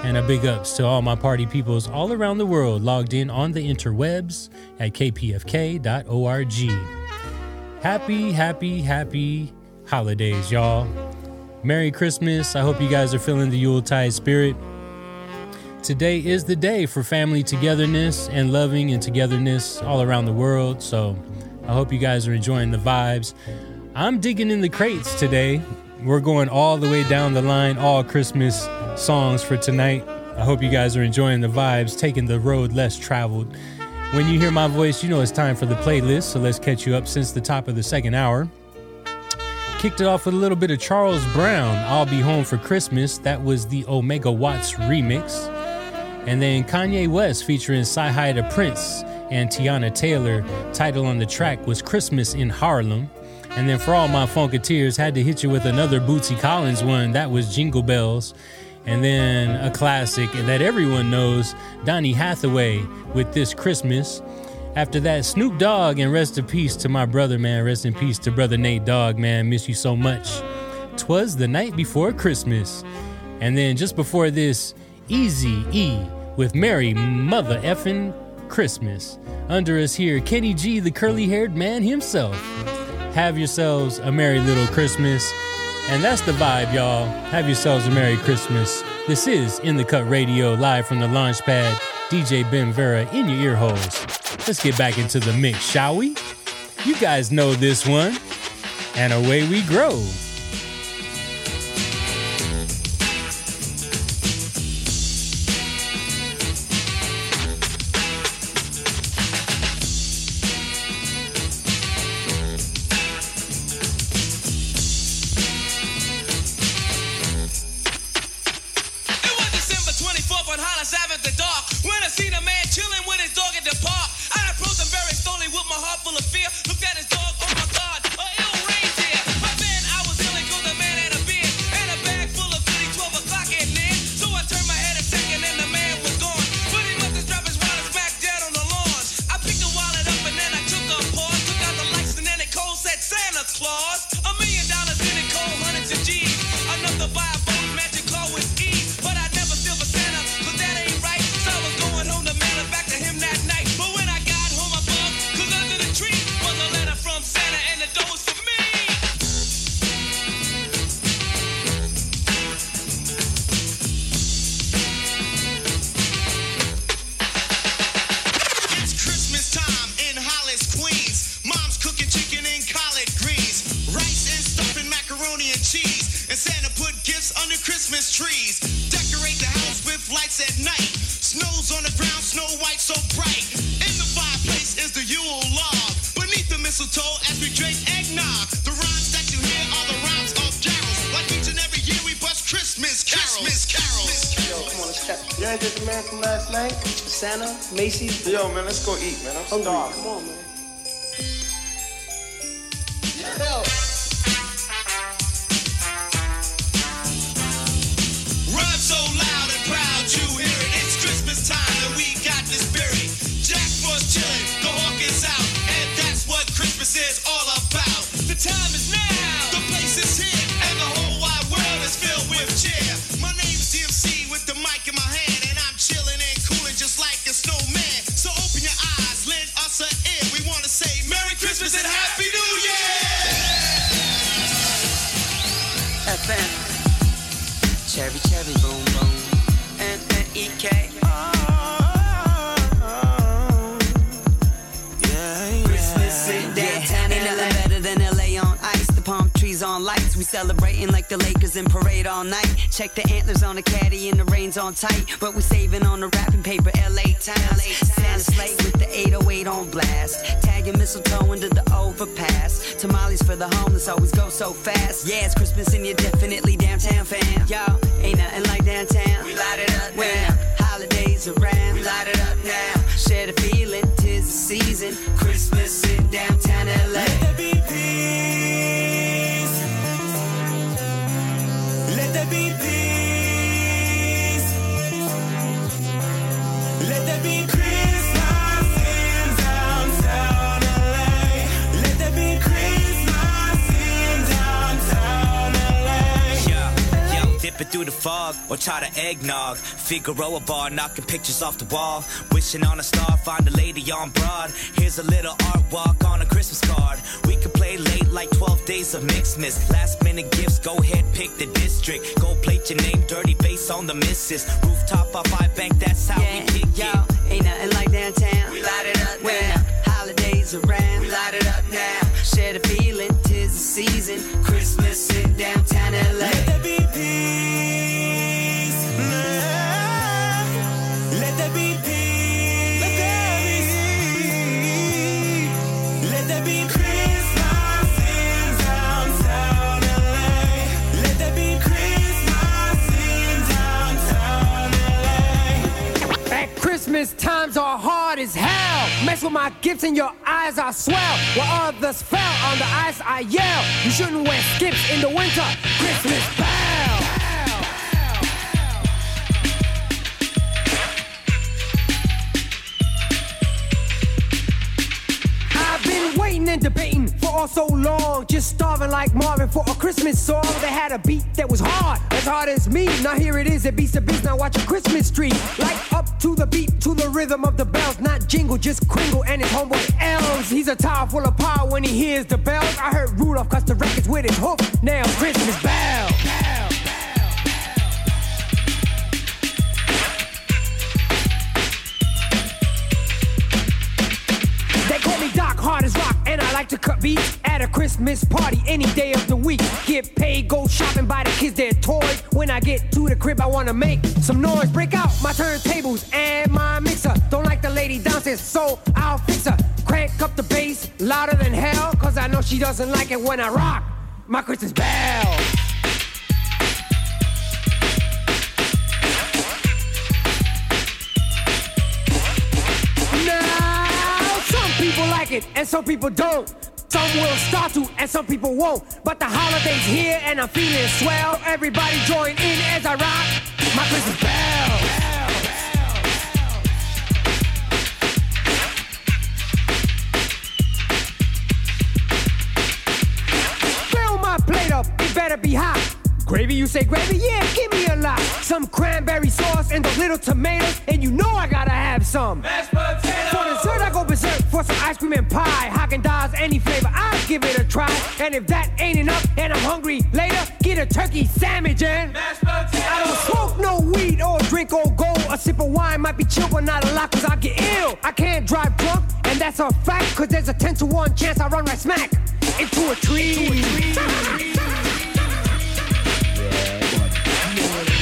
And 0.05 0.15
a 0.15 0.21
big 0.21 0.45
ups 0.45 0.77
to 0.77 0.85
all 0.85 1.01
my 1.01 1.15
party 1.15 1.45
peoples 1.45 1.89
all 1.89 2.13
around 2.13 2.37
the 2.37 2.45
world 2.45 2.81
logged 2.81 3.13
in 3.13 3.29
on 3.29 3.51
the 3.51 3.69
interwebs 3.69 4.49
at 4.83 4.93
kpfk.org. 4.93 6.53
Happy, 7.81 8.31
happy, 8.31 8.81
happy 8.81 9.53
holidays, 9.87 10.51
y'all. 10.51 10.87
Merry 11.63 11.91
Christmas. 11.91 12.55
I 12.55 12.61
hope 12.61 12.81
you 12.81 12.89
guys 12.89 13.13
are 13.13 13.19
feeling 13.19 13.49
the 13.49 13.57
Yuletide 13.57 14.13
spirit. 14.13 14.55
Today 15.81 16.19
is 16.19 16.43
the 16.43 16.55
day 16.55 16.85
for 16.85 17.03
family 17.03 17.43
togetherness 17.43 18.27
and 18.29 18.51
loving 18.51 18.91
and 18.91 19.01
togetherness 19.01 19.81
all 19.81 20.01
around 20.01 20.25
the 20.25 20.33
world. 20.33 20.81
So 20.81 21.15
I 21.65 21.73
hope 21.73 21.91
you 21.91 21.99
guys 21.99 22.27
are 22.27 22.33
enjoying 22.33 22.71
the 22.71 22.77
vibes. 22.77 23.33
I'm 23.95 24.19
digging 24.19 24.51
in 24.51 24.61
the 24.61 24.69
crates 24.69 25.17
today. 25.19 25.61
We're 26.03 26.19
going 26.19 26.49
all 26.49 26.77
the 26.77 26.89
way 26.89 27.07
down 27.07 27.33
the 27.33 27.41
line, 27.41 27.77
all 27.77 28.03
Christmas 28.03 28.67
songs 28.97 29.43
for 29.43 29.55
tonight. 29.55 30.05
I 30.35 30.43
hope 30.43 30.63
you 30.63 30.69
guys 30.69 30.97
are 30.97 31.03
enjoying 31.03 31.41
the 31.41 31.47
vibes, 31.47 31.97
taking 31.97 32.25
the 32.25 32.39
road 32.39 32.73
less 32.73 32.97
traveled. 32.97 33.55
When 34.13 34.27
you 34.27 34.39
hear 34.39 34.51
my 34.51 34.67
voice, 34.67 35.01
you 35.01 35.09
know 35.09 35.21
it's 35.21 35.31
time 35.31 35.55
for 35.55 35.65
the 35.65 35.73
playlist. 35.77 36.33
So 36.33 36.39
let's 36.39 36.59
catch 36.59 36.85
you 36.85 36.93
up 36.95 37.07
since 37.07 37.31
the 37.31 37.41
top 37.41 37.67
of 37.67 37.73
the 37.73 37.81
second 37.81 38.13
hour. 38.13 38.47
Kicked 39.79 40.01
it 40.01 40.05
off 40.05 40.27
with 40.27 40.35
a 40.35 40.37
little 40.37 40.55
bit 40.55 40.69
of 40.69 40.79
Charles 40.79 41.25
Brown, 41.33 41.75
I'll 41.87 42.05
Be 42.05 42.21
Home 42.21 42.43
for 42.43 42.59
Christmas. 42.59 43.17
That 43.17 43.43
was 43.43 43.65
the 43.65 43.83
Omega 43.87 44.31
Watts 44.31 44.73
remix. 44.73 45.49
And 46.27 46.39
then 46.39 46.63
Kanye 46.63 47.07
West 47.07 47.45
featuring 47.45 47.81
CyHi 47.81 48.35
the 48.35 48.43
Prynce 48.53 49.01
and 49.31 49.49
Teyana 49.49 49.91
Taylor. 49.95 50.45
Title 50.73 51.07
on 51.07 51.17
the 51.17 51.25
track 51.25 51.65
was 51.65 51.81
Christmas 51.81 52.35
in 52.35 52.51
Harlem. 52.51 53.09
And 53.49 53.67
then 53.67 53.79
for 53.79 53.95
all 53.95 54.07
my 54.07 54.27
Funkateers, 54.27 54.95
had 54.95 55.15
to 55.15 55.23
hit 55.23 55.41
you 55.41 55.49
with 55.49 55.65
another 55.65 55.99
Bootsy 55.99 56.39
Collins 56.39 56.83
one. 56.83 57.13
That 57.13 57.31
was 57.31 57.55
Jingle 57.55 57.81
Bells. 57.81 58.35
And 58.85 59.03
then 59.03 59.63
a 59.65 59.71
classic 59.71 60.31
that 60.33 60.61
everyone 60.61 61.09
knows, 61.09 61.55
Donny 61.85 62.11
Hathaway 62.11 62.83
with 63.13 63.33
This 63.33 63.53
Christmas. 63.53 64.21
After 64.75 64.99
that, 65.01 65.23
Snoop 65.23 65.57
Dogg 65.57 65.99
and 65.99 66.11
rest 66.11 66.37
in 66.37 66.45
peace 66.45 66.75
to 66.77 66.89
my 66.89 67.05
brother, 67.05 67.39
man. 67.39 67.63
Rest 67.63 67.85
in 67.85 67.93
peace 67.93 68.17
to 68.19 68.31
brother 68.31 68.57
Nate 68.57 68.85
Dogg, 68.85 69.17
man. 69.17 69.49
Miss 69.49 69.67
you 69.69 69.75
so 69.75 69.95
much. 69.95 70.41
Twas 70.97 71.37
the 71.37 71.47
night 71.47 71.75
before 71.75 72.11
Christmas. 72.11 72.83
And 73.39 73.57
then 73.57 73.77
just 73.77 73.95
before 73.95 74.31
this, 74.31 74.73
Easy 75.07 75.63
E 75.71 75.99
with 76.37 76.55
Merry 76.55 76.93
Mother 76.93 77.59
Effin' 77.61 78.13
Christmas. 78.49 79.19
Under 79.49 79.79
us 79.79 79.93
here, 79.95 80.19
Kenny 80.21 80.53
G, 80.53 80.79
the 80.79 80.91
curly 80.91 81.27
haired 81.27 81.55
man 81.55 81.83
himself. 81.83 82.35
have 83.13 83.37
yourselves 83.37 83.99
a 83.99 84.11
merry 84.11 84.39
little 84.39 84.65
Christmas. 84.67 85.31
And 85.89 86.03
that's 86.03 86.21
the 86.21 86.31
vibe, 86.33 86.73
y'all. 86.73 87.05
Have 87.25 87.45
yourselves 87.45 87.85
a 87.85 87.91
Merry 87.91 88.15
Christmas. 88.17 88.83
This 89.05 89.27
is 89.27 89.59
In 89.59 89.75
the 89.75 89.83
Cut 89.83 90.09
Radio, 90.09 90.53
live 90.53 90.87
from 90.87 90.99
the 90.99 91.07
launch 91.07 91.41
pad. 91.41 91.77
DJ 92.09 92.49
Ben 92.49 92.71
Vera 92.71 93.05
in 93.13 93.27
your 93.27 93.37
ear 93.37 93.55
holes. 93.55 93.99
Let's 94.47 94.63
get 94.63 94.77
back 94.77 94.97
into 94.97 95.19
the 95.19 95.33
mix, 95.33 95.59
shall 95.59 95.97
we? 95.97 96.15
You 96.85 96.95
guys 96.99 97.31
know 97.31 97.53
this 97.53 97.85
one. 97.85 98.15
And 98.95 99.11
away 99.11 99.47
we 99.47 99.61
grow. 99.63 100.01
Antlers 253.73 253.79
on 253.79 253.79
the 253.79 253.79
caddy 253.79 254.09
and 254.09 254.19
the 254.19 254.25
reins 254.25 254.57
on 254.57 254.73
tight. 254.73 255.05
But 255.19 255.35
we 255.35 255.41
saving 255.41 255.85
on 255.85 255.99
the 255.99 256.07
wrapping 256.07 256.43
paper. 256.43 256.71
LA 256.75 257.13
Times. 257.19 257.63
Santa 257.63 258.19
sleigh 258.19 258.55
with 258.57 258.79
the 258.79 258.87
808 258.89 259.47
on 259.47 259.69
blast. 259.69 260.25
Tagging 260.41 260.77
mistletoe 260.77 261.31
into 261.31 261.49
the 261.49 261.63
overpass. 261.73 262.75
Tamales 262.75 263.21
for 263.21 263.35
the 263.35 263.47
homeless 263.55 263.87
always 263.87 264.11
go 264.11 264.29
so 264.29 264.53
fast. 264.53 265.07
Yeah, 265.07 265.25
it's 265.25 265.35
Christmas 265.35 265.73
and 265.73 265.85
you're 265.85 265.95
definitely 265.95 266.57
downtown 266.57 267.05
fam. 267.05 267.47
Yo, 267.47 267.79
ain't 268.01 268.17
nothing 268.17 268.43
like 268.43 268.65
downtown. 268.65 269.25
We 269.25 269.35
light 269.35 269.59
it 269.59 269.73
up 269.75 269.95
when 269.95 270.37
holidays 270.59 271.27
around. 271.27 271.75
We 271.75 271.83
light 271.83 272.07
it 272.07 272.19
up 272.21 272.37
now. 272.43 272.81
Share 272.97 273.27
the 273.27 273.33
feeling, 273.41 273.83
tis 273.97 274.25
the 274.25 274.57
season. 274.59 275.17
Christmas 275.17 275.83
in 275.89 276.07
downtown 276.09 276.67
LA. 276.67 276.93
Let 276.93 277.21
there 277.21 277.35
be 277.37 277.61
peace. 277.67 278.82
Yo, 297.63 297.69
yo, 297.69 297.71
through 297.71 297.85
the 297.85 297.91
fog 297.91 298.35
or 298.49 298.57
try 298.57 298.79
to 298.79 298.99
eggnog. 298.99 299.57
Figaro 299.57 300.35
a 300.35 300.39
bar, 300.39 300.69
knocking 300.69 301.05
pictures 301.05 301.41
off 301.41 301.57
the 301.57 301.65
wall. 301.73 302.03
Wishing 302.31 302.63
on 302.65 302.79
a 302.79 302.83
star, 302.83 303.17
find 303.17 303.47
a 303.47 303.51
lady 303.51 303.91
on 303.91 304.09
broad. 304.11 304.51
Here's 304.75 304.99
a 304.99 305.03
little 305.03 305.35
art 305.47 305.63
walk 305.71 306.03
on 306.05 306.21
a 306.21 306.25
Christmas 306.25 306.61
card. 306.61 306.99
We 307.25 307.35
could 307.37 307.53
play 307.53 307.77
late 307.77 308.09
like 308.09 308.29
12 308.31 308.65
days 308.65 308.93
of 308.93 309.03
mixedness. 309.03 309.71
Last 309.71 310.03
minute 310.03 310.31
gifts, 310.31 310.59
go 310.59 310.75
ahead, 310.77 311.05
pick 311.13 311.35
the 311.37 311.47
district. 311.47 312.19
Go 312.19 312.35
plate 312.41 312.69
your 312.69 312.81
name, 312.81 313.03
dirty 313.07 313.35
bass 313.35 313.69
on 313.69 313.87
the 313.87 313.95
missus. 313.95 314.45
Rooftop 314.63 315.15
off 315.15 315.41
I 315.41 315.47
bank, 315.49 315.79
that's 315.79 316.07
how 316.07 316.19
we 316.19 316.45
kick 316.47 316.77
Yo, 316.77 316.91
ain't 317.29 317.45
nothing 317.45 317.69
like 317.71 317.91
downtown. 317.91 318.51
We 318.51 318.61
light 318.61 318.85
it 318.85 319.01
up 319.01 319.23
when 319.23 319.39
the 319.53 319.89
holidays 319.91 320.53
around. 320.55 321.01
We 321.01 321.09
light 321.09 321.33
it 321.33 321.47
up 321.47 321.63
now. 321.71 322.01
Share 322.23 322.53
the 322.53 322.67
feeling, 322.67 323.11
the 323.53 323.59
season. 323.59 324.43
Christmas 324.43 325.09
in 325.15 325.37
downtown 325.37 325.93
LA. 325.93 326.19
Let 326.19 326.45
there 326.45 326.59
be 326.63 326.77
peace. 326.93 328.32
Christmas 346.93 347.23
times 347.23 347.57
are 347.57 347.75
hard 347.75 348.19
as 348.19 348.35
hell. 348.35 349.03
Mess 349.03 349.23
with 349.23 349.31
my 349.31 349.49
gifts 349.61 349.83
and 349.83 349.97
your 349.97 350.11
eyes 350.27 350.59
are 350.59 350.71
swell. 350.71 351.17
While 351.35 351.69
others 351.69 352.03
fell 352.03 352.19
on 352.45 352.59
the 352.59 352.65
ice, 352.65 353.01
I 353.03 353.21
yell. 353.21 353.63
You 353.83 353.89
shouldn't 353.89 354.27
wear 354.27 354.39
skips 354.55 354.91
in 354.93 355.01
the 355.01 355.09
winter. 355.09 355.41
Christmas. 355.79 356.52
Been 365.83 366.17
waiting 366.19 366.47
and 366.49 366.61
debating 366.61 367.07
for 367.07 367.27
all 367.27 367.47
so 367.47 367.65
long, 367.67 368.25
just 368.27 368.49
starving 368.49 368.89
like 368.89 369.13
Marvin 369.13 369.49
for 369.49 369.63
a 369.67 369.73
Christmas 369.75 370.19
song. 370.19 370.43
They 370.61 370.67
had 370.67 370.91
a 370.91 370.99
beat 370.99 371.23
that 371.35 371.49
was 371.49 371.59
hard, 371.59 371.99
as 372.11 372.25
hard 372.25 372.49
as 372.49 372.69
me. 372.69 372.85
Now 373.01 373.15
here 373.15 373.37
it 373.37 373.47
is, 373.47 373.65
it 373.65 373.75
beats 373.75 373.91
the 373.91 374.01
beats. 374.01 374.23
Now 374.23 374.37
watch 374.37 374.55
a 374.57 374.65
Christmas 374.65 375.11
tree. 375.11 375.31
Like 375.57 375.93
up 375.93 376.19
to 376.19 376.35
the 376.35 376.47
beat, 376.47 376.79
to 376.81 376.93
the 376.93 377.09
rhythm 377.09 377.43
of 377.43 377.57
the 377.57 377.65
bells. 377.65 377.99
Not 377.99 378.27
jingle, 378.27 378.57
just 378.57 378.87
Kringle 378.87 379.23
and 379.25 379.41
his 379.41 379.51
homeboy 379.51 379.95
elves. 379.99 380.49
He's 380.49 380.67
a 380.67 380.75
tower 380.75 381.07
full 381.07 381.25
of 381.25 381.37
power 381.37 381.69
when 381.69 381.83
he 381.83 381.91
hears 381.91 382.25
the 382.25 382.37
bells. 382.37 382.77
I 382.77 382.91
heard 382.91 383.19
Rudolph 383.19 383.49
cuss 383.49 383.63
the 383.63 383.75
records 383.75 384.07
with 384.07 384.25
his 384.25 384.37
hoof 384.37 384.59
Now 384.83 385.03
Christmas 385.17 385.61
bell. 385.61 386.09
They 386.23 386.72
like 396.53 396.69
to 396.69 396.77
cut 396.77 397.01
beats 397.01 397.39
at 397.45 397.61
a 397.61 397.67
Christmas 397.67 398.23
party 398.23 398.61
any 398.67 398.85
day 398.93 399.11
of 399.13 399.25
the 399.27 399.35
week. 399.35 399.61
Get 399.85 400.15
paid, 400.15 400.47
go 400.47 400.67
shopping, 400.67 401.07
buy 401.07 401.23
the 401.23 401.31
kids 401.31 401.55
their 401.55 401.73
toys. 401.73 402.21
When 402.31 402.51
I 402.51 402.59
get 402.59 402.91
to 402.91 403.09
the 403.09 403.15
crib, 403.15 403.41
I 403.41 403.47
wanna 403.47 403.73
make 403.73 404.05
some 404.21 404.39
noise. 404.39 404.69
Break 404.69 404.93
out 404.93 405.09
my 405.23 405.31
turntables 405.31 406.13
and 406.13 406.51
my 406.51 406.79
mixer. 406.79 407.15
Don't 407.31 407.45
like 407.45 407.63
the 407.63 407.71
lady 407.71 407.97
downstairs, 407.97 408.39
so 408.39 408.79
I'll 408.95 409.17
fix 409.17 409.45
her. 409.45 409.57
Crank 409.85 410.21
up 410.21 410.35
the 410.35 410.43
bass 410.43 410.91
louder 410.99 411.35
than 411.35 411.53
hell, 411.53 411.91
cause 411.93 412.17
I 412.17 412.27
know 412.27 412.41
she 412.41 412.59
doesn't 412.59 412.91
like 412.91 413.09
it 413.09 413.19
when 413.19 413.39
I 413.39 413.49
rock 413.49 413.83
my 414.27 414.43
Christmas 414.43 414.71
bell. 414.71 415.39
And 425.31 425.67
some 425.67 425.85
people 425.85 426.09
don't. 426.09 426.53
Some 426.89 427.17
will 427.17 427.35
start 427.35 427.73
to 427.73 427.87
and 427.97 428.09
some 428.09 428.25
people 428.25 428.55
won't. 428.55 428.83
But 429.03 429.19
the 429.19 429.25
holiday's 429.25 429.85
here 429.85 430.19
and 430.23 430.39
I'm 430.39 430.49
feeling 430.49 430.87
swell. 430.87 431.39
Everybody 431.45 431.97
join 432.05 432.31
in 432.31 432.59
as 432.75 432.85
I 432.85 432.95
rock 432.95 433.43
my 433.75 433.85
Christmas 433.87 434.21
bell. 434.21 434.77
Fill 443.89 444.17
my 444.19 444.37
plate 444.37 444.71
up, 444.71 444.85
it 444.99 445.15
better 445.15 445.37
be 445.37 445.53
hot. 445.53 445.92
Gravy, 446.33 446.55
you 446.55 446.65
say 446.65 446.83
gravy? 446.83 447.17
Yeah, 447.17 447.45
give 447.53 447.71
me 447.73 447.85
a 447.85 447.95
lot. 447.95 448.19
Some 448.41 448.65
cranberry 448.65 449.29
sauce 449.29 449.71
and 449.71 449.85
the 449.85 449.99
little 449.99 450.17
tomatoes, 450.17 450.81
and 450.87 451.03
you 451.03 451.11
know 451.11 451.29
I 451.29 451.45
gotta 451.45 451.69
have 451.69 452.03
some. 452.07 452.41
Mashed 452.41 452.71
potatoes. 452.71 453.29
For 453.29 453.69
dessert, 453.69 453.81
I 453.83 453.91
go 453.91 454.03
berserk 454.03 454.41
for 454.49 454.63
some 454.63 454.75
ice 454.81 454.97
cream 454.97 455.13
and 455.13 455.29
pie. 455.29 455.69
Haagen 455.69 456.01
Dazs, 456.01 456.33
any 456.41 456.57
flavor, 456.57 456.89
I'll 456.91 457.27
give 457.27 457.43
it 457.43 457.59
a 457.59 457.63
try. 457.63 457.87
And 458.19 458.33
if 458.33 458.47
that 458.47 458.71
ain't 458.79 458.97
enough, 458.97 459.23
and 459.37 459.53
I'm 459.53 459.59
hungry 459.59 460.01
later, 460.11 460.43
get 460.63 460.79
a 460.79 460.87
turkey 460.87 461.25
sandwich 461.25 461.83
and 461.83 462.11
mashed 462.13 462.39
potatoes. 462.39 462.81
I 462.81 463.03
don't 463.05 463.17
smoke 463.19 463.59
no 463.59 463.91
weed 463.91 464.19
or 464.19 464.39
drink 464.49 464.73
or 464.73 464.91
gold. 464.95 465.23
A 465.29 465.37
sip 465.37 465.59
of 465.59 465.67
wine 465.67 466.01
might 466.01 466.17
be 466.17 466.23
chill, 466.23 466.49
but 466.49 466.63
not 466.63 466.83
a 466.83 466.95
lot, 466.95 467.11
cause 467.11 467.25
I 467.25 467.35
get 467.35 467.61
ill. 467.77 467.99
I 468.01 468.11
can't 468.11 468.47
drive 468.47 468.75
drunk, 468.77 469.05
and 469.25 469.39
that's 469.39 469.59
a 469.59 469.71
fact, 469.85 470.15
cause 470.15 470.29
there's 470.29 470.49
a 470.49 470.53
10 470.55 470.73
to 470.77 470.87
1 470.87 471.15
chance 471.15 471.39
I 471.39 471.47
run 471.47 471.65
right 471.65 471.77
smack 471.77 472.11
into 472.59 472.91
a 472.91 472.95
tree. 472.95 474.92
Party. 477.63 477.92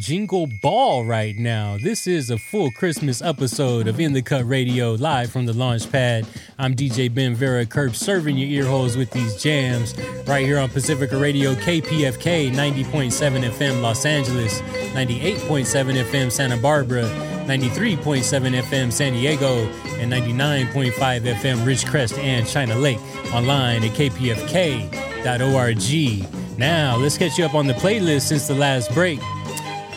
Jingle 0.00 0.46
ball 0.46 1.04
right 1.04 1.36
now. 1.36 1.76
This 1.76 2.06
is 2.06 2.30
a 2.30 2.38
full 2.38 2.70
Christmas 2.70 3.20
episode 3.20 3.86
of 3.86 4.00
In 4.00 4.14
the 4.14 4.22
Cut 4.22 4.48
Radio 4.48 4.94
live 4.94 5.30
from 5.30 5.44
the 5.44 5.52
launch 5.52 5.92
pad. 5.92 6.26
I'm 6.58 6.74
DJ 6.74 7.12
Ben 7.12 7.34
Vera 7.34 7.66
Curb 7.66 7.94
serving 7.94 8.38
your 8.38 8.48
ear 8.48 8.64
holes 8.64 8.96
with 8.96 9.10
these 9.10 9.36
jams 9.42 9.94
right 10.26 10.46
here 10.46 10.58
on 10.58 10.70
Pacifica 10.70 11.18
Radio 11.18 11.54
KPFK 11.54 12.50
90.7 12.50 13.50
FM 13.50 13.82
Los 13.82 14.06
Angeles, 14.06 14.62
98.7 14.94 16.02
FM 16.04 16.32
Santa 16.32 16.56
Barbara, 16.56 17.04
93.7 17.44 18.58
FM 18.62 18.90
San 18.90 19.12
Diego, 19.12 19.66
and 19.98 20.10
99.5 20.10 20.92
FM 20.92 21.58
Ridgecrest 21.58 22.16
and 22.18 22.46
China 22.46 22.74
Lake. 22.74 23.00
Online 23.34 23.84
at 23.84 23.90
kpfk.org. 23.90 24.98
Now, 26.58 26.96
let's 26.96 27.18
catch 27.18 27.36
you 27.38 27.44
up 27.44 27.54
on 27.54 27.66
the 27.66 27.74
playlist 27.74 28.22
since 28.22 28.48
the 28.48 28.54
last 28.54 28.92
break. 28.94 29.20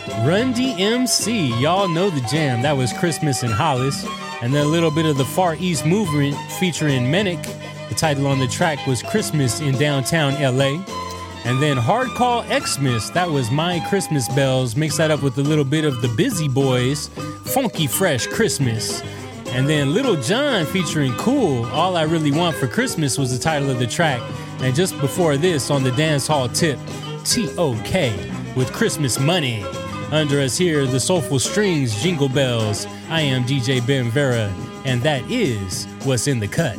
Run 0.06 0.52
DMC, 0.52 1.60
y'all 1.60 1.88
know 1.88 2.10
the 2.10 2.20
jam. 2.28 2.60
That 2.60 2.76
was 2.76 2.92
Christmas 2.92 3.42
in 3.42 3.50
Hollis. 3.50 4.06
And 4.42 4.52
then 4.52 4.66
a 4.66 4.68
little 4.68 4.90
bit 4.90 5.06
of 5.06 5.16
the 5.16 5.24
Far 5.24 5.54
East 5.54 5.86
movement 5.86 6.36
featuring 6.60 7.04
Menick. 7.04 7.42
The 7.88 7.94
title 7.94 8.26
on 8.26 8.38
the 8.38 8.46
track 8.46 8.86
was 8.86 9.02
Christmas 9.02 9.60
in 9.60 9.78
Downtown 9.78 10.34
LA. 10.34 10.84
And 11.46 11.60
then 11.62 11.78
Hard 11.78 12.08
Call 12.08 12.44
Xmas, 12.44 13.10
that 13.10 13.30
was 13.30 13.50
My 13.50 13.80
Christmas 13.88 14.28
Bells. 14.34 14.76
Mix 14.76 14.98
that 14.98 15.10
up 15.10 15.22
with 15.22 15.38
a 15.38 15.42
little 15.42 15.64
bit 15.64 15.86
of 15.86 16.02
the 16.02 16.08
Busy 16.08 16.48
Boys, 16.48 17.08
Funky 17.44 17.86
Fresh 17.86 18.26
Christmas. 18.26 19.02
And 19.48 19.66
then 19.66 19.94
Lil 19.94 20.20
Jon 20.20 20.66
featuring 20.66 21.14
Cool, 21.14 21.64
All 21.66 21.96
I 21.96 22.02
Really 22.02 22.32
Want 22.32 22.56
for 22.56 22.66
Christmas 22.66 23.16
was 23.16 23.36
the 23.36 23.42
title 23.42 23.70
of 23.70 23.78
the 23.78 23.86
track. 23.86 24.20
And 24.60 24.74
just 24.74 24.98
before 25.00 25.38
this, 25.38 25.70
on 25.70 25.82
the 25.82 25.92
dance 25.92 26.26
hall 26.26 26.48
tip, 26.48 26.78
T.O.K. 27.24 28.52
with 28.54 28.70
Christmas 28.72 29.18
Money. 29.18 29.64
Under 30.12 30.40
us 30.40 30.56
here, 30.56 30.86
the 30.86 31.00
Soulful 31.00 31.38
Strings, 31.38 32.00
Jingle 32.02 32.28
Bells. 32.28 32.86
I 33.08 33.20
am 33.20 33.44
DJ 33.44 33.84
Ben 33.86 34.10
Vera, 34.10 34.52
and 34.84 35.02
that 35.02 35.22
is 35.30 35.86
what's 36.04 36.26
in 36.26 36.38
the 36.38 36.48
cut. 36.48 36.76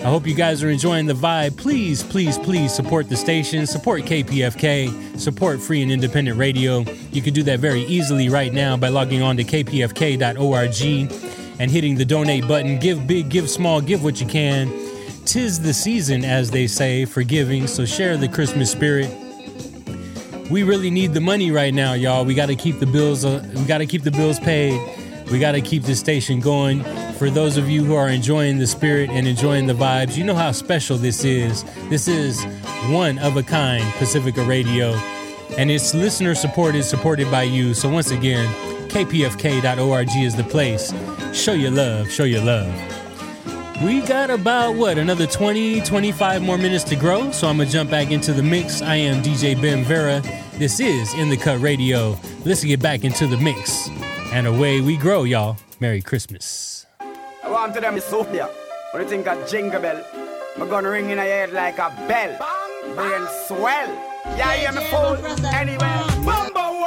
I 0.00 0.08
hope 0.08 0.26
you 0.26 0.34
guys 0.34 0.62
are 0.62 0.70
enjoying 0.70 1.06
the 1.06 1.12
vibe. 1.14 1.56
Please, 1.56 2.02
please, 2.02 2.38
please 2.38 2.74
support 2.74 3.08
the 3.08 3.16
station, 3.16 3.66
support 3.66 4.02
KPFK, 4.02 5.18
support 5.18 5.60
free 5.60 5.82
and 5.82 5.92
independent 5.92 6.38
radio. 6.38 6.84
You 7.12 7.20
can 7.20 7.34
do 7.34 7.42
that 7.42 7.60
very 7.60 7.82
easily 7.82 8.28
right 8.28 8.52
now 8.52 8.76
by 8.76 8.88
logging 8.88 9.20
on 9.20 9.36
to 9.36 9.44
kpfk.org 9.44 11.10
and 11.60 11.70
hitting 11.70 11.96
the 11.96 12.04
donate 12.04 12.48
button. 12.48 12.78
Give 12.78 13.06
big, 13.06 13.28
give 13.28 13.50
small, 13.50 13.80
give 13.80 14.02
what 14.02 14.20
you 14.20 14.26
can. 14.26 14.68
Tis 15.26 15.60
the 15.60 15.74
season, 15.74 16.24
as 16.24 16.50
they 16.50 16.66
say, 16.66 17.04
for 17.04 17.22
giving, 17.22 17.66
so 17.66 17.84
share 17.84 18.16
the 18.16 18.28
Christmas 18.28 18.70
spirit. 18.70 19.29
We 20.50 20.64
really 20.64 20.90
need 20.90 21.14
the 21.14 21.20
money 21.20 21.52
right 21.52 21.72
now, 21.72 21.92
y'all. 21.92 22.24
We 22.24 22.34
got 22.34 22.46
to 22.46 22.56
keep 22.56 22.80
the 22.80 22.86
bills. 22.86 23.24
Uh, 23.24 23.46
we 23.54 23.64
got 23.64 23.78
to 23.78 23.86
keep 23.86 24.02
the 24.02 24.10
bills 24.10 24.40
paid. 24.40 24.80
We 25.30 25.38
got 25.38 25.52
to 25.52 25.60
keep 25.60 25.84
the 25.84 25.94
station 25.94 26.40
going. 26.40 26.82
For 27.14 27.30
those 27.30 27.56
of 27.56 27.70
you 27.70 27.84
who 27.84 27.94
are 27.94 28.08
enjoying 28.08 28.58
the 28.58 28.66
spirit 28.66 29.10
and 29.10 29.28
enjoying 29.28 29.66
the 29.66 29.74
vibes, 29.74 30.16
you 30.16 30.24
know 30.24 30.34
how 30.34 30.50
special 30.50 30.96
this 30.96 31.24
is. 31.24 31.62
This 31.88 32.08
is 32.08 32.42
one 32.88 33.18
of 33.20 33.36
a 33.36 33.44
kind 33.44 33.84
Pacifica 33.94 34.42
Radio, 34.42 34.94
and 35.56 35.70
it's 35.70 35.94
listener 35.94 36.34
supported, 36.34 36.82
supported 36.82 37.30
by 37.30 37.44
you. 37.44 37.72
So 37.72 37.88
once 37.88 38.10
again, 38.10 38.52
kpfk.org 38.88 40.08
is 40.16 40.34
the 40.34 40.44
place. 40.44 40.92
Show 41.32 41.52
your 41.52 41.70
love. 41.70 42.10
Show 42.10 42.24
your 42.24 42.42
love. 42.42 43.09
We 43.82 44.02
got 44.02 44.28
about 44.28 44.74
what 44.74 44.98
another 44.98 45.26
20, 45.26 45.80
25 45.80 46.42
more 46.42 46.58
minutes 46.58 46.84
to 46.84 46.96
grow, 46.96 47.30
so 47.30 47.48
I'm 47.48 47.56
gonna 47.56 47.70
jump 47.70 47.90
back 47.90 48.10
into 48.10 48.34
the 48.34 48.42
mix. 48.42 48.82
I 48.82 48.96
am 48.96 49.22
DJ 49.22 49.58
Ben 49.58 49.84
Vera. 49.84 50.22
This 50.58 50.80
is 50.80 51.14
In 51.14 51.30
the 51.30 51.36
Cut 51.38 51.60
Radio. 51.60 52.14
Let's 52.44 52.62
get 52.62 52.80
back 52.82 53.04
into 53.04 53.26
the 53.26 53.38
mix. 53.38 53.88
And 54.34 54.46
away 54.46 54.82
we 54.82 54.98
grow, 54.98 55.24
y'all. 55.24 55.56
Merry 55.80 56.02
Christmas. 56.02 56.84
I 57.42 57.50
want 57.50 57.72
to 57.72 57.80
them 57.80 57.96
is 57.96 58.04
soup 58.04 58.30
there. 58.32 58.50
When 58.92 59.02
you 59.02 59.08
think 59.08 59.26
of 59.26 59.48
jingle 59.48 59.80
bell, 59.80 60.04
I'm 60.58 60.68
gonna 60.68 60.90
ring 60.90 61.08
in 61.08 61.16
your 61.16 61.24
head 61.24 61.54
like 61.54 61.78
a 61.78 61.88
bell. 62.06 62.06
Bang, 62.06 62.38
bang. 62.38 62.96
Brain 62.96 63.28
swell. 63.46 63.88
Yeah, 64.36 64.60
yeah, 64.60 64.70
me 64.72 64.84
fool. 64.90 65.16
Anyway, 65.46 66.09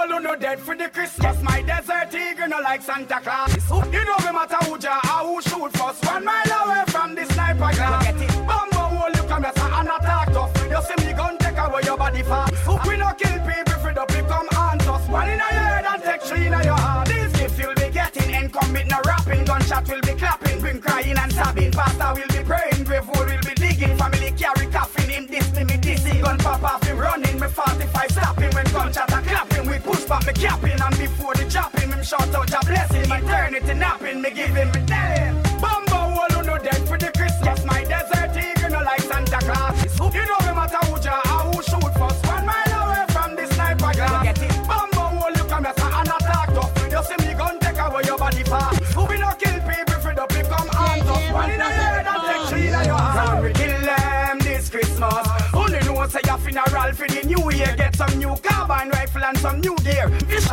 All 0.04 0.20
no 0.20 0.36
dead 0.36 0.60
for 0.60 0.76
the 0.76 0.90
Christmas. 0.90 1.42
My 1.42 1.62
desert 1.62 2.14
eagle 2.14 2.50
no 2.50 2.60
like 2.60 2.82
Santa 2.82 3.22
Claus. 3.22 3.56
You 3.72 4.04
know 4.04 4.18
me 4.20 4.32
matter 4.34 4.58
who 4.66 4.78
ja 4.78 5.00
or 5.00 5.36
who 5.36 5.42
shoot 5.42 5.72
first. 5.78 6.06
One 6.06 6.26
mile 6.26 6.44
away 6.66 6.84
from 6.88 7.16
the 7.16 7.26
sniper 7.28 7.72
glass. 7.74 8.04
Get 8.04 8.22
it? 8.22 8.30
Bumbo 8.46 8.98
all 9.00 9.10
you 9.10 9.24
come 9.24 9.44
here 9.44 9.54
and 9.56 9.88
attack 9.88 10.34
tough. 10.34 10.52
You 10.70 10.82
see 10.84 11.06
me 11.08 11.14
gun 11.14 11.38
take 11.38 11.58
away 11.58 11.82
your 11.86 11.98
body 11.98 12.22
fast. 12.22 12.52
We 12.86 12.98
no 12.98 13.14
kill 13.14 13.40
people 13.48 13.80
for 13.80 13.94
the 13.94 14.04
become 14.10 14.48
hunt 14.52 14.86
us. 14.90 15.08
One 15.08 15.30
in 15.30 15.38
your 15.38 15.48
head 15.48 15.86
and 15.86 16.04
take 16.04 16.22
three 16.22 16.48
in 16.48 16.52
your 16.52 16.76
heart. 16.76 17.08
These 17.08 17.32
gifts 17.32 17.58
you'll 17.60 17.74
be 17.74 17.90
getting 17.90 18.36
and 18.36 18.52
commit 18.52 18.88
no 18.90 19.00
rapping. 19.06 19.46
Gunshot 19.46 19.88
will 19.88 20.02
be 20.02 20.16
clapping, 20.20 20.60
bring 20.60 20.82
crying 20.82 21.18
and 21.18 21.32
sobbing. 21.32 21.72
Pastor 21.72 22.14
will 22.14 22.28
be 22.28 22.44
praying, 22.44 22.84
grave 22.84 23.08
will 23.08 23.26
be 23.26 23.54
digging. 23.56 23.96
Family 23.98 24.32
carry 24.32 24.63
coffin 24.74 25.10
him 25.10 25.28
this 25.28 25.50
me 25.56 25.64
me 25.64 25.78
this 25.78 26.04
Gun 26.22 26.38
pop 26.40 26.64
off 26.64 26.84
him 26.84 26.98
running, 26.98 27.40
me 27.40 27.48
45 27.48 28.12
stopping. 28.12 28.52
When 28.56 28.66
gunshot 28.66 29.12
a 29.12 29.22
clapping, 29.22 29.70
we 29.70 29.78
push 29.80 30.04
back 30.06 30.26
me 30.26 30.34
capping. 30.34 30.82
And 30.82 30.98
before 30.98 31.36
the 31.36 31.46
chopping, 31.50 31.92
him 31.92 32.04
shout 32.04 32.34
out 32.34 32.52
a 32.52 32.60
blessing. 32.66 33.12
Eternity 33.12 33.74
napping, 33.76 34.22
me 34.22 34.32
give 34.32 34.56
him 34.56 34.72
me 34.72 34.82
name. 34.86 35.53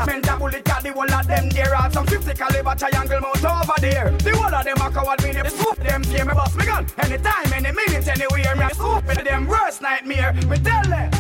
Fishermen 0.01 0.23
that 0.23 0.39
bullet 0.39 0.65
got 0.65 0.83
the 0.83 0.93
whole 0.93 1.13
of 1.13 1.27
them 1.27 1.49
there. 1.51 1.75
Are 1.77 1.91
some 1.93 2.07
50 2.07 2.33
caliber 2.35 2.75
triangle 2.75 3.21
mount 3.21 3.45
over 3.45 3.81
there. 3.81 4.11
The 4.11 4.37
whole 4.37 4.55
of 4.55 4.65
them 4.65 4.77
a 4.77 4.91
coward 4.91 5.23
me, 5.23 5.33
they 5.33 5.49
swoop 5.49 5.77
them 5.77 6.05
fear 6.05 6.25
me 6.25 6.33
bust 6.33 6.57
me 6.57 6.65
gun. 6.65 6.87
Anytime, 6.99 7.53
any 7.53 7.73
minute, 7.73 8.09
anywhere. 8.09 8.57
Me 8.57 8.65
a 8.65 8.75
swoop 8.75 9.05
them 9.05 9.47
worst 9.47 9.83
nightmare. 9.83 10.33
Me 10.49 10.57
tell 10.59 10.85
them, 10.85 11.11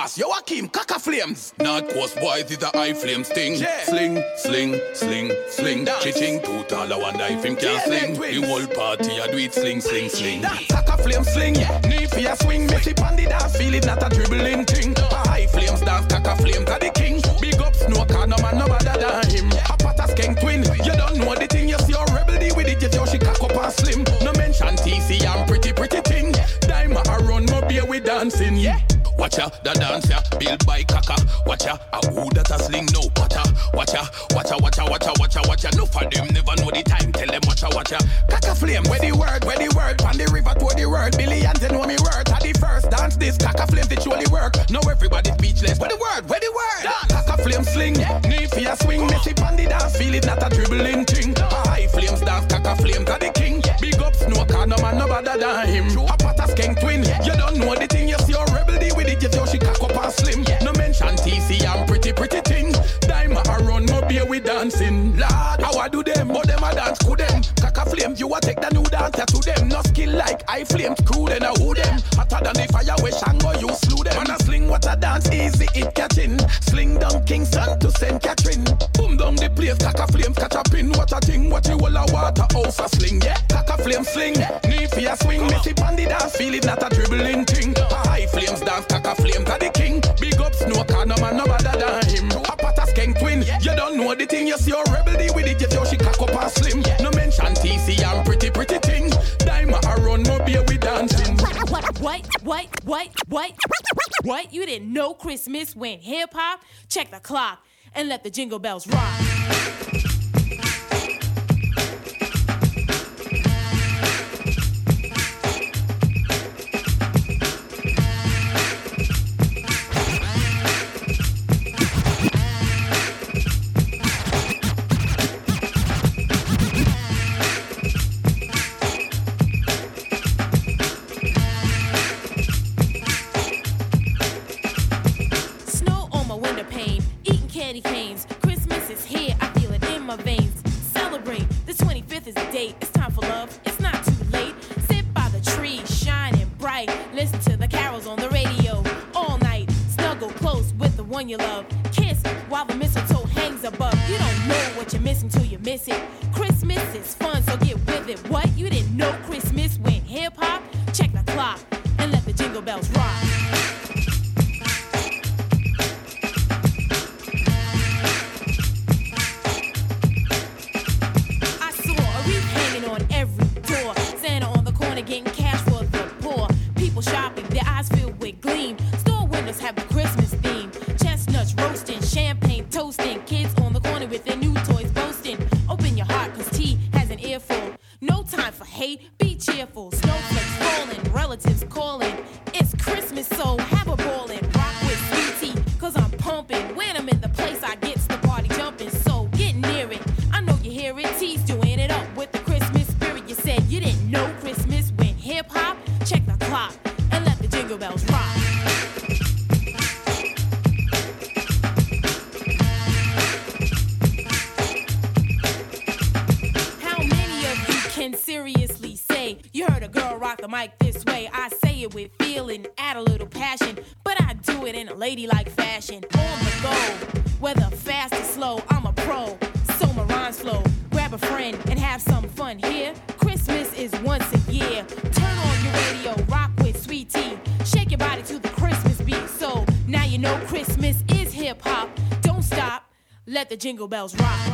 boss, 0.00 0.18
Joachim, 0.18 0.68
Kaka 0.68 0.98
Flames. 0.98 1.52
North 1.60 1.92
Coast 1.92 2.16
boys 2.20 2.50
is 2.50 2.62
a 2.62 2.68
high 2.68 2.94
flame 2.94 3.24
sting. 3.24 3.56
Sling, 3.84 4.22
sling, 4.36 4.80
sling, 4.94 5.32
sling. 5.48 5.84
Chiching 5.86 6.42
too 6.44 6.62
tall, 6.64 6.92
I 6.92 6.96
wonder 6.96 7.24
if 7.28 7.44
him 7.44 7.56
can't 7.56 7.82
sling. 7.84 8.14
The 8.14 8.46
whole 8.46 8.66
party, 8.66 9.20
I 9.20 9.26
do 9.30 9.38
it 9.38 9.52
sling, 9.52 9.80
sling, 9.80 10.08
sling. 10.08 10.42
Kaka 10.42 10.96
Flame 11.02 11.24
sling, 11.24 11.54
yeah. 11.56 11.80
knee 11.80 12.06
for 12.06 12.18
a 12.18 12.36
swing. 12.36 12.66
Missy 12.66 12.94
pandy 12.94 13.26
dance, 13.26 13.56
feel 13.56 13.74
it 13.74 13.86
not 13.86 14.02
a 14.02 14.08
dribbling 14.14 14.64
thing. 14.64 14.96
A 14.96 15.28
high 15.28 15.46
flames 15.46 15.80
dance, 15.80 16.06
Kaka 16.06 16.36
Flames 16.36 16.70
are 16.70 16.78
the 16.78 16.90
king. 16.94 17.20
Big 17.40 17.60
up 17.60 17.74
snow, 17.74 18.04
car, 18.04 18.26
no 18.26 18.36
man, 18.38 18.58
no 18.58 18.66
better 18.66 18.98
than 18.98 19.28
him. 19.30 19.52
A 19.52 19.76
pot 19.76 19.98
a 19.98 20.04
skank 20.12 20.40
twin, 20.40 20.64
you 20.84 20.96
don't 20.96 21.16
know 21.18 21.34
the 21.34 21.46
thing. 21.46 21.68
You 21.68 21.78
see 21.78 21.92
your 21.92 22.06
rebel 22.06 22.38
deal 22.38 22.56
with 22.56 22.68
it, 22.68 22.82
you 22.82 22.90
see 22.90 23.12
she 23.12 23.18
cock 23.18 23.42
up 23.42 23.56
and 23.56 23.72
slim. 23.72 24.04
No 24.24 24.32
mention 24.32 24.76
TC, 24.76 25.26
I'm 25.26 25.46
pretty, 25.46 25.72
pretty 25.72 26.00
thing. 26.00 26.32
Diamond, 26.60 27.06
I 27.08 27.18
run, 27.18 27.44
my 27.46 27.66
beer, 27.66 27.84
we 27.84 28.00
dancing. 28.00 28.56
Yeah. 28.56 28.80
Watch 29.20 29.36
ya, 29.36 29.50
the 29.62 29.72
dance 29.76 30.08
ya, 30.08 30.16
build 30.38 30.64
by 30.64 30.82
kaka. 30.82 31.12
Watch 31.44 31.66
ya, 31.66 31.76
a 31.92 32.00
who 32.08 32.24
that 32.32 32.48
a 32.48 32.56
sling 32.56 32.88
no 32.96 33.04
patter. 33.12 33.44
Watch 33.76 33.92
ya, 33.92 34.08
watch 34.32 34.48
ya, 34.48 34.56
watch 34.56 34.78
ya, 34.78 34.84
watch 34.88 35.04
ya, 35.04 35.12
watch 35.20 35.36
ya, 35.36 35.42
watch 35.44 35.64
ya. 35.64 35.70
No 35.76 35.84
for 35.84 36.08
them 36.08 36.24
never 36.32 36.56
know 36.56 36.72
the 36.72 36.80
time. 36.88 37.12
Tell 37.12 37.28
them 37.28 37.44
watch 37.44 37.60
ya, 37.60 37.68
watch 37.68 37.92
ya. 37.92 38.00
Kaka 38.32 38.54
flame, 38.56 38.82
where 38.88 38.98
the 38.98 39.12
word, 39.12 39.44
where 39.44 39.60
the 39.60 39.68
word. 39.76 39.98
Pan 40.00 40.16
the 40.16 40.24
river 40.32 40.56
to 40.56 40.66
the 40.72 40.88
word. 40.88 41.12
Billions 41.20 41.60
they 41.60 41.68
know 41.68 41.84
me 41.84 42.00
word. 42.00 42.32
At 42.32 42.40
the 42.40 42.56
first 42.56 42.88
dance 42.88 43.16
this 43.20 43.36
kaka 43.36 43.68
flame 43.68 43.92
it 43.92 44.00
surely 44.00 44.24
work. 44.32 44.56
Now 44.72 44.80
everybody 44.88 45.36
speechless. 45.36 45.76
Where 45.76 45.92
the 45.92 46.00
word, 46.00 46.24
where 46.24 46.40
the 46.40 46.48
word. 46.48 46.88
Kaka 47.12 47.36
flame 47.44 47.64
sling, 47.68 48.00
knee 48.24 48.48
for 48.48 48.64
a 48.64 48.72
swing. 48.80 49.04
Messy 49.04 49.36
pan 49.36 49.52
the 49.60 49.68
dance, 49.68 50.00
feel 50.00 50.16
it 50.16 50.24
not 50.24 50.40
a 50.40 50.48
dribbling 50.48 51.04
thing. 51.04 51.36
A 51.36 51.68
high 51.68 51.92
flames 51.92 52.24
dance, 52.24 52.48
kaka 52.48 52.72
flames 52.80 53.04
are 53.04 53.20
the 53.20 53.28
king. 53.36 53.60
Big 53.84 54.00
up 54.00 54.16
snow 54.16 54.48
car, 54.48 54.64
no 54.64 54.80
man 54.80 54.96
no 54.96 55.04
better 55.04 55.36
than 55.36 55.68
him. 55.68 55.86
A 56.08 56.16
we 64.30 64.38
dancing. 64.38 65.16
Lord, 65.16 65.60
how 65.60 65.76
I 65.78 65.88
do 65.88 66.04
them, 66.04 66.28
but 66.28 66.46
them 66.46 66.62
I 66.62 66.72
dance 66.72 66.98
cool 67.00 67.16
them. 67.16 67.42
Kaka 67.60 67.90
flame, 67.90 68.14
you 68.16 68.32
a 68.32 68.40
take 68.40 68.60
the 68.60 68.70
new 68.70 68.84
dancer 68.84 69.26
to 69.26 69.38
them. 69.42 69.68
No 69.68 69.82
skill 69.82 70.14
like 70.14 70.42
I 70.48 70.62
flame, 70.62 70.94
screw 70.96 71.26
them, 71.26 71.42
I 71.42 71.50
who 71.58 71.74
them. 71.74 71.98
Hotter 72.14 72.38
than 72.44 72.54
the 72.54 72.66
fire, 72.70 72.94
we 73.02 73.10
Shango, 73.10 73.50
you 73.58 73.68
slew 73.74 74.04
them. 74.04 74.14
Man, 74.14 74.30
I 74.30 74.36
sling 74.38 74.68
what 74.68 74.86
I 74.86 74.94
dance, 74.94 75.28
easy 75.32 75.66
it 75.74 75.94
catching. 75.96 76.38
Sling 76.62 76.98
down 76.98 77.24
Kingston 77.26 77.80
to 77.80 77.90
St. 77.90 78.22
Catherine. 78.22 78.64
Boom 78.94 79.16
down 79.16 79.34
the 79.34 79.50
place, 79.50 79.78
kaka 79.78 80.06
flame, 80.06 80.34
catch 80.34 80.54
a 80.54 80.62
pin. 80.70 80.92
What 80.92 81.10
a 81.10 81.18
thing, 81.18 81.50
what 81.50 81.66
you 81.66 81.74
all 81.74 81.96
a 81.96 82.06
water 82.12 82.46
house 82.54 82.78
a 82.78 82.88
sling, 82.88 83.20
yeah. 83.22 83.40
Kaka 83.50 83.82
flame 83.82 84.04
sling, 84.04 84.38
knee 84.70 84.86
for 84.86 85.02
a 85.02 85.16
swing. 85.18 85.42
Missy 85.50 85.74
pandy 85.74 86.06
dance, 86.06 86.36
feel 86.36 86.54
it 86.54 86.64
not 86.64 86.82
a 86.86 86.88
dribbling 86.94 87.44
thing. 87.46 87.74
A 87.76 87.94
high 88.06 88.26
flames 88.26 88.60
dance, 88.60 88.86
kaka 88.86 89.16
flames 89.16 89.50
are 89.50 89.58
the 89.58 89.70
king. 89.74 89.98
Big 90.20 90.38
up 90.38 90.54
snow 90.54 90.84
car, 90.84 91.04
no 91.04 91.16
man 91.18 91.36
no 91.36 91.46
better 91.46 91.74
than 91.74 91.99
don't 93.90 94.06
know 94.06 94.14
the 94.14 94.26
thing. 94.26 94.46
You 94.46 94.56
see 94.58 94.70
your 94.70 94.84
rebel 94.84 95.16
deal 95.16 95.34
with 95.34 95.46
it, 95.46 95.60
you 95.60 95.84
see 95.84 95.90
she 95.90 95.96
cock 95.96 96.20
up 96.20 96.30
and 96.30 96.50
slim. 96.50 96.82
No 97.00 97.10
mention 97.10 97.46
TC, 97.46 98.04
I'm 98.04 98.24
pretty, 98.24 98.50
pretty 98.50 98.78
thing. 98.78 99.10
Diamond, 99.38 99.84
I 99.84 99.94
run 99.96 100.22
my 100.22 100.42
beer 100.44 100.64
we 100.68 100.78
dancing. 100.78 101.36
What, 101.38 102.00
what, 102.00 102.66
what, 102.84 103.08
what, 103.28 103.52
what? 104.22 104.52
You 104.52 104.66
didn't 104.66 104.92
know 104.92 105.14
Christmas 105.14 105.74
went 105.74 106.02
hip 106.02 106.30
hop? 106.32 106.62
Check 106.88 107.10
the 107.10 107.20
clock 107.20 107.64
and 107.94 108.08
let 108.08 108.22
the 108.22 108.30
jingle 108.30 108.58
bells 108.58 108.86
rock. 108.86 110.19
Listen 147.20 147.38
to 147.40 147.56
the 147.58 147.68
carols 147.68 148.06
on 148.06 148.18
the 148.18 148.30
radio 148.30 148.82
all 149.14 149.36
night. 149.40 149.70
Snuggle 149.90 150.30
close 150.30 150.72
with 150.78 150.96
the 150.96 151.04
one 151.04 151.28
you 151.28 151.36
love. 151.36 151.66
Kiss 151.92 152.18
while 152.48 152.64
the 152.64 152.74
mistletoe 152.74 153.26
hangs 153.26 153.62
above. 153.62 153.92
You 154.08 154.16
don't 154.16 154.48
know 154.48 154.78
what 154.78 154.90
you're 154.94 155.02
missing 155.02 155.28
till 155.28 155.44
you 155.44 155.58
miss 155.58 155.86
it. 155.86 156.02
Christmas 156.32 156.82
is 156.94 157.14
fun, 157.14 157.42
so 157.42 157.58
get 157.58 157.76
with 157.76 158.08
it. 158.08 158.18
What? 158.30 158.48
You 158.56 158.70
didn't 158.70 158.96
know 158.96 159.12
Christmas 159.24 159.78
went 159.80 160.02
hip 160.04 160.32
hop? 160.38 160.62
Check 160.94 161.12
the 161.12 161.22
clock 161.32 161.60
and 161.98 162.10
let 162.10 162.24
the 162.24 162.32
jingle 162.32 162.62
bells 162.62 162.88
rock. 162.92 163.29
Bells 243.90 244.14
rock. 244.20 244.49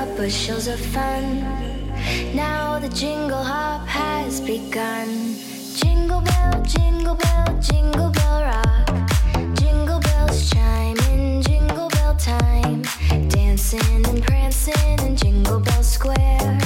up 0.00 0.16
bushels 0.16 0.66
of 0.66 0.80
fun. 0.80 1.40
Now 2.34 2.78
the 2.78 2.88
jingle 2.88 3.42
hop 3.42 3.86
has 3.86 4.40
begun. 4.40 5.36
Jingle 5.74 6.22
bell, 6.22 6.62
jingle 6.62 7.16
bell, 7.16 7.58
jingle 7.60 8.10
bell 8.10 8.40
rock. 8.50 8.86
Jingle 9.60 10.00
bells 10.00 10.48
chime 10.50 10.98
in 11.12 11.42
jingle 11.42 11.90
bell 11.90 12.16
time. 12.16 12.82
Dancing 13.28 14.06
and 14.06 14.22
prancing 14.22 14.98
in 15.06 15.16
Jingle 15.16 15.60
Bell 15.60 15.82
Square. 15.82 16.58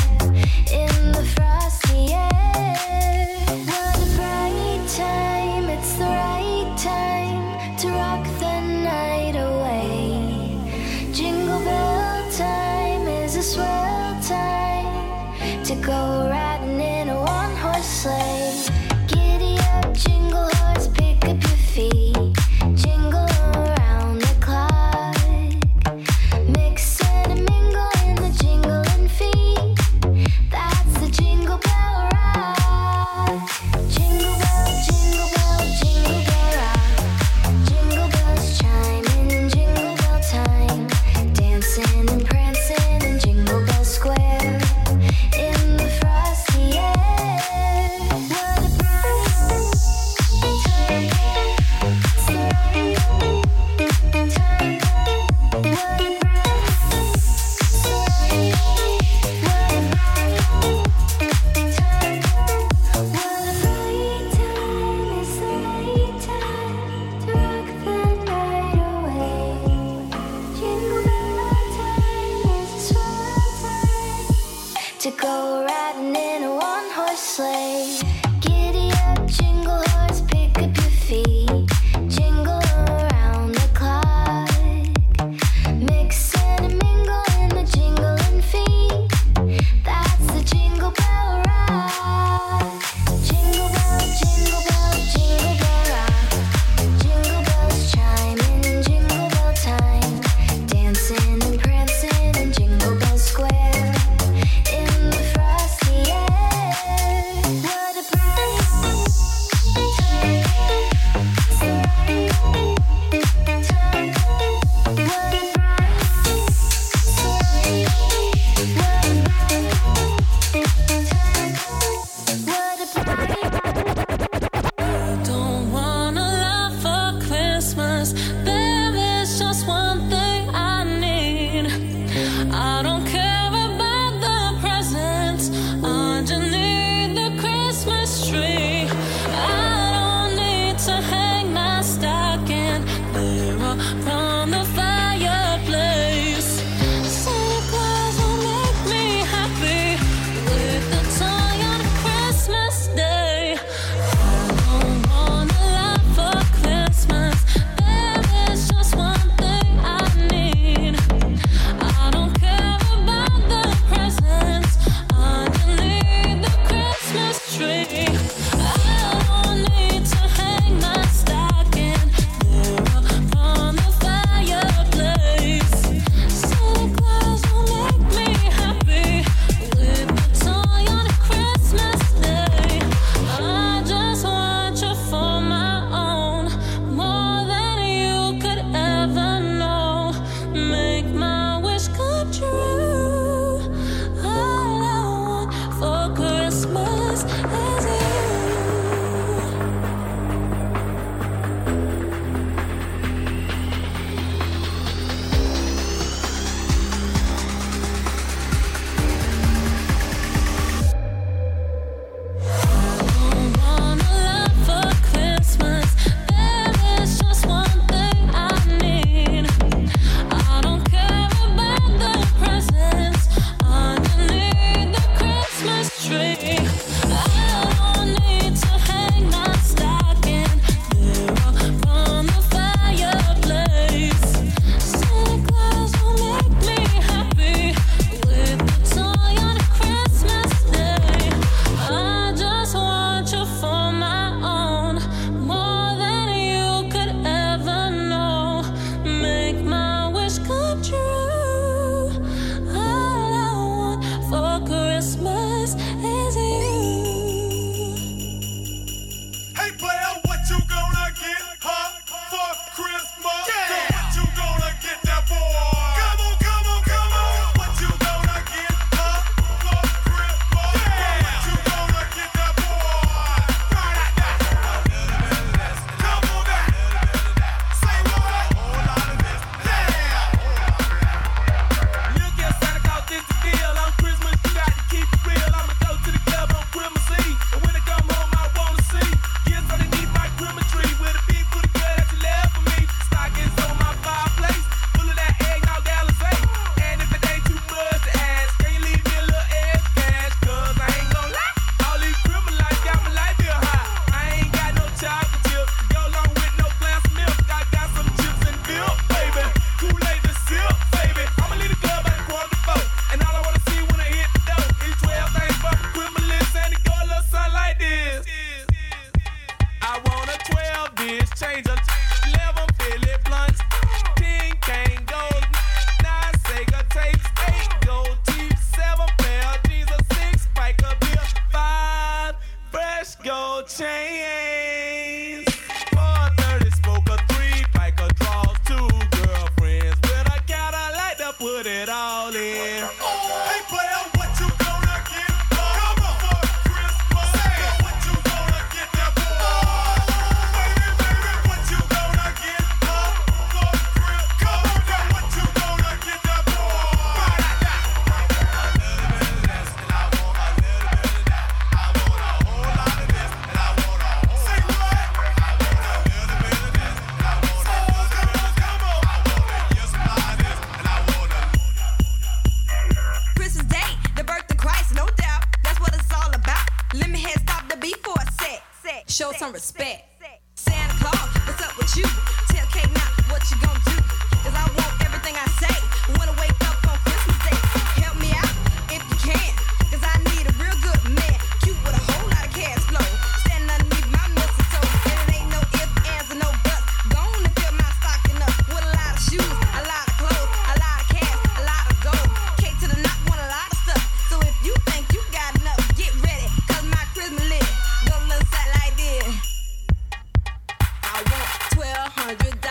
Hundred 412.24 412.63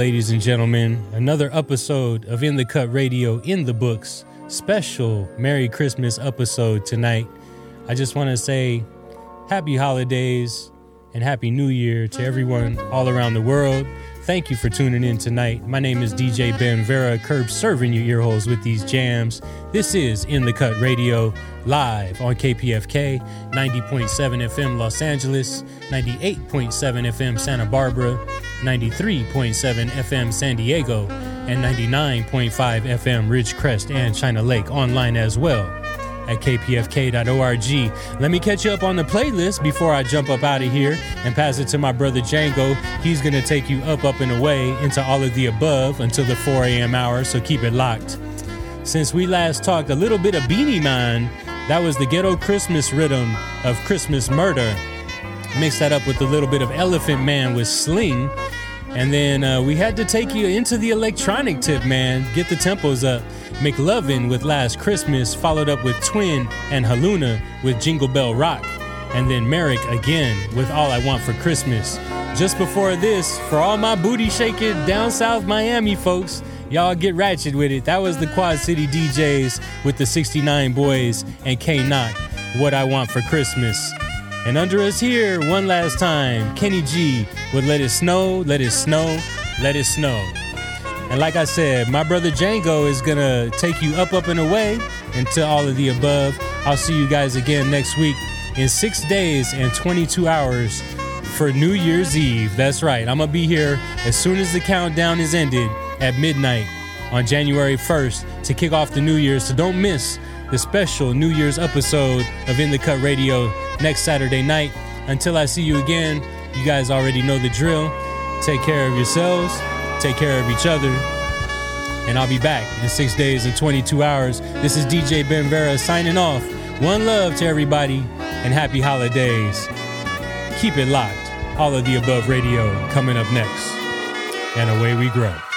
ladies 0.00 0.30
and 0.30 0.40
gentlemen. 0.40 0.98
Another 1.12 1.50
episode 1.52 2.24
of 2.24 2.42
In 2.42 2.56
the 2.56 2.64
Cut 2.64 2.90
Radio 2.90 3.38
in 3.40 3.66
the 3.66 3.74
books. 3.74 4.24
Special 4.48 5.28
Merry 5.36 5.68
Christmas 5.68 6.18
episode 6.18 6.86
tonight. 6.86 7.26
I 7.86 7.94
just 7.94 8.16
want 8.16 8.30
to 8.30 8.36
say 8.38 8.82
happy 9.50 9.76
holidays 9.76 10.72
and 11.12 11.22
happy 11.22 11.50
new 11.50 11.68
year 11.68 12.08
to 12.08 12.24
everyone 12.24 12.78
all 12.90 13.10
around 13.10 13.34
the 13.34 13.42
world. 13.42 13.86
Thank 14.22 14.48
you 14.48 14.56
for 14.56 14.70
tuning 14.70 15.04
in 15.04 15.18
tonight. 15.18 15.66
My 15.66 15.80
name 15.80 16.00
is 16.00 16.14
DJ 16.14 16.58
Ben 16.58 16.82
Vera, 16.82 17.18
curb 17.18 17.50
serving 17.50 17.92
your 17.92 18.04
ear 18.04 18.22
holes 18.22 18.46
with 18.46 18.62
these 18.62 18.82
jams. 18.84 19.42
This 19.70 19.94
is 19.94 20.24
In 20.24 20.46
the 20.46 20.52
Cut 20.54 20.80
Radio, 20.80 21.34
live 21.66 22.22
on 22.22 22.36
KPFK, 22.36 23.20
90.7 23.52 24.08
FM 24.08 24.78
Los 24.78 25.02
Angeles, 25.02 25.62
98.7 25.90 26.38
FM 26.40 27.38
Santa 27.38 27.66
Barbara, 27.66 28.18
93.7 28.60 29.88
FM 29.88 30.32
San 30.32 30.56
Diego, 30.56 31.06
and 31.08 31.64
99.5 31.64 32.50
FM 32.50 33.28
Ridgecrest 33.28 33.94
and 33.94 34.14
China 34.14 34.42
Lake 34.42 34.70
online 34.70 35.16
as 35.16 35.36
well 35.38 35.66
at 36.28 36.40
kpfk.org. 36.40 38.20
Let 38.20 38.30
me 38.30 38.38
catch 38.38 38.64
you 38.64 38.70
up 38.70 38.82
on 38.82 38.96
the 38.96 39.02
playlist 39.02 39.62
before 39.62 39.92
I 39.92 40.02
jump 40.02 40.30
up 40.30 40.42
out 40.44 40.62
of 40.62 40.70
here 40.70 40.96
and 41.24 41.34
pass 41.34 41.58
it 41.58 41.66
to 41.68 41.78
my 41.78 41.92
brother 41.92 42.20
Django. 42.20 42.76
He's 43.02 43.20
going 43.20 43.32
to 43.32 43.42
take 43.42 43.68
you 43.68 43.80
up, 43.82 44.04
up, 44.04 44.20
and 44.20 44.30
away 44.30 44.70
into 44.82 45.02
all 45.02 45.22
of 45.22 45.34
the 45.34 45.46
above 45.46 46.00
until 46.00 46.24
the 46.24 46.36
4 46.36 46.64
a.m. 46.64 46.94
hour, 46.94 47.24
so 47.24 47.40
keep 47.40 47.62
it 47.62 47.72
locked. 47.72 48.18
Since 48.84 49.12
we 49.12 49.26
last 49.26 49.64
talked 49.64 49.90
a 49.90 49.94
little 49.94 50.18
bit 50.18 50.34
of 50.34 50.46
Beenie 50.48 50.80
Man, 50.80 51.30
that 51.68 51.82
was 51.82 51.96
the 51.96 52.06
ghetto 52.06 52.36
Christmas 52.36 52.92
rhythm 52.92 53.36
of 53.64 53.76
Christmas 53.84 54.30
murder. 54.30 54.74
Mix 55.58 55.78
that 55.80 55.92
up 55.92 56.06
with 56.06 56.20
a 56.20 56.24
little 56.24 56.48
bit 56.48 56.62
of 56.62 56.70
Elephant 56.70 57.22
Man 57.22 57.54
with 57.54 57.66
Sling. 57.66 58.30
And 58.90 59.12
then 59.12 59.44
uh, 59.44 59.62
we 59.62 59.76
had 59.76 59.96
to 59.96 60.04
take 60.04 60.34
you 60.34 60.46
into 60.46 60.76
the 60.76 60.90
electronic 60.90 61.60
tip, 61.60 61.84
man. 61.84 62.26
Get 62.34 62.48
the 62.48 62.56
tempos 62.56 63.06
up. 63.06 63.22
McLovin 63.60 64.28
with 64.28 64.42
Last 64.42 64.78
Christmas, 64.78 65.34
followed 65.34 65.68
up 65.68 65.84
with 65.84 66.00
Twin 66.02 66.48
and 66.70 66.84
Haluna 66.84 67.40
with 67.62 67.80
Jingle 67.80 68.08
Bell 68.08 68.34
Rock. 68.34 68.64
And 69.12 69.30
then 69.30 69.48
Merrick 69.48 69.84
again 69.86 70.36
with 70.56 70.70
All 70.70 70.90
I 70.90 71.04
Want 71.04 71.22
for 71.22 71.34
Christmas. 71.34 71.98
Just 72.38 72.56
before 72.58 72.96
this, 72.96 73.38
for 73.48 73.56
all 73.56 73.76
my 73.76 73.96
booty 73.96 74.30
shaking 74.30 74.74
down 74.86 75.10
south 75.10 75.44
Miami 75.44 75.94
folks, 75.94 76.42
y'all 76.70 76.94
get 76.94 77.14
ratchet 77.16 77.54
with 77.54 77.72
it. 77.72 77.84
That 77.84 77.98
was 77.98 78.16
the 78.18 78.28
Quad 78.28 78.58
City 78.58 78.86
DJs 78.86 79.84
with 79.84 79.98
the 79.98 80.06
69 80.06 80.72
Boys 80.72 81.24
and 81.44 81.58
K 81.58 81.86
Knot. 81.86 82.12
What 82.56 82.72
I 82.72 82.84
Want 82.84 83.10
for 83.10 83.20
Christmas. 83.22 83.92
And 84.46 84.56
under 84.56 84.80
us 84.80 84.98
here, 84.98 85.38
one 85.50 85.66
last 85.66 85.98
time, 85.98 86.54
Kenny 86.56 86.80
G 86.82 87.26
with 87.52 87.66
Let 87.66 87.80
It 87.82 87.90
Snow, 87.90 88.40
Let 88.40 88.62
It 88.62 88.70
Snow, 88.70 89.18
Let 89.62 89.76
It 89.76 89.84
Snow. 89.84 90.16
And 91.10 91.20
like 91.20 91.36
I 91.36 91.44
said, 91.44 91.88
my 91.88 92.02
brother 92.02 92.30
Django 92.30 92.88
is 92.88 93.02
gonna 93.02 93.50
take 93.50 93.82
you 93.82 93.94
up, 93.96 94.14
up, 94.14 94.28
and 94.28 94.40
away 94.40 94.80
into 95.14 95.46
all 95.46 95.68
of 95.68 95.76
the 95.76 95.90
above. 95.90 96.38
I'll 96.64 96.76
see 96.76 96.96
you 96.98 97.08
guys 97.08 97.36
again 97.36 97.70
next 97.70 97.98
week 97.98 98.16
in 98.56 98.68
six 98.68 99.04
days 99.08 99.52
and 99.52 99.74
22 99.74 100.26
hours 100.26 100.80
for 101.36 101.52
New 101.52 101.72
Year's 101.72 102.16
Eve. 102.16 102.56
That's 102.56 102.82
right, 102.82 103.06
I'm 103.08 103.18
gonna 103.18 103.30
be 103.30 103.46
here 103.46 103.78
as 104.06 104.16
soon 104.16 104.38
as 104.38 104.52
the 104.52 104.60
countdown 104.60 105.20
is 105.20 105.34
ended 105.34 105.70
at 106.00 106.16
midnight 106.18 106.66
on 107.12 107.26
January 107.26 107.76
1st 107.76 108.24
to 108.44 108.54
kick 108.54 108.72
off 108.72 108.92
the 108.92 109.00
New 109.02 109.16
Year. 109.16 109.38
So 109.38 109.54
don't 109.54 109.80
miss 109.80 110.18
the 110.50 110.58
special 110.58 111.12
New 111.12 111.28
Year's 111.28 111.58
episode 111.58 112.26
of 112.48 112.58
In 112.58 112.70
the 112.70 112.78
Cut 112.78 113.00
Radio 113.02 113.52
next 113.82 114.00
Saturday 114.00 114.42
night. 114.42 114.72
Until 115.06 115.36
I 115.36 115.46
see 115.46 115.62
you 115.62 115.82
again, 115.82 116.22
you 116.54 116.64
guys 116.64 116.90
already 116.90 117.22
know 117.22 117.38
the 117.38 117.50
drill. 117.50 117.92
Take 118.42 118.62
care 118.62 118.86
of 118.86 118.94
yourselves, 118.94 119.52
take 120.00 120.16
care 120.16 120.42
of 120.42 120.50
each 120.50 120.66
other, 120.66 120.88
and 122.08 122.18
I'll 122.18 122.28
be 122.28 122.38
back 122.38 122.64
in 122.82 122.88
six 122.88 123.14
days 123.14 123.44
and 123.44 123.56
22 123.56 124.02
hours. 124.02 124.40
This 124.40 124.76
is 124.76 124.86
DJ 124.86 125.28
Ben 125.28 125.44
Vera 125.44 125.76
signing 125.78 126.16
off. 126.16 126.42
One 126.80 127.04
love 127.04 127.36
to 127.36 127.46
everybody 127.46 127.98
and 128.18 128.54
happy 128.54 128.80
holidays. 128.80 129.68
Keep 130.60 130.78
it 130.78 130.88
locked. 130.88 131.16
All 131.58 131.74
of 131.74 131.84
the 131.84 131.96
above 131.96 132.28
radio 132.28 132.72
coming 132.88 133.16
up 133.16 133.30
next. 133.32 133.70
And 134.56 134.70
away 134.70 134.94
we 134.96 135.10
grow. 135.10 135.49